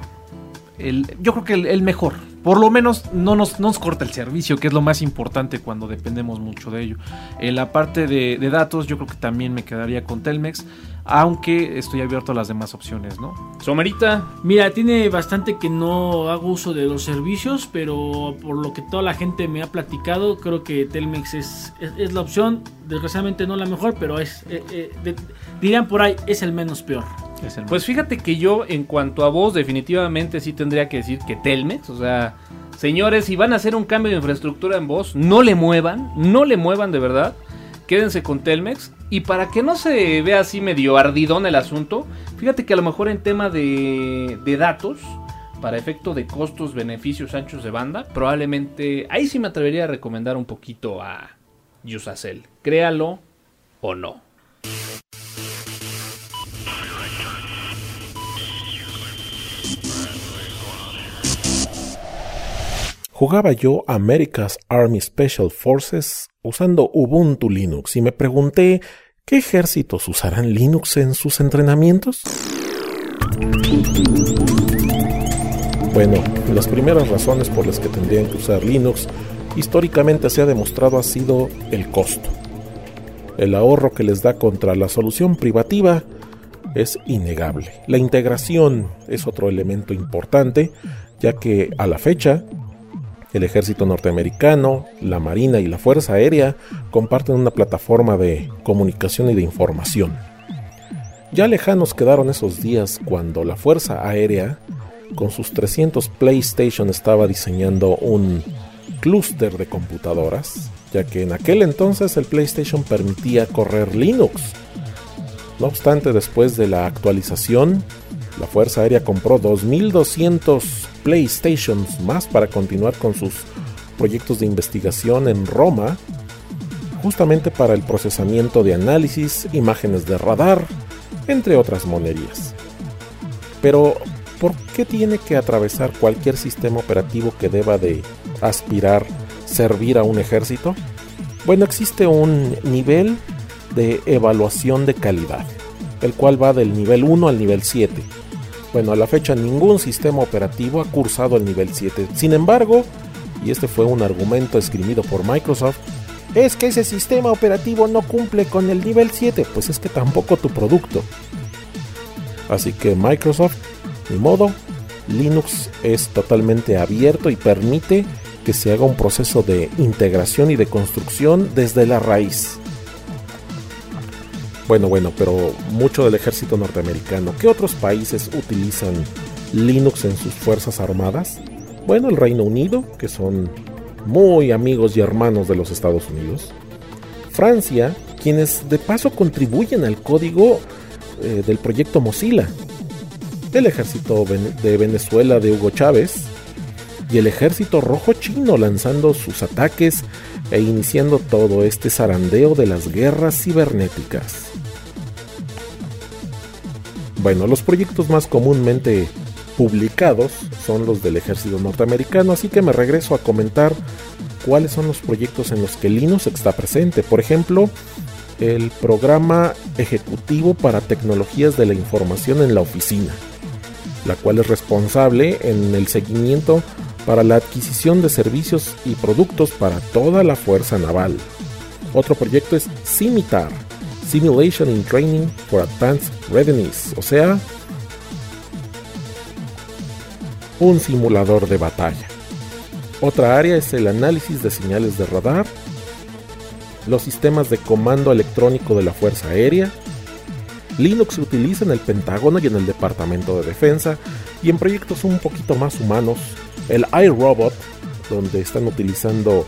El, 0.79 1.16
yo 1.20 1.33
creo 1.33 1.45
que 1.45 1.55
el, 1.55 1.83
mejor. 1.83 2.14
Por 2.43 2.59
lo 2.59 2.70
menos 2.70 3.12
no 3.12 3.37
nos, 3.37 3.61
no 3.61 3.68
nos 3.68 3.79
corta 3.79 4.05
el 4.05 4.11
servicio, 4.11 4.57
que 4.57 4.66
es 4.66 4.73
lo 4.73 4.81
más 4.81 5.01
importante 5.01 5.61
cuando 5.61 5.87
dependemos 5.87 6.41
mucho 6.41 6.70
de 6.70 6.83
ello. 6.83 6.97
En 7.39 7.55
la 7.55 7.70
parte 7.70 8.07
de, 8.07 8.37
de 8.39 8.51
datos, 8.51 8.87
yo 8.87 8.97
creo 8.97 9.09
que 9.09 9.14
también 9.14 9.55
me 9.55 9.64
quedaría 9.64 10.05
con 10.05 10.23
Telmex. 10.23 10.64
Aunque 11.05 11.78
estoy 11.78 12.00
abierto 12.00 12.32
a 12.32 12.34
las 12.34 12.48
demás 12.48 12.74
opciones, 12.74 13.18
¿no? 13.20 13.34
Somerita, 13.61 14.24
Mira, 14.44 14.70
tiene 14.70 15.09
bastante 15.09 15.57
que 15.59 15.68
no 15.68 16.28
hago 16.30 16.48
uso 16.48 16.72
de 16.74 16.84
los 16.86 17.03
servicios, 17.05 17.68
pero 17.72 18.36
por 18.40 18.57
lo 18.57 18.72
que 18.72 18.82
toda 18.82 19.03
la 19.03 19.14
gente 19.14 19.48
me 19.48 19.62
ha 19.62 19.66
platicado, 19.66 20.38
creo 20.38 20.62
que 20.62 20.84
Telmex 20.84 21.34
es, 21.34 21.72
es, 21.80 21.92
es 21.98 22.12
la 22.12 22.20
opción. 22.20 22.62
Desgraciadamente 22.88 23.46
no 23.46 23.57
la 23.57 23.66
mejor, 23.66 23.94
pero 23.98 24.18
es, 24.18 24.44
eh, 24.48 24.62
eh, 24.70 24.90
de- 25.03 25.16
dirían 25.61 25.88
por 25.88 26.03
ahí, 26.03 26.14
es 26.26 26.42
el 26.42 26.53
menos 26.53 26.82
peor. 26.82 27.05
Es 27.44 27.57
el 27.59 27.64
pues 27.64 27.84
fíjate 27.84 28.18
que 28.18 28.36
yo 28.36 28.64
en 28.68 28.84
cuanto 28.84 29.24
a 29.24 29.28
voz 29.28 29.55
definitivamente 29.55 30.40
sí 30.40 30.53
tendría 30.53 30.88
que 30.88 30.98
decir 30.98 31.18
que 31.26 31.34
Telmex, 31.36 31.90
o 31.90 31.98
sea, 31.98 32.36
señores, 32.78 33.24
si 33.24 33.34
van 33.36 33.53
a 33.53 33.57
hacer 33.57 33.74
un 33.74 33.84
cambio 33.84 34.11
de 34.11 34.16
infraestructura 34.18 34.76
en 34.76 34.86
voz, 34.86 35.16
no 35.16 35.42
le 35.42 35.55
muevan, 35.57 36.12
no 36.16 36.44
le 36.44 36.57
muevan 36.57 36.92
de 36.92 36.98
verdad. 37.00 37.34
Quédense 37.88 38.22
con 38.22 38.40
Telmex 38.40 38.92
y 39.12 39.20
para 39.20 39.50
que 39.50 39.62
no 39.62 39.76
se 39.76 40.22
vea 40.22 40.40
así 40.40 40.62
medio 40.62 40.96
ardidón 40.96 41.44
el 41.44 41.54
asunto, 41.54 42.06
fíjate 42.38 42.64
que 42.64 42.72
a 42.72 42.76
lo 42.76 42.82
mejor 42.82 43.10
en 43.10 43.22
tema 43.22 43.50
de, 43.50 44.38
de 44.42 44.56
datos, 44.56 45.00
para 45.60 45.76
efecto 45.76 46.14
de 46.14 46.26
costos, 46.26 46.72
beneficios, 46.72 47.34
anchos 47.34 47.62
de 47.62 47.70
banda, 47.70 48.08
probablemente 48.14 49.06
ahí 49.10 49.26
sí 49.26 49.38
me 49.38 49.48
atrevería 49.48 49.84
a 49.84 49.86
recomendar 49.86 50.38
un 50.38 50.46
poquito 50.46 51.02
a 51.02 51.36
Yusacel. 51.82 52.44
Créalo 52.62 53.18
o 53.82 53.94
no. 53.94 54.22
Jugaba 63.23 63.53
yo 63.53 63.85
America's 63.87 64.59
Army 64.68 65.01
Special 65.01 65.53
Forces 65.53 66.29
usando 66.43 66.91
Ubuntu 66.93 67.49
Linux 67.49 67.95
y 67.95 68.03
me 68.03 68.11
pregunté 68.11 68.81
¿qué 69.25 69.37
ejércitos 69.37 70.09
usarán 70.09 70.53
Linux 70.53 70.97
en 70.97 71.14
sus 71.14 71.39
entrenamientos? 71.39 72.23
Bueno, 75.95 76.16
las 76.53 76.66
primeras 76.66 77.09
razones 77.11 77.49
por 77.49 77.64
las 77.64 77.79
que 77.79 77.89
tendrían 77.89 78.27
que 78.27 78.39
usar 78.39 78.64
Linux 78.64 79.07
históricamente 79.55 80.29
se 80.29 80.43
ha 80.43 80.47
demostrado 80.47 80.99
ha 80.99 81.05
sido 81.05 81.49
el 81.70 81.91
costo. 81.91 82.29
El 83.39 83.55
ahorro 83.55 83.93
que 83.93 84.03
les 84.03 84.23
da 84.23 84.35
contra 84.35 84.75
la 84.75 84.89
solución 84.89 85.37
privativa 85.37 86.03
es 86.75 86.99
innegable. 87.07 87.70
La 87.87 87.99
integración 87.99 88.89
es 89.07 89.29
otro 89.29 89.49
elemento 89.49 89.95
importante, 89.95 90.73
ya 91.20 91.35
que 91.35 91.70
a 91.79 91.87
la 91.87 91.99
fecha 91.99 92.43
el 93.33 93.45
ejército 93.45 93.87
norteamericano, 93.87 94.87
la 95.01 95.18
Marina 95.18 95.59
y 95.59 95.66
la 95.66 95.78
Fuerza 95.78 96.14
Aérea 96.14 96.57
comparten 96.91 97.35
una 97.35 97.51
plataforma 97.51 98.16
de 98.16 98.51
comunicación 98.62 99.30
y 99.30 99.35
de 99.35 99.43
información. 99.43 100.16
Ya 101.33 101.49
lejanos 101.49 101.95
quedaron 101.95 102.28
esos 102.28 102.61
días 102.61 103.01
cuando 103.05 103.45
la 103.45 103.57
Fuerza 103.57 104.07
Aérea, 104.07 104.59
con 105.14 105.30
sus 105.30 105.53
300 105.53 106.09
PlayStation, 106.09 106.91
estaba 106.91 107.26
diseñando 107.26 107.97
un 107.97 108.43
clúster 109.01 109.57
de 109.57 109.66
computadoras, 109.66 110.70
ya 110.93 111.05
que 111.05 111.22
en 111.22 111.33
aquel 111.33 111.62
entonces 111.62 112.18
el 112.18 112.26
PlayStation 112.26 112.83
permitía 112.83 113.47
correr 113.47 113.97
Linux. 113.97 114.43
No 115.59 115.68
obstante, 115.68 116.12
después 116.12 116.57
de 116.57 116.68
la 116.68 116.85
actualización, 116.85 117.83
la 118.41 118.47
Fuerza 118.47 118.83
Aérea 118.83 119.05
compró 119.05 119.39
2.200 119.39 120.62
PlayStations 121.03 122.01
más 122.01 122.26
para 122.26 122.47
continuar 122.47 122.95
con 122.95 123.14
sus 123.14 123.33
proyectos 123.99 124.41
de 124.41 124.47
investigación 124.47 125.28
en 125.28 125.47
Roma, 125.47 125.97
justamente 127.03 127.51
para 127.51 127.74
el 127.74 127.83
procesamiento 127.83 128.62
de 128.62 128.74
análisis, 128.74 129.49
imágenes 129.53 130.07
de 130.07 130.18
radar, 130.18 130.64
entre 131.28 131.57
otras 131.57 131.87
monerías. 131.87 132.55
Pero, 133.61 133.95
¿por 134.41 134.55
qué 134.74 134.85
tiene 134.85 135.18
que 135.18 135.37
atravesar 135.37 135.93
cualquier 135.93 136.37
sistema 136.37 136.78
operativo 136.78 137.33
que 137.39 137.49
deba 137.49 137.78
de 137.78 138.03
aspirar 138.41 139.07
servir 139.47 139.99
a 139.99 140.03
un 140.03 140.18
ejército? 140.18 140.74
Bueno, 141.45 141.64
existe 141.64 142.07
un 142.07 142.57
nivel 142.62 143.16
de 143.74 144.01
evaluación 144.07 144.87
de 144.87 144.95
calidad, 144.95 145.47
el 146.01 146.12
cual 146.14 146.43
va 146.43 146.53
del 146.53 146.74
nivel 146.74 147.05
1 147.05 147.28
al 147.28 147.39
nivel 147.39 147.62
7. 147.62 148.03
Bueno, 148.73 148.93
a 148.93 148.97
la 148.97 149.07
fecha 149.07 149.35
ningún 149.35 149.79
sistema 149.79 150.23
operativo 150.23 150.81
ha 150.81 150.85
cursado 150.85 151.37
el 151.37 151.45
nivel 151.45 151.75
7. 151.75 152.09
Sin 152.14 152.33
embargo, 152.33 152.85
y 153.45 153.51
este 153.51 153.68
fue 153.68 153.85
un 153.85 154.03
argumento 154.03 154.59
esgrimido 154.59 155.03
por 155.03 155.25
Microsoft, 155.25 155.77
es 156.35 156.57
que 156.57 156.68
ese 156.68 156.85
sistema 156.85 157.31
operativo 157.31 157.87
no 157.87 158.01
cumple 158.01 158.47
con 158.47 158.70
el 158.70 158.83
nivel 158.83 159.11
7, 159.11 159.47
pues 159.53 159.68
es 159.68 159.79
que 159.79 159.91
tampoco 159.91 160.37
tu 160.37 160.49
producto. 160.49 161.03
Así 162.49 162.73
que 162.73 162.95
Microsoft, 162.95 163.57
ni 164.11 164.16
modo, 164.16 164.51
Linux 165.09 165.68
es 165.83 166.09
totalmente 166.09 166.79
abierto 166.79 167.29
y 167.29 167.37
permite 167.37 168.07
que 168.45 168.53
se 168.53 168.73
haga 168.73 168.85
un 168.85 168.97
proceso 168.97 169.43
de 169.43 169.70
integración 169.79 170.51
y 170.51 170.57
de 170.57 170.66
construcción 170.66 171.51
desde 171.55 171.87
la 171.87 171.99
raíz. 171.99 172.59
Bueno, 174.68 174.88
bueno, 174.88 175.12
pero 175.16 175.54
mucho 175.70 176.04
del 176.04 176.14
ejército 176.14 176.56
norteamericano. 176.56 177.34
¿Qué 177.38 177.48
otros 177.48 177.74
países 177.74 178.30
utilizan 178.36 178.94
Linux 179.52 180.04
en 180.04 180.16
sus 180.16 180.32
fuerzas 180.32 180.80
armadas? 180.80 181.40
Bueno, 181.86 182.08
el 182.08 182.16
Reino 182.16 182.44
Unido, 182.44 182.84
que 182.96 183.08
son 183.08 183.50
muy 184.06 184.52
amigos 184.52 184.96
y 184.96 185.00
hermanos 185.00 185.48
de 185.48 185.56
los 185.56 185.70
Estados 185.70 186.08
Unidos. 186.10 186.52
Francia, 187.30 187.94
quienes 188.22 188.68
de 188.68 188.78
paso 188.78 189.10
contribuyen 189.10 189.84
al 189.84 190.00
código 190.00 190.60
eh, 191.22 191.42
del 191.44 191.58
proyecto 191.58 192.00
Mozilla. 192.00 192.48
El 193.52 193.66
ejército 193.66 194.24
de 194.62 194.76
Venezuela 194.76 195.40
de 195.40 195.52
Hugo 195.52 195.70
Chávez. 195.70 196.24
Y 197.10 197.18
el 197.18 197.26
ejército 197.26 197.82
rojo 197.82 198.14
chino 198.14 198.56
lanzando 198.56 199.12
sus 199.12 199.42
ataques 199.42 200.02
e 200.50 200.60
iniciando 200.60 201.18
todo 201.18 201.62
este 201.62 201.90
zarandeo 201.90 202.54
de 202.54 202.66
las 202.66 202.90
guerras 202.90 203.36
cibernéticas. 203.42 204.51
Bueno, 207.23 207.47
los 207.47 207.62
proyectos 207.62 208.11
más 208.11 208.27
comúnmente 208.27 209.09
publicados 209.57 210.33
son 210.66 210.87
los 210.87 211.03
del 211.03 211.16
ejército 211.16 211.59
norteamericano, 211.59 212.33
así 212.33 212.49
que 212.49 212.62
me 212.62 212.73
regreso 212.73 213.14
a 213.14 213.18
comentar 213.18 213.73
cuáles 214.45 214.73
son 214.73 214.89
los 214.89 214.99
proyectos 214.99 215.53
en 215.53 215.62
los 215.62 215.77
que 215.77 215.89
Linux 215.89 216.27
está 216.27 216.53
presente. 216.53 217.05
Por 217.05 217.20
ejemplo, 217.20 217.70
el 218.41 218.70
programa 218.81 219.53
ejecutivo 219.79 220.55
para 220.55 220.81
tecnologías 220.81 221.57
de 221.57 221.66
la 221.66 221.75
información 221.75 222.43
en 222.43 222.57
la 222.57 222.61
oficina, 222.61 223.14
la 224.05 224.16
cual 224.16 224.39
es 224.39 224.49
responsable 224.49 225.39
en 225.43 225.77
el 225.77 225.87
seguimiento 225.87 226.61
para 227.07 227.23
la 227.23 227.37
adquisición 227.37 228.03
de 228.03 228.09
servicios 228.09 228.75
y 228.85 228.95
productos 228.97 229.53
para 229.53 229.79
toda 229.79 230.25
la 230.25 230.35
fuerza 230.35 230.77
naval. 230.77 231.16
Otro 231.95 232.16
proyecto 232.16 232.57
es 232.57 232.68
Scimitar, 232.85 233.51
Simulation 234.12 234.68
and 234.68 234.86
Training 234.86 235.26
for 235.48 235.62
Advanced 235.62 236.12
Readiness, 236.28 236.92
o 236.98 237.00
sea, 237.00 237.38
un 240.60 240.78
simulador 240.80 241.48
de 241.48 241.56
batalla. 241.56 242.06
Otra 243.00 243.38
área 243.38 243.56
es 243.56 243.72
el 243.72 243.86
análisis 243.86 244.42
de 244.42 244.50
señales 244.50 244.98
de 244.98 245.06
radar, 245.06 245.46
los 246.86 247.00
sistemas 247.00 247.48
de 247.48 247.56
comando 247.56 248.12
electrónico 248.12 248.74
de 248.74 248.82
la 248.82 248.92
Fuerza 248.92 249.28
Aérea. 249.28 249.72
Linux 250.76 251.14
se 251.14 251.22
utiliza 251.22 251.64
en 251.64 251.70
el 251.70 251.80
Pentágono 251.80 252.38
y 252.38 252.48
en 252.48 252.56
el 252.56 252.66
Departamento 252.66 253.40
de 253.40 253.46
Defensa 253.46 253.96
y 254.42 254.50
en 254.50 254.58
proyectos 254.58 255.04
un 255.04 255.20
poquito 255.20 255.54
más 255.54 255.80
humanos, 255.80 256.18
el 256.68 256.84
iRobot, 256.92 257.54
donde 258.10 258.42
están 258.42 258.66
utilizando 258.66 259.46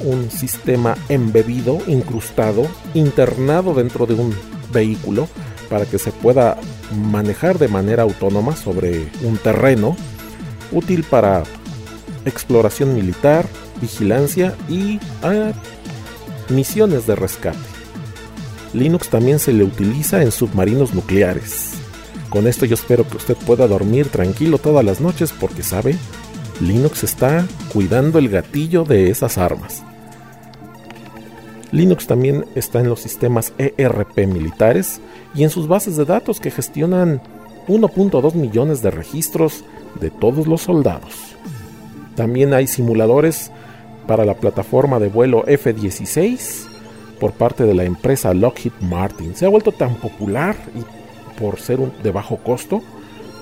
un 0.00 0.30
sistema 0.30 0.96
embebido, 1.08 1.78
incrustado, 1.86 2.66
internado 2.94 3.74
dentro 3.74 4.06
de 4.06 4.14
un 4.14 4.34
vehículo 4.72 5.28
para 5.68 5.86
que 5.86 5.98
se 5.98 6.12
pueda 6.12 6.58
manejar 7.10 7.58
de 7.58 7.68
manera 7.68 8.02
autónoma 8.02 8.56
sobre 8.56 9.08
un 9.22 9.36
terreno 9.36 9.96
útil 10.72 11.04
para 11.04 11.44
exploración 12.24 12.94
militar, 12.94 13.46
vigilancia 13.80 14.54
y 14.68 14.98
ah, 15.22 15.52
misiones 16.48 17.06
de 17.06 17.14
rescate. 17.16 17.58
Linux 18.72 19.08
también 19.08 19.38
se 19.38 19.52
le 19.52 19.64
utiliza 19.64 20.22
en 20.22 20.30
submarinos 20.30 20.94
nucleares. 20.94 21.72
Con 22.28 22.46
esto 22.46 22.64
yo 22.64 22.74
espero 22.74 23.08
que 23.08 23.16
usted 23.16 23.36
pueda 23.36 23.66
dormir 23.66 24.08
tranquilo 24.08 24.58
todas 24.58 24.84
las 24.84 25.00
noches 25.00 25.32
porque 25.32 25.62
sabe, 25.62 25.96
Linux 26.60 27.02
está 27.02 27.46
cuidando 27.72 28.18
el 28.18 28.28
gatillo 28.28 28.84
de 28.84 29.10
esas 29.10 29.38
armas. 29.38 29.82
Linux 31.72 32.06
también 32.06 32.44
está 32.54 32.80
en 32.80 32.88
los 32.88 33.00
sistemas 33.00 33.52
ERP 33.58 34.26
militares 34.26 35.00
y 35.34 35.44
en 35.44 35.50
sus 35.50 35.68
bases 35.68 35.96
de 35.96 36.04
datos 36.04 36.40
que 36.40 36.50
gestionan 36.50 37.20
1.2 37.68 38.34
millones 38.34 38.82
de 38.82 38.90
registros 38.90 39.64
de 40.00 40.10
todos 40.10 40.46
los 40.46 40.62
soldados. 40.62 41.36
También 42.16 42.54
hay 42.54 42.66
simuladores 42.66 43.52
para 44.06 44.24
la 44.24 44.34
plataforma 44.34 44.98
de 44.98 45.08
vuelo 45.08 45.46
F-16 45.46 46.68
por 47.20 47.32
parte 47.32 47.64
de 47.64 47.74
la 47.74 47.84
empresa 47.84 48.32
Lockheed 48.32 48.72
Martin 48.80 49.36
se 49.36 49.44
ha 49.44 49.50
vuelto 49.50 49.72
tan 49.72 49.94
popular 49.96 50.56
y 50.74 51.38
por 51.38 51.60
ser 51.60 51.78
de 52.02 52.10
bajo 52.10 52.38
costo 52.38 52.82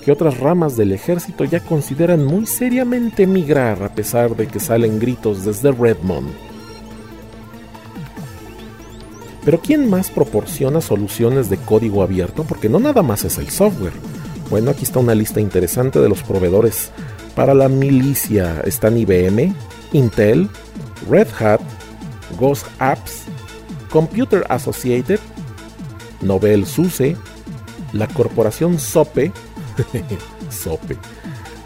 que 0.05 0.13
otras 0.13 0.39
ramas 0.39 0.77
del 0.77 0.93
ejército 0.93 1.45
ya 1.45 1.61
consideran 1.61 2.25
muy 2.25 2.45
seriamente 2.47 3.27
migrar 3.27 3.83
a 3.83 3.95
pesar 3.95 4.37
de 4.37 4.47
que 4.49 4.61
salen 4.61 4.99
gritos 4.99 5.45
desde 5.45 5.73
Redmond. 5.73 6.48
Pero 9.49 9.63
¿quién 9.63 9.89
más 9.89 10.11
proporciona 10.11 10.83
soluciones 10.83 11.49
de 11.49 11.57
código 11.57 12.03
abierto? 12.03 12.45
Porque 12.45 12.69
no 12.69 12.79
nada 12.79 13.03
más 13.03 13.25
es 13.25 13.39
el 13.39 13.49
software. 13.49 13.95
Bueno, 14.51 14.71
aquí 14.71 14.85
está 14.85 14.99
una 14.99 15.15
lista 15.15 15.41
interesante 15.41 16.01
de 16.01 16.09
los 16.11 16.23
proveedores 16.23 16.91
para 17.35 17.55
la 17.55 17.71
milicia. 17.71 18.61
Están 18.67 18.99
IBM, 18.99 19.55
Intel, 19.95 20.51
Red 21.09 21.29
Hat, 21.41 21.63
Ghost 22.39 22.67
Apps, 22.79 23.23
Computer 23.89 24.45
Associated, 24.51 25.19
Novell 26.21 26.67
SUSE, 26.67 27.17
la 27.95 28.07
corporación 28.07 28.79
SOPE, 28.79 29.33
SOPE, 30.51 30.99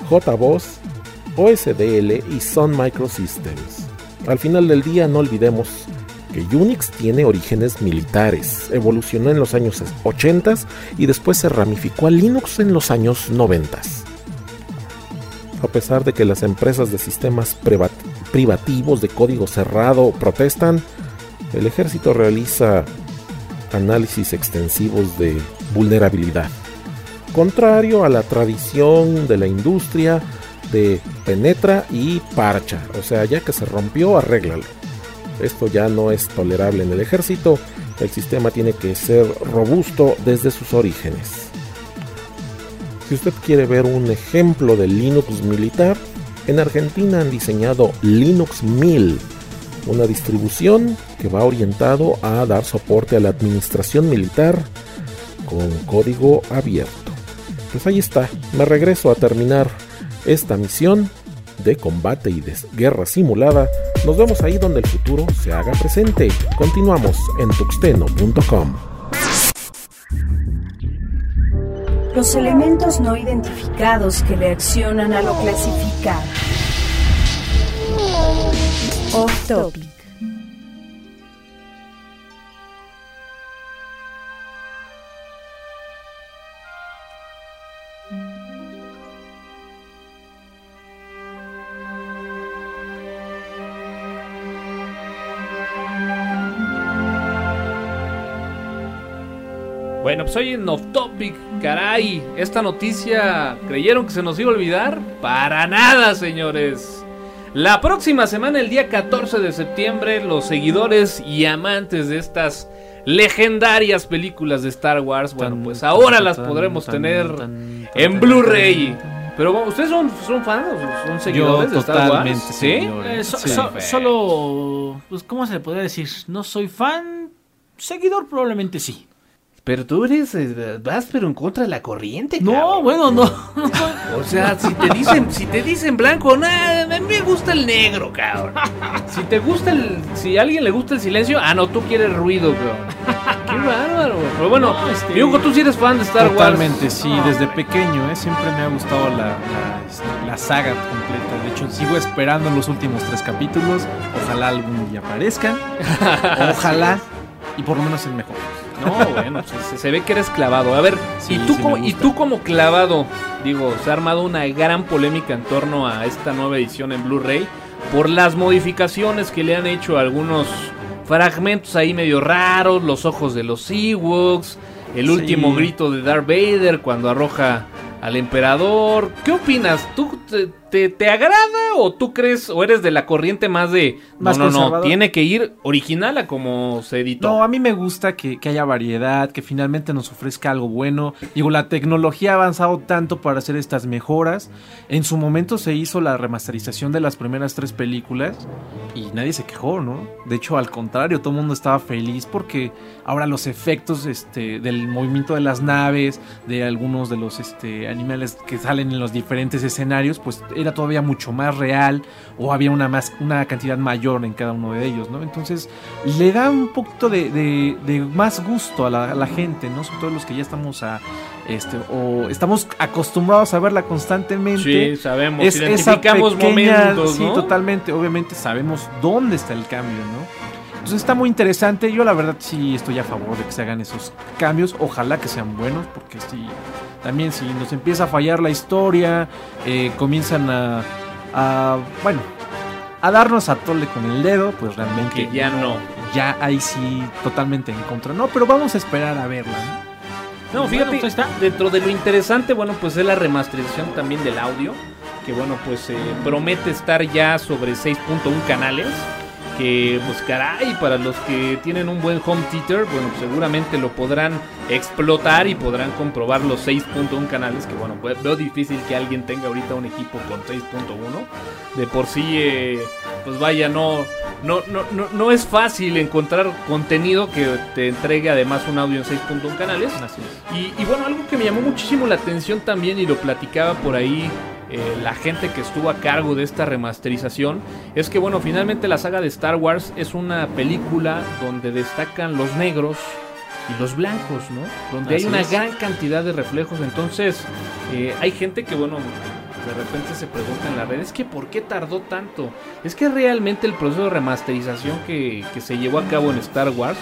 JBoss, 0.08 0.78
OSDL 1.34 2.32
y 2.32 2.38
Sun 2.38 2.76
Microsystems. 2.78 3.88
Al 4.28 4.38
final 4.38 4.68
del 4.68 4.82
día 4.82 5.08
no 5.08 5.18
olvidemos 5.18 5.88
que 6.32 6.40
Unix 6.56 6.90
tiene 6.90 7.24
orígenes 7.24 7.82
militares, 7.82 8.68
evolucionó 8.72 9.30
en 9.30 9.38
los 9.38 9.54
años 9.54 9.82
80 10.04 10.54
y 10.98 11.06
después 11.06 11.38
se 11.38 11.48
ramificó 11.48 12.06
a 12.06 12.10
Linux 12.10 12.58
en 12.58 12.72
los 12.72 12.90
años 12.90 13.28
90. 13.30 13.78
A 15.62 15.68
pesar 15.68 16.02
de 16.04 16.12
que 16.12 16.24
las 16.24 16.42
empresas 16.42 16.90
de 16.90 16.98
sistemas 16.98 17.56
privat- 17.62 17.90
privativos 18.32 19.00
de 19.00 19.08
código 19.08 19.46
cerrado 19.46 20.10
protestan, 20.10 20.82
el 21.52 21.66
ejército 21.66 22.12
realiza 22.12 22.84
análisis 23.72 24.32
extensivos 24.32 25.18
de 25.18 25.40
vulnerabilidad. 25.74 26.48
Contrario 27.32 28.04
a 28.04 28.08
la 28.08 28.22
tradición 28.22 29.28
de 29.28 29.36
la 29.38 29.46
industria 29.46 30.20
de 30.72 31.00
penetra 31.24 31.86
y 31.90 32.20
parcha, 32.34 32.82
o 32.98 33.02
sea, 33.02 33.24
ya 33.24 33.40
que 33.40 33.52
se 33.52 33.64
rompió, 33.64 34.18
arréglalo. 34.18 34.64
Esto 35.42 35.66
ya 35.66 35.88
no 35.88 36.10
es 36.12 36.28
tolerable 36.28 36.84
en 36.84 36.92
el 36.92 37.00
ejército, 37.00 37.58
el 38.00 38.08
sistema 38.08 38.50
tiene 38.50 38.72
que 38.72 38.94
ser 38.94 39.26
robusto 39.52 40.16
desde 40.24 40.50
sus 40.50 40.72
orígenes. 40.72 41.48
Si 43.08 43.14
usted 43.14 43.32
quiere 43.44 43.66
ver 43.66 43.84
un 43.84 44.10
ejemplo 44.10 44.76
de 44.76 44.86
Linux 44.86 45.42
militar, 45.42 45.96
en 46.46 46.58
Argentina 46.58 47.20
han 47.20 47.30
diseñado 47.30 47.92
Linux 48.02 48.62
1000, 48.62 49.18
una 49.86 50.06
distribución 50.06 50.96
que 51.20 51.28
va 51.28 51.44
orientado 51.44 52.18
a 52.22 52.46
dar 52.46 52.64
soporte 52.64 53.16
a 53.16 53.20
la 53.20 53.30
administración 53.30 54.08
militar 54.08 54.58
con 55.44 55.70
código 55.86 56.42
abierto. 56.50 57.12
Pues 57.70 57.86
ahí 57.86 57.98
está, 57.98 58.28
me 58.56 58.64
regreso 58.64 59.10
a 59.10 59.14
terminar 59.14 59.68
esta 60.24 60.56
misión 60.56 61.10
de 61.64 61.76
combate 61.76 62.30
y 62.30 62.40
de 62.40 62.54
guerra 62.74 63.06
simulada. 63.06 63.68
Nos 64.04 64.16
vemos 64.16 64.40
ahí 64.42 64.58
donde 64.58 64.80
el 64.80 64.86
futuro 64.86 65.26
se 65.42 65.52
haga 65.52 65.72
presente. 65.72 66.28
Continuamos 66.56 67.16
en 67.38 67.48
tuxteno.com. 67.50 68.74
Los 72.14 72.34
elementos 72.34 73.00
no 73.00 73.16
identificados 73.16 74.22
que 74.24 74.36
reaccionan 74.36 75.12
a 75.14 75.22
lo 75.22 75.34
clasificado. 75.40 76.22
Off. 79.14 79.91
Bueno, 100.12 100.24
pues 100.24 100.36
hoy 100.36 100.50
en 100.52 100.68
Off 100.68 100.82
Topic, 100.92 101.34
caray, 101.62 102.22
esta 102.36 102.60
noticia, 102.60 103.56
¿creyeron 103.66 104.04
que 104.04 104.12
se 104.12 104.22
nos 104.22 104.38
iba 104.38 104.50
a 104.50 104.54
olvidar? 104.54 104.98
Para 105.22 105.66
nada, 105.66 106.14
señores. 106.14 107.02
La 107.54 107.80
próxima 107.80 108.26
semana, 108.26 108.60
el 108.60 108.68
día 108.68 108.90
14 108.90 109.38
de 109.38 109.52
septiembre, 109.52 110.22
los 110.22 110.44
seguidores 110.44 111.20
y 111.26 111.46
amantes 111.46 112.08
de 112.08 112.18
estas 112.18 112.68
legendarias 113.06 114.06
películas 114.06 114.62
de 114.62 114.68
Star 114.68 115.00
Wars, 115.00 115.32
bueno, 115.32 115.58
pues 115.64 115.82
ahora 115.82 116.20
las 116.20 116.38
podremos 116.38 116.84
tener 116.84 117.34
en 117.94 118.20
Blu-ray. 118.20 118.94
Pero 119.38 119.54
bueno, 119.54 119.68
¿ustedes 119.68 119.88
son, 119.88 120.10
son 120.26 120.44
fans 120.44 120.66
son 121.06 121.14
Yo 121.16 121.20
seguidores 121.20 121.70
de 121.70 121.78
Star 121.78 122.08
totalmente 122.08 122.38
Wars? 122.44 122.54
¿Sí? 122.54 122.66
Eh, 123.06 123.24
so- 123.24 123.38
Sí. 123.38 123.48
so- 123.48 123.72
solo, 123.80 125.00
pues, 125.08 125.22
¿cómo 125.22 125.46
se 125.46 125.54
le 125.54 125.60
podría 125.60 125.84
decir? 125.84 126.06
No 126.26 126.44
soy 126.44 126.68
fan, 126.68 127.30
seguidor 127.78 128.28
probablemente 128.28 128.78
sí. 128.78 129.08
Pero 129.64 129.86
tú 129.86 130.04
eres, 130.04 130.34
eh, 130.34 130.80
vas 130.82 131.06
pero 131.12 131.28
en 131.28 131.34
contra 131.34 131.62
de 131.62 131.68
la 131.68 131.80
corriente, 131.82 132.38
No, 132.40 132.50
cabrón. 132.52 132.82
bueno, 132.82 133.10
no. 133.12 133.22
O 134.18 134.24
sea, 134.24 134.58
si 134.58 134.74
te 134.74 134.88
dicen, 134.90 135.30
si 135.32 135.46
te 135.46 135.62
dicen 135.62 135.96
blanco, 135.96 136.36
nada, 136.36 136.82
a 136.96 136.98
mí 136.98 137.06
me 137.06 137.20
gusta 137.20 137.52
el 137.52 137.64
negro, 137.64 138.12
cabrón. 138.12 138.54
Si 139.06 139.22
te 139.24 139.38
gusta 139.38 139.70
el, 139.72 139.98
si 140.14 140.36
a 140.36 140.42
alguien 140.42 140.64
le 140.64 140.70
gusta 140.70 140.94
el 140.94 141.00
silencio, 141.00 141.38
ah 141.40 141.54
no, 141.54 141.68
tú 141.68 141.80
quieres 141.82 142.12
ruido, 142.12 142.54
cabrón. 142.54 142.76
Qué 143.46 143.56
bárbaro. 143.56 144.16
Pero 144.36 144.48
bueno, 144.48 144.72
No, 144.72 144.88
este- 144.90 145.38
tú 145.42 145.54
sí 145.54 145.60
eres 145.60 145.76
fan 145.76 145.98
de 145.98 146.04
Star 146.04 146.24
Wars. 146.26 146.36
Totalmente, 146.38 146.90
sí, 146.90 147.12
desde 147.24 147.46
pequeño, 147.46 148.10
¿eh? 148.10 148.16
siempre 148.16 148.44
me 148.56 148.62
ha 148.62 148.68
gustado 148.68 149.10
la, 149.10 149.16
la, 149.16 149.80
este, 149.88 150.26
la 150.26 150.36
saga 150.38 150.70
completa. 150.72 151.44
De 151.44 151.50
hecho, 151.50 151.70
sigo 151.70 151.96
esperando 151.96 152.50
los 152.50 152.66
últimos 152.68 153.02
tres 153.04 153.22
capítulos. 153.22 153.82
Ojalá 154.24 154.48
algún 154.48 154.90
día 154.90 154.98
aparezcan. 155.00 155.56
Ojalá. 156.50 156.98
Y 157.56 157.62
por 157.62 157.76
lo 157.76 157.82
menos 157.84 158.04
el 158.06 158.14
mejor. 158.14 158.34
No, 158.84 158.92
bueno, 159.14 159.42
se, 159.44 159.76
se 159.78 159.90
ve 159.90 160.02
que 160.02 160.12
eres 160.12 160.28
clavado. 160.30 160.74
A 160.74 160.80
ver, 160.80 160.94
Sí, 161.18 161.34
y 161.34 161.38
tú 161.46 161.54
sí 161.54 161.62
como, 161.62 161.76
me 161.76 161.80
y 161.86 161.92
gusta. 161.92 162.02
tú 162.02 162.14
como 162.14 162.38
clavado, 162.40 163.06
digo, 163.44 163.74
se 163.84 163.90
ha 163.90 163.92
armado 163.92 164.22
una 164.22 164.46
gran 164.48 164.84
polémica 164.84 165.34
en 165.34 165.42
torno 165.44 165.86
a 165.86 166.04
esta 166.06 166.32
nueva 166.32 166.56
edición 166.58 166.92
en 166.92 167.04
Blu-ray 167.04 167.46
por 167.92 168.08
las 168.08 168.34
modificaciones 168.36 169.30
que 169.30 169.44
le 169.44 169.56
han 169.56 169.66
hecho 169.66 169.98
a 169.98 170.00
algunos 170.02 170.46
fragmentos 171.04 171.76
ahí 171.76 171.94
medio 171.94 172.20
raros, 172.20 172.82
los 172.82 173.04
ojos 173.04 173.34
de 173.34 173.42
los 173.42 173.70
Ewoks, 173.70 174.58
el 174.94 175.06
Sí. 175.06 175.12
último 175.12 175.54
grito 175.54 175.90
de 175.90 176.02
Darth 176.02 176.26
Vader 176.26 176.80
cuando 176.80 177.10
arroja 177.10 177.66
al 178.00 178.16
emperador. 178.16 179.10
¿Qué 179.24 179.32
opinas? 179.32 179.86
¿Tú 179.94 180.18
te, 180.30 180.48
te- 180.72 180.88
te 180.88 181.08
agrada 181.10 181.36
o 181.76 181.92
tú 181.92 182.12
crees 182.14 182.48
o 182.50 182.64
eres 182.64 182.82
de 182.82 182.90
la 182.90 183.04
corriente 183.06 183.48
más 183.50 183.70
de 183.70 183.98
no, 184.18 184.24
Más 184.24 184.38
no, 184.38 184.46
no, 184.46 184.50
conservador. 184.52 184.86
tiene 184.86 185.12
que 185.12 185.22
ir 185.22 185.52
original 185.62 186.16
a 186.18 186.26
como 186.26 186.82
se 186.82 187.00
editó? 187.00 187.28
No, 187.28 187.42
a 187.44 187.48
mí 187.48 187.60
me 187.60 187.72
gusta 187.72 188.16
que, 188.16 188.40
que 188.40 188.48
haya 188.48 188.64
variedad, 188.64 189.30
que 189.30 189.42
finalmente 189.42 189.92
nos 189.92 190.10
ofrezca 190.10 190.50
algo 190.50 190.68
bueno. 190.68 191.12
Digo, 191.34 191.50
la 191.50 191.68
tecnología 191.68 192.32
ha 192.32 192.34
avanzado 192.36 192.78
tanto 192.78 193.20
para 193.20 193.38
hacer 193.38 193.54
estas 193.56 193.84
mejoras. 193.86 194.50
En 194.88 195.04
su 195.04 195.16
momento 195.18 195.58
se 195.58 195.74
hizo 195.74 196.00
la 196.00 196.16
remasterización 196.16 196.90
de 196.90 197.00
las 197.00 197.16
primeras 197.16 197.54
tres 197.54 197.72
películas 197.72 198.48
y 198.94 199.02
nadie 199.14 199.32
se 199.34 199.44
quejó, 199.44 199.80
¿no? 199.80 200.08
De 200.24 200.36
hecho, 200.36 200.56
al 200.56 200.70
contrario, 200.70 201.20
todo 201.20 201.30
el 201.30 201.36
mundo 201.36 201.52
estaba 201.54 201.78
feliz 201.78 202.24
porque 202.26 202.72
ahora 203.04 203.26
los 203.26 203.46
efectos 203.46 204.06
este, 204.06 204.58
del 204.58 204.88
movimiento 204.88 205.34
de 205.34 205.40
las 205.42 205.60
naves, 205.62 206.18
de 206.46 206.64
algunos 206.64 207.10
de 207.10 207.18
los 207.18 207.40
este, 207.40 207.88
animales 207.88 208.38
que 208.46 208.56
salen 208.56 208.90
en 208.90 208.98
los 208.98 209.12
diferentes 209.12 209.62
escenarios, 209.62 210.18
pues 210.18 210.42
era 210.62 210.72
todavía 210.74 211.02
mucho 211.02 211.32
más 211.32 211.56
real 211.56 212.02
o 212.38 212.52
había 212.52 212.70
una, 212.70 212.88
más, 212.88 213.12
una 213.20 213.44
cantidad 213.44 213.76
mayor 213.78 214.24
en 214.24 214.32
cada 214.32 214.52
uno 214.52 214.72
de 214.72 214.86
ellos, 214.86 215.10
¿no? 215.10 215.22
Entonces 215.22 215.68
le 216.18 216.32
da 216.32 216.50
un 216.50 216.68
poquito 216.72 217.08
de, 217.08 217.30
de- 217.30 217.76
de 217.86 218.00
más 218.00 218.42
gusto 218.44 218.86
a 218.86 218.90
la, 218.90 219.10
a 219.12 219.14
la 219.14 219.26
gente, 219.26 219.68
¿no? 219.68 219.84
Sobre 219.84 220.00
todo 220.00 220.10
los 220.10 220.24
que 220.24 220.34
ya 220.34 220.42
estamos 220.42 220.82
a, 220.82 221.00
este, 221.48 221.76
o 221.92 222.28
estamos 222.30 222.66
acostumbrados 222.78 223.52
a 223.54 223.58
verla 223.58 223.82
constantemente. 223.82 224.96
Sí, 224.96 225.02
sabemos, 225.02 225.44
Es 225.46 225.56
identificamos 225.56 226.34
pequeña- 226.34 226.76
momentos, 226.78 227.16
sí, 227.16 227.24
¿no? 227.24 227.34
totalmente. 227.34 227.92
Obviamente 227.92 228.34
sabemos 228.34 228.88
dónde 229.02 229.36
está 229.36 229.52
el 229.52 229.66
cambio, 229.66 229.98
¿no? 229.98 230.52
Entonces 230.74 231.00
está 231.00 231.14
muy 231.14 231.28
interesante. 231.28 231.92
Yo 231.92 232.02
la 232.04 232.12
verdad 232.12 232.34
sí 232.40 232.74
estoy 232.74 232.98
a 232.98 233.04
favor 233.04 233.36
de 233.36 233.44
que 233.44 233.52
se 233.52 233.62
hagan 233.62 233.80
esos 233.80 234.12
cambios. 234.36 234.74
Ojalá 234.80 235.18
que 235.20 235.28
sean 235.28 235.56
buenos, 235.56 235.86
porque 235.94 236.18
sí, 236.28 236.44
también 237.02 237.32
si 237.32 237.44
nos 237.46 237.72
empieza 237.72 238.04
a 238.04 238.06
fallar 238.06 238.40
la 238.40 238.50
historia, 238.50 239.28
eh, 239.66 239.90
comienzan 239.96 240.48
a, 240.50 240.82
a, 241.34 241.78
bueno, 242.02 242.20
a 243.00 243.10
darnos 243.10 243.48
a 243.48 243.56
tole 243.56 243.86
con 243.86 244.10
el 244.10 244.22
dedo, 244.22 244.52
pues 244.52 244.76
realmente 244.76 245.28
Que 245.28 245.30
ya 245.36 245.50
no. 245.50 245.76
ya 246.14 246.36
ahí 246.40 246.60
sí 246.60 247.02
totalmente 247.24 247.72
en 247.72 247.78
contra. 247.82 248.12
No, 248.14 248.28
pero 248.28 248.46
vamos 248.46 248.74
a 248.74 248.78
esperar 248.78 249.18
a 249.18 249.26
verla. 249.26 249.52
¿no? 250.52 250.62
No, 250.62 250.68
fíjate, 250.68 250.88
Bueno, 250.90 251.00
pues 251.00 251.12
está. 251.18 251.26
dentro 251.40 251.70
de 251.70 251.80
lo 251.80 251.88
interesante, 251.88 252.52
bueno, 252.52 252.74
pues 252.80 252.96
es 252.96 253.04
la 253.06 253.14
remasterización 253.14 253.86
también 253.94 254.22
del 254.22 254.38
audio, 254.38 254.74
que 255.24 255.32
bueno, 255.32 255.56
pues 255.64 255.88
eh, 255.90 255.96
promete 256.24 256.70
estar 256.70 257.02
ya 257.02 257.38
sobre 257.38 257.72
6.1 257.72 257.98
canales. 258.46 258.86
Que 259.58 260.00
pues 260.06 260.22
caray, 260.22 260.74
para 260.80 260.98
los 260.98 261.16
que 261.20 261.58
tienen 261.62 261.88
un 261.88 262.00
buen 262.00 262.20
home 262.24 262.42
theater, 262.50 262.84
bueno, 262.84 263.10
seguramente 263.18 263.78
lo 263.78 263.90
podrán 263.90 264.40
explotar 264.68 265.46
y 265.46 265.54
podrán 265.54 265.90
comprobar 265.92 266.42
los 266.42 266.66
6.1 266.66 267.28
canales, 267.28 267.66
que 267.66 267.74
bueno, 267.74 267.96
pues, 268.00 268.22
veo 268.22 268.36
difícil 268.36 268.78
que 268.88 268.96
alguien 268.96 269.24
tenga 269.24 269.48
ahorita 269.48 269.74
un 269.74 269.86
equipo 269.86 270.18
con 270.28 270.42
6.1. 270.42 271.76
De 271.76 271.86
por 271.86 272.06
sí, 272.06 272.22
eh, 272.34 272.82
pues 273.24 273.38
vaya, 273.38 273.68
no, 273.68 274.04
no, 274.42 274.60
no, 274.66 274.82
no, 274.90 275.08
no 275.12 275.30
es 275.30 275.46
fácil 275.46 275.96
encontrar 275.96 276.50
contenido 276.68 277.30
que 277.30 277.46
te 277.74 277.88
entregue 277.88 278.30
además 278.30 278.62
un 278.68 278.78
audio 278.78 278.98
en 278.98 279.04
6.1 279.04 279.56
canales. 279.56 279.92
Así 279.94 280.20
es. 280.20 280.56
Y, 280.56 280.74
y 280.80 280.84
bueno, 280.84 281.06
algo 281.06 281.26
que 281.28 281.36
me 281.36 281.44
llamó 281.44 281.60
muchísimo 281.60 282.06
la 282.06 282.16
atención 282.16 282.60
también 282.60 282.98
y 282.98 283.06
lo 283.06 283.16
platicaba 283.16 283.74
por 283.74 283.94
ahí 283.94 284.30
eh, 284.72 284.96
la 285.02 285.14
gente 285.14 285.48
que 285.50 285.60
estuvo 285.60 285.90
a 285.90 285.94
cargo 285.94 286.34
de 286.34 286.42
esta 286.44 286.64
remasterización 286.64 287.60
es 287.94 288.08
que 288.08 288.18
bueno, 288.18 288.40
finalmente 288.40 288.88
la 288.88 288.96
saga 288.96 289.20
de 289.20 289.28
Star 289.28 289.56
Wars 289.56 289.92
es 289.96 290.14
una 290.14 290.46
película 290.48 291.22
donde 291.42 291.72
destacan 291.72 292.36
los 292.38 292.56
negros 292.56 292.96
y 293.68 293.80
los 293.80 293.94
blancos, 293.96 294.50
¿no? 294.50 294.62
Donde 294.90 295.14
Así 295.14 295.24
hay 295.24 295.28
una 295.28 295.40
es. 295.42 295.50
gran 295.50 295.72
cantidad 295.72 296.24
de 296.24 296.32
reflejos. 296.32 296.80
Entonces, 296.80 297.44
eh, 297.92 298.14
hay 298.20 298.30
gente 298.30 298.64
que 298.64 298.74
bueno, 298.74 298.96
de 299.66 299.74
repente 299.74 300.14
se 300.14 300.26
pregunta 300.26 300.68
en 300.68 300.76
las 300.76 300.88
redes 300.88 301.12
que 301.12 301.24
por 301.24 301.48
qué 301.48 301.60
tardó 301.60 302.00
tanto. 302.00 302.50
Es 302.84 302.94
que 302.94 303.08
realmente 303.08 303.66
el 303.66 303.74
proceso 303.74 304.04
de 304.04 304.10
remasterización 304.10 304.98
que, 305.06 305.44
que 305.54 305.60
se 305.60 305.78
llevó 305.78 305.98
a 305.98 306.04
cabo 306.08 306.30
en 306.30 306.38
Star 306.38 306.70
Wars 306.70 306.98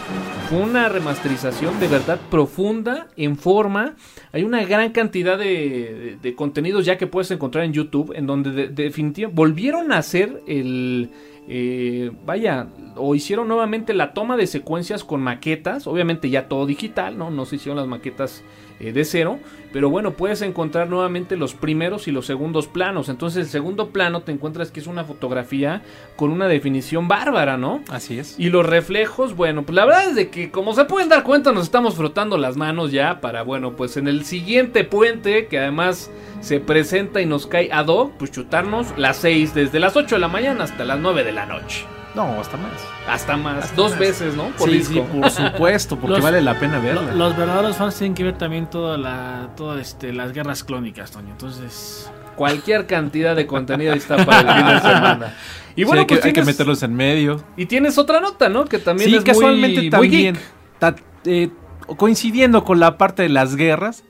fue 0.48 0.58
una 0.60 0.88
remasterización 0.88 1.78
de 1.80 1.88
verdad 1.88 2.18
profunda, 2.30 3.08
en 3.16 3.36
forma. 3.36 3.94
Hay 4.32 4.42
una 4.44 4.62
gran 4.64 4.90
cantidad 4.92 5.38
de, 5.38 6.18
de- 6.20 6.34
contenidos 6.34 6.84
ya 6.84 6.98
que 6.98 7.06
puedes 7.06 7.30
encontrar 7.30 7.64
en 7.64 7.72
YouTube, 7.72 8.12
en 8.14 8.26
donde 8.26 8.50
de- 8.50 8.68
definitivamente 8.68 9.34
volvieron 9.36 9.92
a 9.92 9.98
hacer 9.98 10.42
el... 10.46 11.10
eh, 11.48 12.10
vaya, 12.26 12.66
o 12.96 13.14
hicieron 13.14 13.48
nuevamente 13.48 13.94
la 13.94 14.12
toma 14.12 14.36
de 14.36 14.46
secuencias 14.46 15.02
con 15.04 15.20
maquetas, 15.22 15.86
obviamente 15.86 16.28
ya 16.30 16.48
todo 16.48 16.66
digital, 16.66 17.16
¿no? 17.18 17.30
No 17.30 17.44
se 17.46 17.56
hicieron 17.56 17.76
las 17.78 17.86
maquetas 17.88 18.42
eh, 18.80 18.92
de 18.92 19.04
cero, 19.04 19.38
pero 19.72 19.90
bueno, 19.90 20.12
puedes 20.12 20.42
encontrar 20.42 20.88
nuevamente 20.88 21.36
los 21.36 21.54
primeros 21.54 22.08
y 22.08 22.12
los 22.12 22.26
segundos 22.26 22.66
planos. 22.66 23.08
Entonces 23.08 23.44
el 23.44 23.50
segundo 23.50 23.90
plano 23.90 24.22
te 24.22 24.32
encuentras 24.32 24.70
que 24.70 24.80
es 24.80 24.86
una 24.86 25.04
fotografía 25.04 25.82
con 26.16 26.30
una 26.30 26.48
definición 26.48 27.06
bárbara, 27.06 27.56
¿no? 27.56 27.82
Así 27.88 28.18
es. 28.18 28.34
Y 28.38 28.50
los 28.50 28.66
reflejos, 28.66 29.36
bueno, 29.36 29.62
pues 29.62 29.76
la 29.76 29.84
verdad 29.84 30.08
es 30.08 30.14
de 30.16 30.30
que 30.30 30.50
como 30.50 30.74
se 30.74 30.86
pueden 30.86 31.08
dar 31.08 31.22
cuenta 31.22 31.52
nos 31.52 31.64
estamos 31.64 31.94
frotando 31.94 32.38
las 32.38 32.56
manos 32.56 32.90
ya 32.90 33.20
para, 33.20 33.42
bueno, 33.42 33.76
pues 33.76 33.96
en 33.96 34.08
el 34.08 34.24
siguiente 34.24 34.84
puente 34.84 35.46
que 35.46 35.58
además 35.58 36.10
se 36.40 36.58
presenta 36.58 37.20
y 37.20 37.26
nos 37.26 37.46
cae 37.46 37.70
ad 37.72 37.86
hoc, 37.86 38.12
pues 38.18 38.32
chutarnos 38.32 38.96
las 38.96 39.18
6 39.18 39.54
desde 39.54 39.78
las 39.78 39.96
8 39.96 40.16
de 40.16 40.20
la 40.20 40.28
mañana 40.28 40.64
hasta 40.64 40.84
las 40.84 40.98
9 40.98 41.22
de 41.22 41.32
la 41.32 41.46
noche. 41.46 41.84
No, 42.14 42.40
hasta 42.40 42.56
más. 42.56 42.72
Hasta 43.08 43.36
más, 43.36 43.64
Hasta 43.64 43.76
dos 43.76 43.90
más. 43.92 44.00
veces, 44.00 44.34
¿no? 44.34 44.48
Por 44.50 44.68
sí, 44.68 44.78
disco. 44.78 44.94
sí, 44.94 45.00
por 45.20 45.30
supuesto, 45.30 45.96
porque 45.96 46.14
Los- 46.16 46.22
vale 46.22 46.42
la 46.42 46.58
pena 46.58 46.78
verla. 46.80 47.02
Lo- 47.02 47.14
Los 47.14 47.36
verdaderos 47.36 47.76
fans 47.76 47.96
tienen 47.96 48.14
que 48.14 48.24
ver 48.24 48.36
también 48.38 48.68
toda 48.68 48.98
la, 48.98 49.50
toda 49.56 49.80
este, 49.80 50.12
las 50.12 50.32
guerras 50.32 50.64
clónicas, 50.64 51.10
Toño. 51.10 51.30
Entonces, 51.30 52.10
Cualquier 52.36 52.86
cantidad 52.86 53.36
de 53.36 53.46
contenido 53.46 53.92
ahí 53.92 53.98
está 53.98 54.24
para 54.24 54.40
el 54.40 54.56
fin 54.64 54.66
de 54.74 54.80
semana. 54.94 55.34
Y 55.76 55.80
Sí, 55.80 55.84
bueno, 55.84 56.00
hay, 56.00 56.06
que, 56.06 56.14
pues 56.14 56.24
hay 56.24 56.32
que 56.32 56.42
meterlos 56.42 56.82
en 56.82 56.94
medio. 56.94 57.44
Y 57.56 57.66
tienes 57.66 57.98
otra 57.98 58.18
nota, 58.18 58.48
¿no? 58.48 58.64
Que 58.64 58.78
también 58.78 59.10
sí, 59.10 59.16
es 59.16 59.24
casualmente 59.24 59.74
muy, 59.76 59.82
muy 59.82 59.90
también. 59.90 60.34
geek. 60.36 60.44
ta- 60.78 60.96
eh, 61.26 61.50
coincidiendo 61.98 62.64
con 62.64 62.80
la 62.80 62.96
parte 62.96 63.22
de 63.24 63.28
las 63.28 63.56
guerras, 63.56 64.04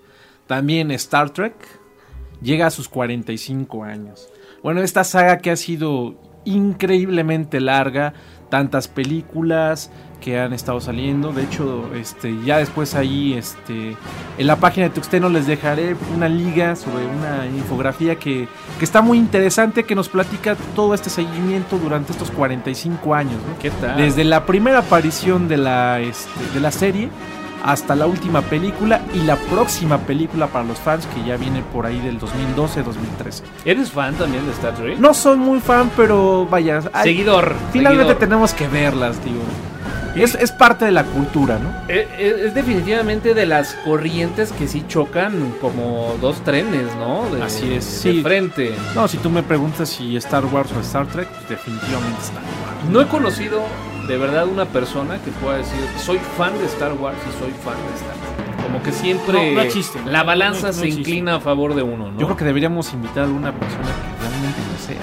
también 0.47 0.93
Star 0.93 1.31
Trek 1.31 1.55
llega 2.41 2.67
a 2.67 2.71
sus 2.71 2.89
45 2.89 3.83
años. 3.83 4.29
Bueno, 4.63 4.81
esta 4.81 5.03
saga 5.03 5.39
que 5.39 5.51
ha 5.51 5.57
sido 5.57 6.15
increíblemente 6.45 7.61
larga, 7.61 8.15
tantas 8.49 8.89
películas 8.89 9.91
que 10.21 10.39
han 10.39 10.53
estado 10.53 10.81
saliendo. 10.81 11.33
De 11.33 11.45
hecho, 11.45 11.91
este, 11.95 12.37
ya 12.45 12.59
después 12.59 12.95
ahí, 12.95 13.35
este, 13.35 13.97
en 14.39 14.47
la 14.47 14.57
página 14.57 14.89
de 14.89 14.95
Tuxteno 14.95 15.29
les 15.29 15.47
dejaré 15.47 15.97
una 16.15 16.29
liga 16.29 16.77
sobre 16.77 17.07
una 17.07 17.47
infografía 17.47 18.17
que, 18.17 18.47
que 18.79 18.85
está 18.85 19.01
muy 19.01 19.19
interesante, 19.19 19.85
que 19.85 19.95
nos 19.95 20.09
platica 20.09 20.57
todo 20.77 20.95
este 20.95 21.11
seguimiento 21.11 21.79
durante 21.79 22.13
estos 22.13 22.31
45 22.31 23.15
años. 23.15 23.37
¿no? 23.49 23.59
¿Qué 23.59 23.71
tal? 23.71 23.97
Desde 23.97 24.25
la 24.25 24.47
primera 24.47 24.81
aparición 24.81 25.49
de 25.49 25.57
la, 25.57 26.01
este, 26.01 26.31
de 26.55 26.61
la 26.61 26.71
serie 26.71 27.09
hasta 27.65 27.95
la 27.95 28.07
última 28.07 28.43
película 28.43 29.01
y 29.15 29.19
la 29.21 29.37
próxima 29.37 29.99
película 29.99 30.47
para 30.49 30.65
los 30.65 30.79
fans 30.79 31.07
que 31.15 31.23
ya 31.29 31.37
viene 31.37 31.63
por 31.73 31.87
ahí 31.87 32.01
del 32.01 32.19
2012-2013. 32.21 33.43
¿Eres 33.65 33.91
fan 33.91 34.15
también 34.15 34.45
de 34.47 34.53
Star 34.53 34.75
Trek? 34.75 34.99
No 34.99 35.15
soy 35.15 35.37
muy 35.37 35.61
fan, 35.61 35.91
pero 35.97 36.47
vaya, 36.51 36.81
Seguidor. 37.03 37.55
finalmente 37.73 38.05
seguidor. 38.13 38.19
tenemos 38.19 38.55
que 38.55 38.69
verlas, 38.69 39.23
digo. 39.25 39.41
Es, 40.17 40.35
es 40.35 40.51
parte 40.51 40.85
de 40.87 40.91
la 40.91 41.05
cultura, 41.05 41.61
¿no? 41.61 41.69
Eh, 41.89 42.09
eh, 42.19 42.43
Es, 42.47 42.55
definitivamente 42.55 43.33
de 43.33 43.47
las 43.47 43.75
corrientes 43.85 44.51
que 44.51 44.67
sí 44.67 44.85
chocan 44.89 45.55
como 45.61 46.17
dos 46.21 46.43
trenes, 46.43 46.87
¿no? 46.99 47.31
De, 47.33 47.41
Así 47.43 47.73
es, 47.75 48.03
de 48.03 48.13
sí. 48.15 48.21
frente. 48.23 48.75
No, 48.97 49.07
si 49.07 49.19
tú 49.19 49.31
me 49.31 49.45
preguntas 49.45 49.89
si 49.89 50.17
Star 50.17 50.45
Wars 50.47 50.71
o 50.77 50.81
Star 50.81 51.07
Trek, 51.07 51.29
pues 51.29 51.49
definitivamente 51.49 52.21
Star 52.23 52.43
Wars. 52.43 52.91
No 52.91 53.01
he 53.01 53.07
conocido 53.07 53.63
de 54.07 54.17
verdad 54.19 54.47
una 54.47 54.65
persona 54.67 55.19
que 55.23 55.31
pueda 55.31 55.59
decir 55.59 55.81
soy 55.99 56.19
fan 56.37 56.57
de 56.59 56.67
Star 56.67 56.93
Wars 56.95 57.19
y 57.29 57.39
soy 57.41 57.53
fan 57.65 57.75
de 57.77 57.95
Star 57.97 58.15
Trek. 58.47 58.63
Como 58.65 58.83
que 58.83 58.93
siempre 58.93 59.33
No, 59.51 59.55
no 59.57 59.61
existe. 59.63 59.99
la 60.05 60.23
balanza 60.23 60.69
No, 60.69 60.73
se 60.73 60.89
inclina 60.89 61.37
a 61.37 61.41
favor 61.41 61.75
de 61.75 61.83
uno, 61.83 62.11
¿no? 62.11 62.19
Yo 62.19 62.27
creo 62.27 62.37
que 62.37 62.45
deberíamos 62.45 62.93
invitar 62.93 63.21
a 63.21 63.27
alguna 63.27 63.53
persona 63.53 63.83
que 63.85 64.23
realmente 64.29 64.61
lo 64.73 64.79
sea. 64.87 65.01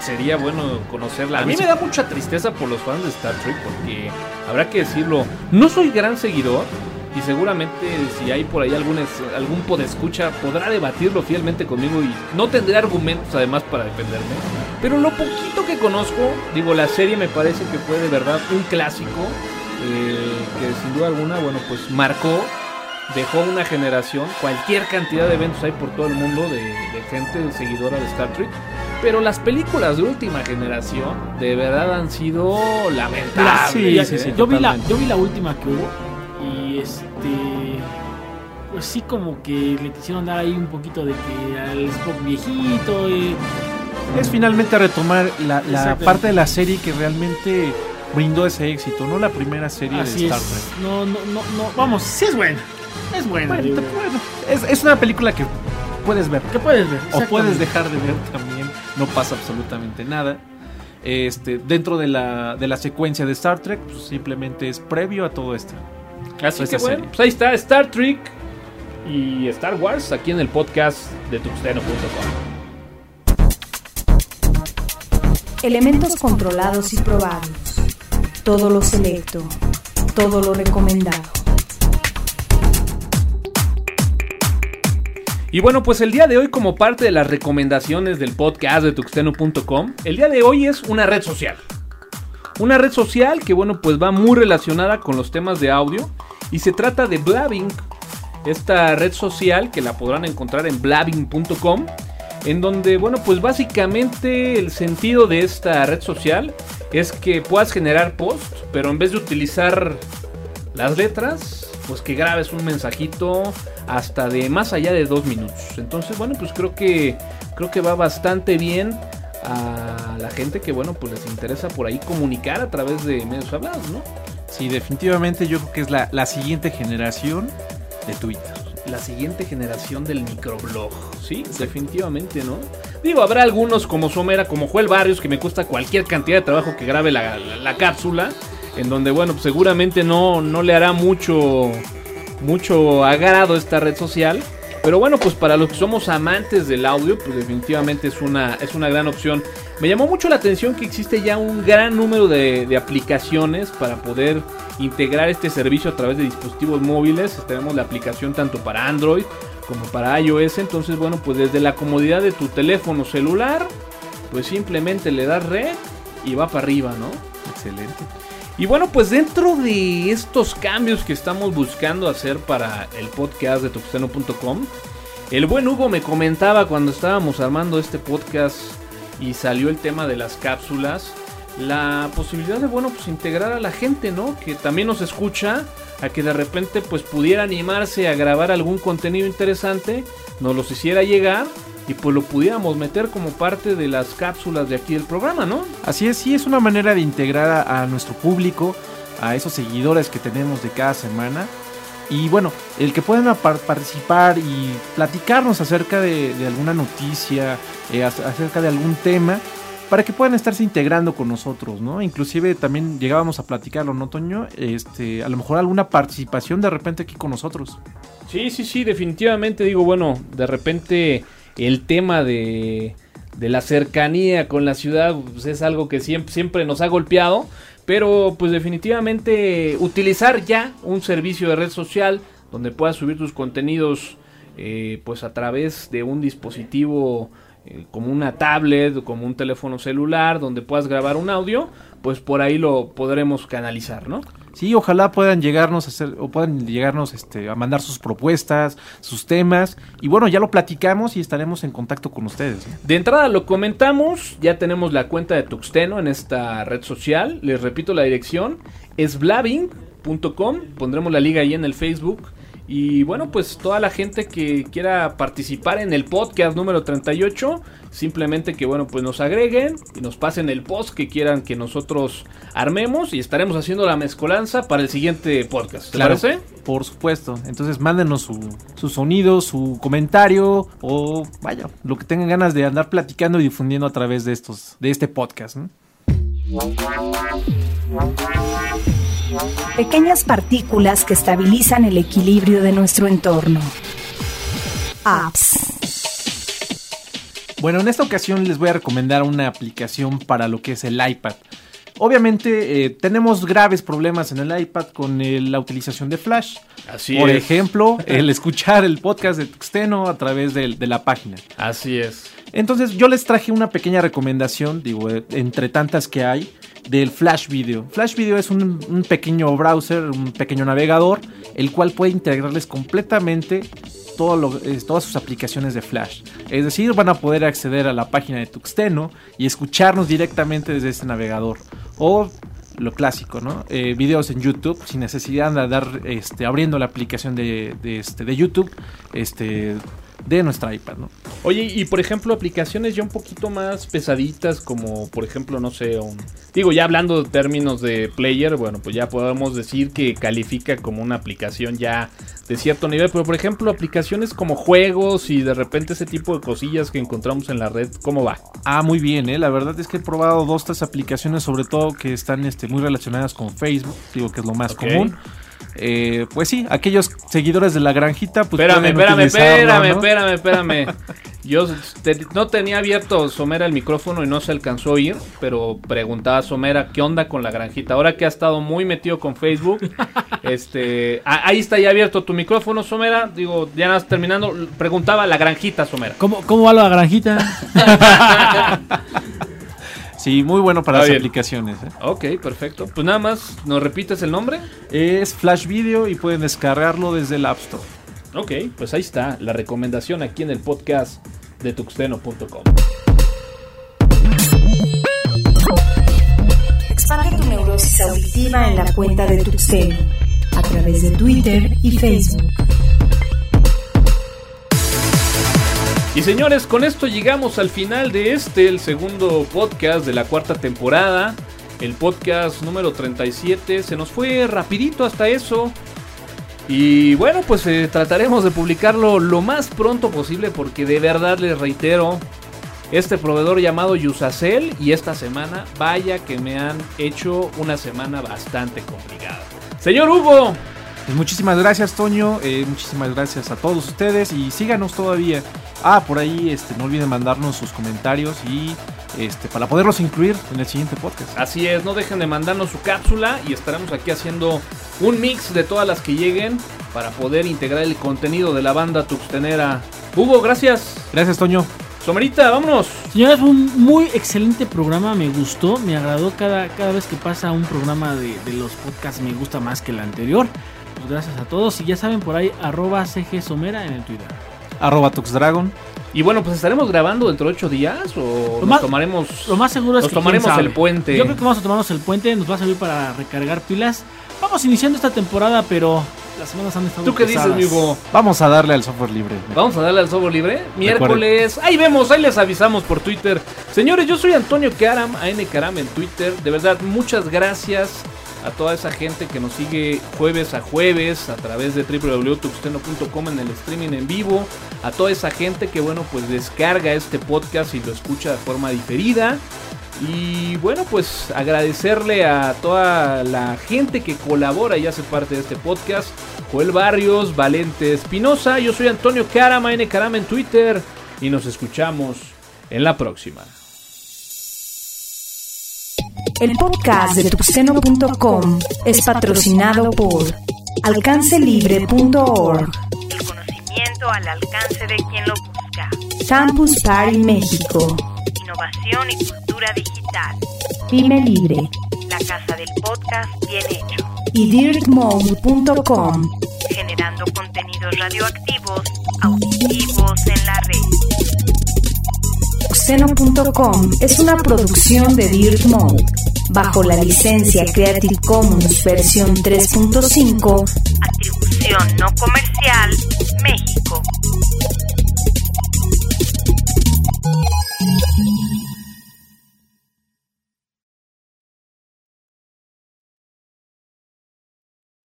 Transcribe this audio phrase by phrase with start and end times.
[0.00, 1.40] sería bueno conocerla.
[1.40, 4.10] A mí me da mucha tristeza por los fans de Star Trek porque
[4.48, 6.64] habrá que decirlo, no soy gran seguidor
[7.16, 7.86] y seguramente
[8.18, 8.98] si hay por ahí algún,
[9.34, 14.26] algún podescucha podrá debatirlo fielmente conmigo y no tendré argumentos además para defenderme.
[14.82, 18.62] Pero lo poquito que conozco, digo, la serie me parece que fue de verdad un
[18.64, 19.26] clásico
[19.82, 20.16] eh,
[20.60, 22.44] que sin duda alguna, bueno, pues marcó
[23.14, 27.52] dejó una generación, cualquier cantidad de eventos hay por todo el mundo de, de gente
[27.52, 28.48] seguidora de Star Trek.
[29.00, 32.58] Pero las películas de última generación de verdad han sido
[32.90, 33.70] lamentables.
[33.70, 35.88] Sí, sí, sí, yo, vi la, yo vi la última que hubo
[36.86, 37.78] este.
[38.72, 43.08] Pues sí, como que le quisieron dar ahí un poquito de que al Spock viejito.
[43.08, 43.34] Y,
[44.18, 47.72] Es finalmente retomar la, parte de la serie que realmente
[48.14, 50.46] brindó ese éxito, no la primera serie así de Star es.
[50.48, 50.82] Trek.
[50.82, 51.70] No, no, no, no.
[51.76, 52.58] Vamos, sí es buena.
[53.16, 53.48] Es buena.
[53.48, 53.76] Bueno, digo.
[53.76, 55.44] te- bueno, es, es una película que
[56.04, 56.40] puedes ver.
[56.52, 57.00] ¿Qué puedes ver?
[57.12, 60.38] o puedes dejar de ver también, no pasa absolutamente nada.
[61.04, 65.30] Este, dentro de la, de la secuencia de Star Trek, pues simplemente es previo a
[65.30, 65.74] todo esto.
[66.42, 68.18] Así que bueno, pues ahí está Star Trek
[69.08, 72.46] y Star Wars aquí en el podcast de tuxteno.com.
[75.62, 77.50] Elementos controlados y probados.
[78.44, 79.42] Todo lo selecto.
[80.14, 81.22] Todo lo recomendado.
[85.50, 88.92] Y bueno, pues el día de hoy, como parte de las recomendaciones del podcast de
[88.92, 91.56] tuxteno.com, el día de hoy es una red social.
[92.58, 96.10] Una red social que, bueno, pues va muy relacionada con los temas de audio.
[96.50, 97.68] Y se trata de Blabbing,
[98.46, 101.86] esta red social que la podrán encontrar en blabbing.com.
[102.44, 106.54] En donde, bueno, pues básicamente el sentido de esta red social
[106.92, 109.96] es que puedas generar post, pero en vez de utilizar
[110.74, 113.52] las letras, pues que grabes un mensajito
[113.88, 115.76] hasta de más allá de dos minutos.
[115.76, 117.16] Entonces, bueno, pues creo que
[117.56, 118.96] creo que va bastante bien
[119.42, 123.52] a la gente que, bueno, pues les interesa por ahí comunicar a través de medios
[123.52, 124.02] hablados, ¿no?
[124.48, 127.48] Sí, definitivamente yo creo que es la, la siguiente generación
[128.06, 128.54] de Twitter.
[128.86, 132.56] La siguiente generación del microblog, sí, definitivamente, ¿no?
[133.02, 136.76] Digo, habrá algunos como Somera, como Joel Barrios, que me cuesta cualquier cantidad de trabajo
[136.76, 138.30] que grabe la, la- la cápsula,
[138.76, 141.72] en donde, bueno, pues seguramente no, no le hará mucho,
[142.42, 144.40] mucho agrado esta red social.
[144.86, 148.76] Pero bueno, pues para los que somos amantes del audio, pues definitivamente es una, es
[148.76, 149.42] una gran opción.
[149.80, 153.96] Me llamó mucho la atención que existe ya un gran número de, de aplicaciones para
[153.96, 154.42] poder
[154.78, 157.36] integrar este servicio a través de dispositivos móviles.
[157.48, 159.24] Tenemos la aplicación tanto para Android
[159.66, 160.58] como para iOS.
[160.58, 163.66] Entonces, bueno, pues desde la comodidad de tu teléfono celular,
[164.30, 165.74] pues simplemente le das red
[166.24, 167.10] y va para arriba, ¿no?
[167.50, 168.04] Excelente.
[168.58, 173.68] Y bueno, pues dentro de estos cambios que estamos buscando hacer para el podcast de
[173.68, 174.64] tuxteno.com,
[175.30, 178.56] el buen Hugo me comentaba cuando estábamos armando este podcast
[179.20, 181.12] y salió el tema de las cápsulas,
[181.58, 184.38] la posibilidad de, bueno, pues integrar a la gente, ¿no?
[184.40, 185.66] Que también nos escucha,
[186.00, 190.02] a que de repente pues pudiera animarse a grabar algún contenido interesante,
[190.40, 191.46] nos los hiciera llegar
[191.88, 195.64] y pues lo pudiéramos meter como parte de las cápsulas de aquí del programa, ¿no?
[195.84, 198.74] Así es, sí, es una manera de integrar a, a nuestro público,
[199.20, 201.46] a esos seguidores que tenemos de cada semana.
[202.08, 207.56] Y bueno, el que puedan participar y platicarnos acerca de, de alguna noticia,
[207.92, 209.40] eh, ac- acerca de algún tema,
[209.90, 212.02] para que puedan estarse integrando con nosotros, ¿no?
[212.02, 214.48] Inclusive también llegábamos a platicarlo, ¿no, Toño?
[214.56, 217.78] Este, a lo mejor alguna participación de repente aquí con nosotros.
[218.28, 221.24] Sí, sí, sí, definitivamente digo, bueno, de repente
[221.58, 222.94] el tema de,
[223.38, 227.46] de la cercanía con la ciudad pues, es algo que siempre, nos ha golpeado,
[227.84, 232.20] pero pues definitivamente utilizar ya un servicio de red social
[232.50, 234.16] donde puedas subir tus contenidos
[234.56, 237.30] eh, pues a través de un dispositivo
[237.66, 241.68] eh, como una tablet como un teléfono celular donde puedas grabar un audio,
[242.00, 244.22] pues por ahí lo podremos canalizar, ¿no?
[244.56, 249.26] Sí, ojalá puedan llegarnos a hacer, o puedan llegarnos este, a mandar sus propuestas, sus
[249.26, 249.76] temas.
[250.00, 252.66] Y bueno, ya lo platicamos y estaremos en contacto con ustedes.
[252.82, 257.38] De entrada lo comentamos, ya tenemos la cuenta de Tuxteno en esta red social.
[257.42, 258.56] Les repito la dirección,
[258.96, 260.60] es blabbing.com.
[260.78, 262.22] Pondremos la liga ahí en el Facebook.
[262.68, 268.54] Y bueno, pues toda la gente que quiera participar en el podcast número 38, simplemente
[268.54, 272.24] que bueno, pues nos agreguen y nos pasen el post que quieran que nosotros
[272.54, 275.92] armemos y estaremos haciendo la mezcolanza para el siguiente podcast.
[275.92, 276.40] ¿Te parece?
[276.64, 277.38] Por supuesto.
[277.46, 278.40] Entonces mándenos su,
[278.74, 283.86] su sonido, su comentario o vaya, lo que tengan ganas de andar platicando y difundiendo
[283.86, 285.56] a través de estos, de este podcast.
[285.56, 285.70] ¿no?
[289.76, 293.60] Pequeñas partículas que estabilizan el equilibrio de nuestro entorno.
[295.04, 295.58] Apps.
[297.60, 301.00] Bueno, en esta ocasión les voy a recomendar una aplicación para lo que es el
[301.06, 301.34] iPad.
[301.98, 306.58] Obviamente eh, tenemos graves problemas en el iPad con eh, la utilización de Flash.
[306.88, 307.36] Así Por es.
[307.42, 311.36] ejemplo, el escuchar el podcast de Tuxteno a través de la página.
[311.56, 312.35] Así es.
[312.52, 316.50] Entonces yo les traje una pequeña recomendación, digo, eh, entre tantas que hay,
[316.88, 317.86] del Flash Video.
[317.90, 321.20] Flash Video es un, pequeño browser, un pequeño navegador,
[321.54, 326.22] el cual puede integrarles completamente eh, todas sus aplicaciones de Flash.
[326.50, 330.88] Es decir, van a poder acceder a la página de Tuxteno y escucharnos directamente desde
[330.88, 331.58] este navegador.
[331.98, 332.30] O
[332.78, 333.64] lo clásico, ¿no?
[333.68, 338.36] Eh, videos en YouTube sin necesidad de andar este, abriendo la aplicación de, de, este,
[338.36, 338.70] YouTube
[339.12, 339.76] este,
[340.26, 341.10] de nuestra iPad, ¿no?
[341.44, 345.98] Oye, y por ejemplo, aplicaciones ya un poquito más pesaditas, como por ejemplo, no sé,
[346.00, 346.16] un-
[346.52, 351.02] digo, ya hablando de términos de player, bueno, pues ya podemos decir que califica como
[351.02, 352.10] una aplicación ya
[352.48, 356.40] de cierto nivel, pero por ejemplo, aplicaciones como juegos y de repente ese tipo de
[356.44, 358.38] cosillas que encontramos en la red, ¿cómo va?
[358.64, 359.38] Ah, muy bien, ¿eh?
[359.38, 362.82] la verdad es que he probado dos, tres aplicaciones, sobre todo que están este, muy
[362.82, 365.16] relacionadas con Facebook, digo que es lo más común.
[365.78, 369.94] Eh, pues sí, aquellos seguidores de la granjita, pues espérame, espérame, espérame, ¿no?
[369.94, 370.86] espérame, espérame.
[371.44, 371.66] Yo
[372.02, 376.38] te- no tenía abierto Somera el micrófono y no se alcanzó a oír, pero preguntaba
[376.38, 377.92] a Somera qué onda con la granjita.
[377.94, 379.78] Ahora que ha estado muy metido con Facebook,
[380.42, 383.30] este, ah, ahí está ya abierto tu micrófono, Somera.
[383.32, 386.14] Digo, ya nada terminando, preguntaba la granjita, Somera.
[386.18, 387.36] ¿Cómo, ¿Cómo va la granjita?
[390.26, 391.18] Sí, muy bueno para Está las bien.
[391.22, 391.76] aplicaciones.
[391.84, 391.88] ¿eh?
[392.02, 392.88] Ok, perfecto.
[392.92, 394.58] Pues nada más, ¿nos repites el nombre?
[394.90, 397.84] Es Flash Video y pueden descargarlo desde el App Store.
[398.34, 401.24] Ok, pues ahí está la recomendación aquí en el podcast
[401.62, 402.64] de tuxteno.com.
[406.90, 409.96] Expande tu neurosis auditiva en la cuenta de Tuxteno
[410.56, 412.50] a través de Twitter y Facebook.
[416.16, 420.54] Y señores, con esto llegamos al final de este, el segundo podcast de la cuarta
[420.54, 421.34] temporada.
[421.78, 423.82] El podcast número 37.
[423.82, 425.70] Se nos fue rapidito hasta eso.
[426.68, 431.58] Y bueno, pues eh, trataremos de publicarlo lo más pronto posible porque de verdad les
[431.58, 432.18] reitero,
[432.92, 438.80] este proveedor llamado Yusacel y esta semana, vaya que me han hecho una semana bastante
[438.80, 439.42] complicada.
[439.78, 440.54] Señor Hugo,
[441.04, 442.40] Pues muchísimas gracias, Toño.
[442.42, 445.42] eh, muchísimas gracias a todos ustedes y síganos todavía.
[445.88, 448.74] Ah, por ahí, este, no olviden mandarnos sus comentarios y
[449.18, 451.38] este, para poderlos incluir en el siguiente podcast.
[451.38, 454.60] Así es, no dejen de mandarnos su cápsula y estaremos aquí haciendo
[455.00, 456.58] un mix de todas las que lleguen
[456.92, 459.80] para poder integrar el contenido de la banda tuxtenera.
[460.16, 460.96] Hugo, gracias.
[461.12, 461.64] Gracias, Toño.
[462.04, 462.88] Somerita, vámonos.
[463.12, 467.52] Señores, fue un muy excelente programa, me gustó, me agradó cada, cada vez que pasa
[467.52, 470.48] un programa de, de los podcasts, me gusta más que el anterior.
[470.96, 474.55] Pues gracias a todos y ya saben por ahí, arroba CG Somera en el Twitter.
[474.80, 475.72] Arroba Tuxdragon.
[476.12, 478.20] Y bueno, pues estaremos grabando dentro de ocho días o
[478.54, 479.46] Lo nos más- tomaremos.
[479.48, 481.16] Lo más seguro es Nos que tomaremos el puente.
[481.16, 484.02] Yo creo que vamos a tomarnos el puente, nos va a servir para recargar pilas.
[484.40, 486.02] Vamos iniciando esta temporada, pero
[486.38, 487.64] las semanas han estado ¿Tú qué dices, pesadas.
[487.64, 487.96] Hugo?
[488.12, 489.34] Vamos a darle al software libre.
[489.54, 490.62] Vamos a darle al software libre.
[490.76, 491.58] Miércoles.
[491.62, 493.40] Ahí vemos, ahí les avisamos por Twitter.
[493.72, 496.32] Señores, yo soy Antonio Karam, AN Karam en Twitter.
[496.42, 497.90] De verdad, muchas gracias
[498.46, 503.38] a toda esa gente que nos sigue jueves a jueves a través de www.tuxteno.com en
[503.40, 504.46] el streaming en vivo.
[504.82, 508.70] A toda esa gente que, bueno, pues descarga este podcast y lo escucha de forma
[508.70, 509.38] diferida.
[510.00, 515.56] Y bueno, pues agradecerle a toda la gente que colabora y hace parte de este
[515.56, 516.08] podcast.
[516.52, 520.80] Joel Barrios, Valente Espinosa, yo soy Antonio Carama, N Carama en Twitter
[521.20, 522.18] y nos escuchamos
[522.70, 523.42] en la próxima.
[526.40, 530.24] El podcast de tuxteno.com es patrocinado por
[530.82, 532.70] alcancelibre.org,
[533.10, 535.88] El conocimiento al alcance de quien lo busca.
[536.28, 537.96] Campus Party México,
[538.42, 540.36] Innovación y cultura digital.
[540.90, 541.68] Pyme Libre
[542.08, 544.04] La casa del podcast bien hecho.
[544.32, 546.30] y dirtmode.com.
[546.70, 548.82] Generando contenidos radioactivos,
[549.22, 551.25] auditivos en la red.
[552.86, 556.04] Xeno.com es una producción de Dirt Mode,
[556.50, 560.64] bajo la licencia Creative Commons versión 3.5,
[561.00, 562.90] atribución no comercial,
[563.42, 564.02] México.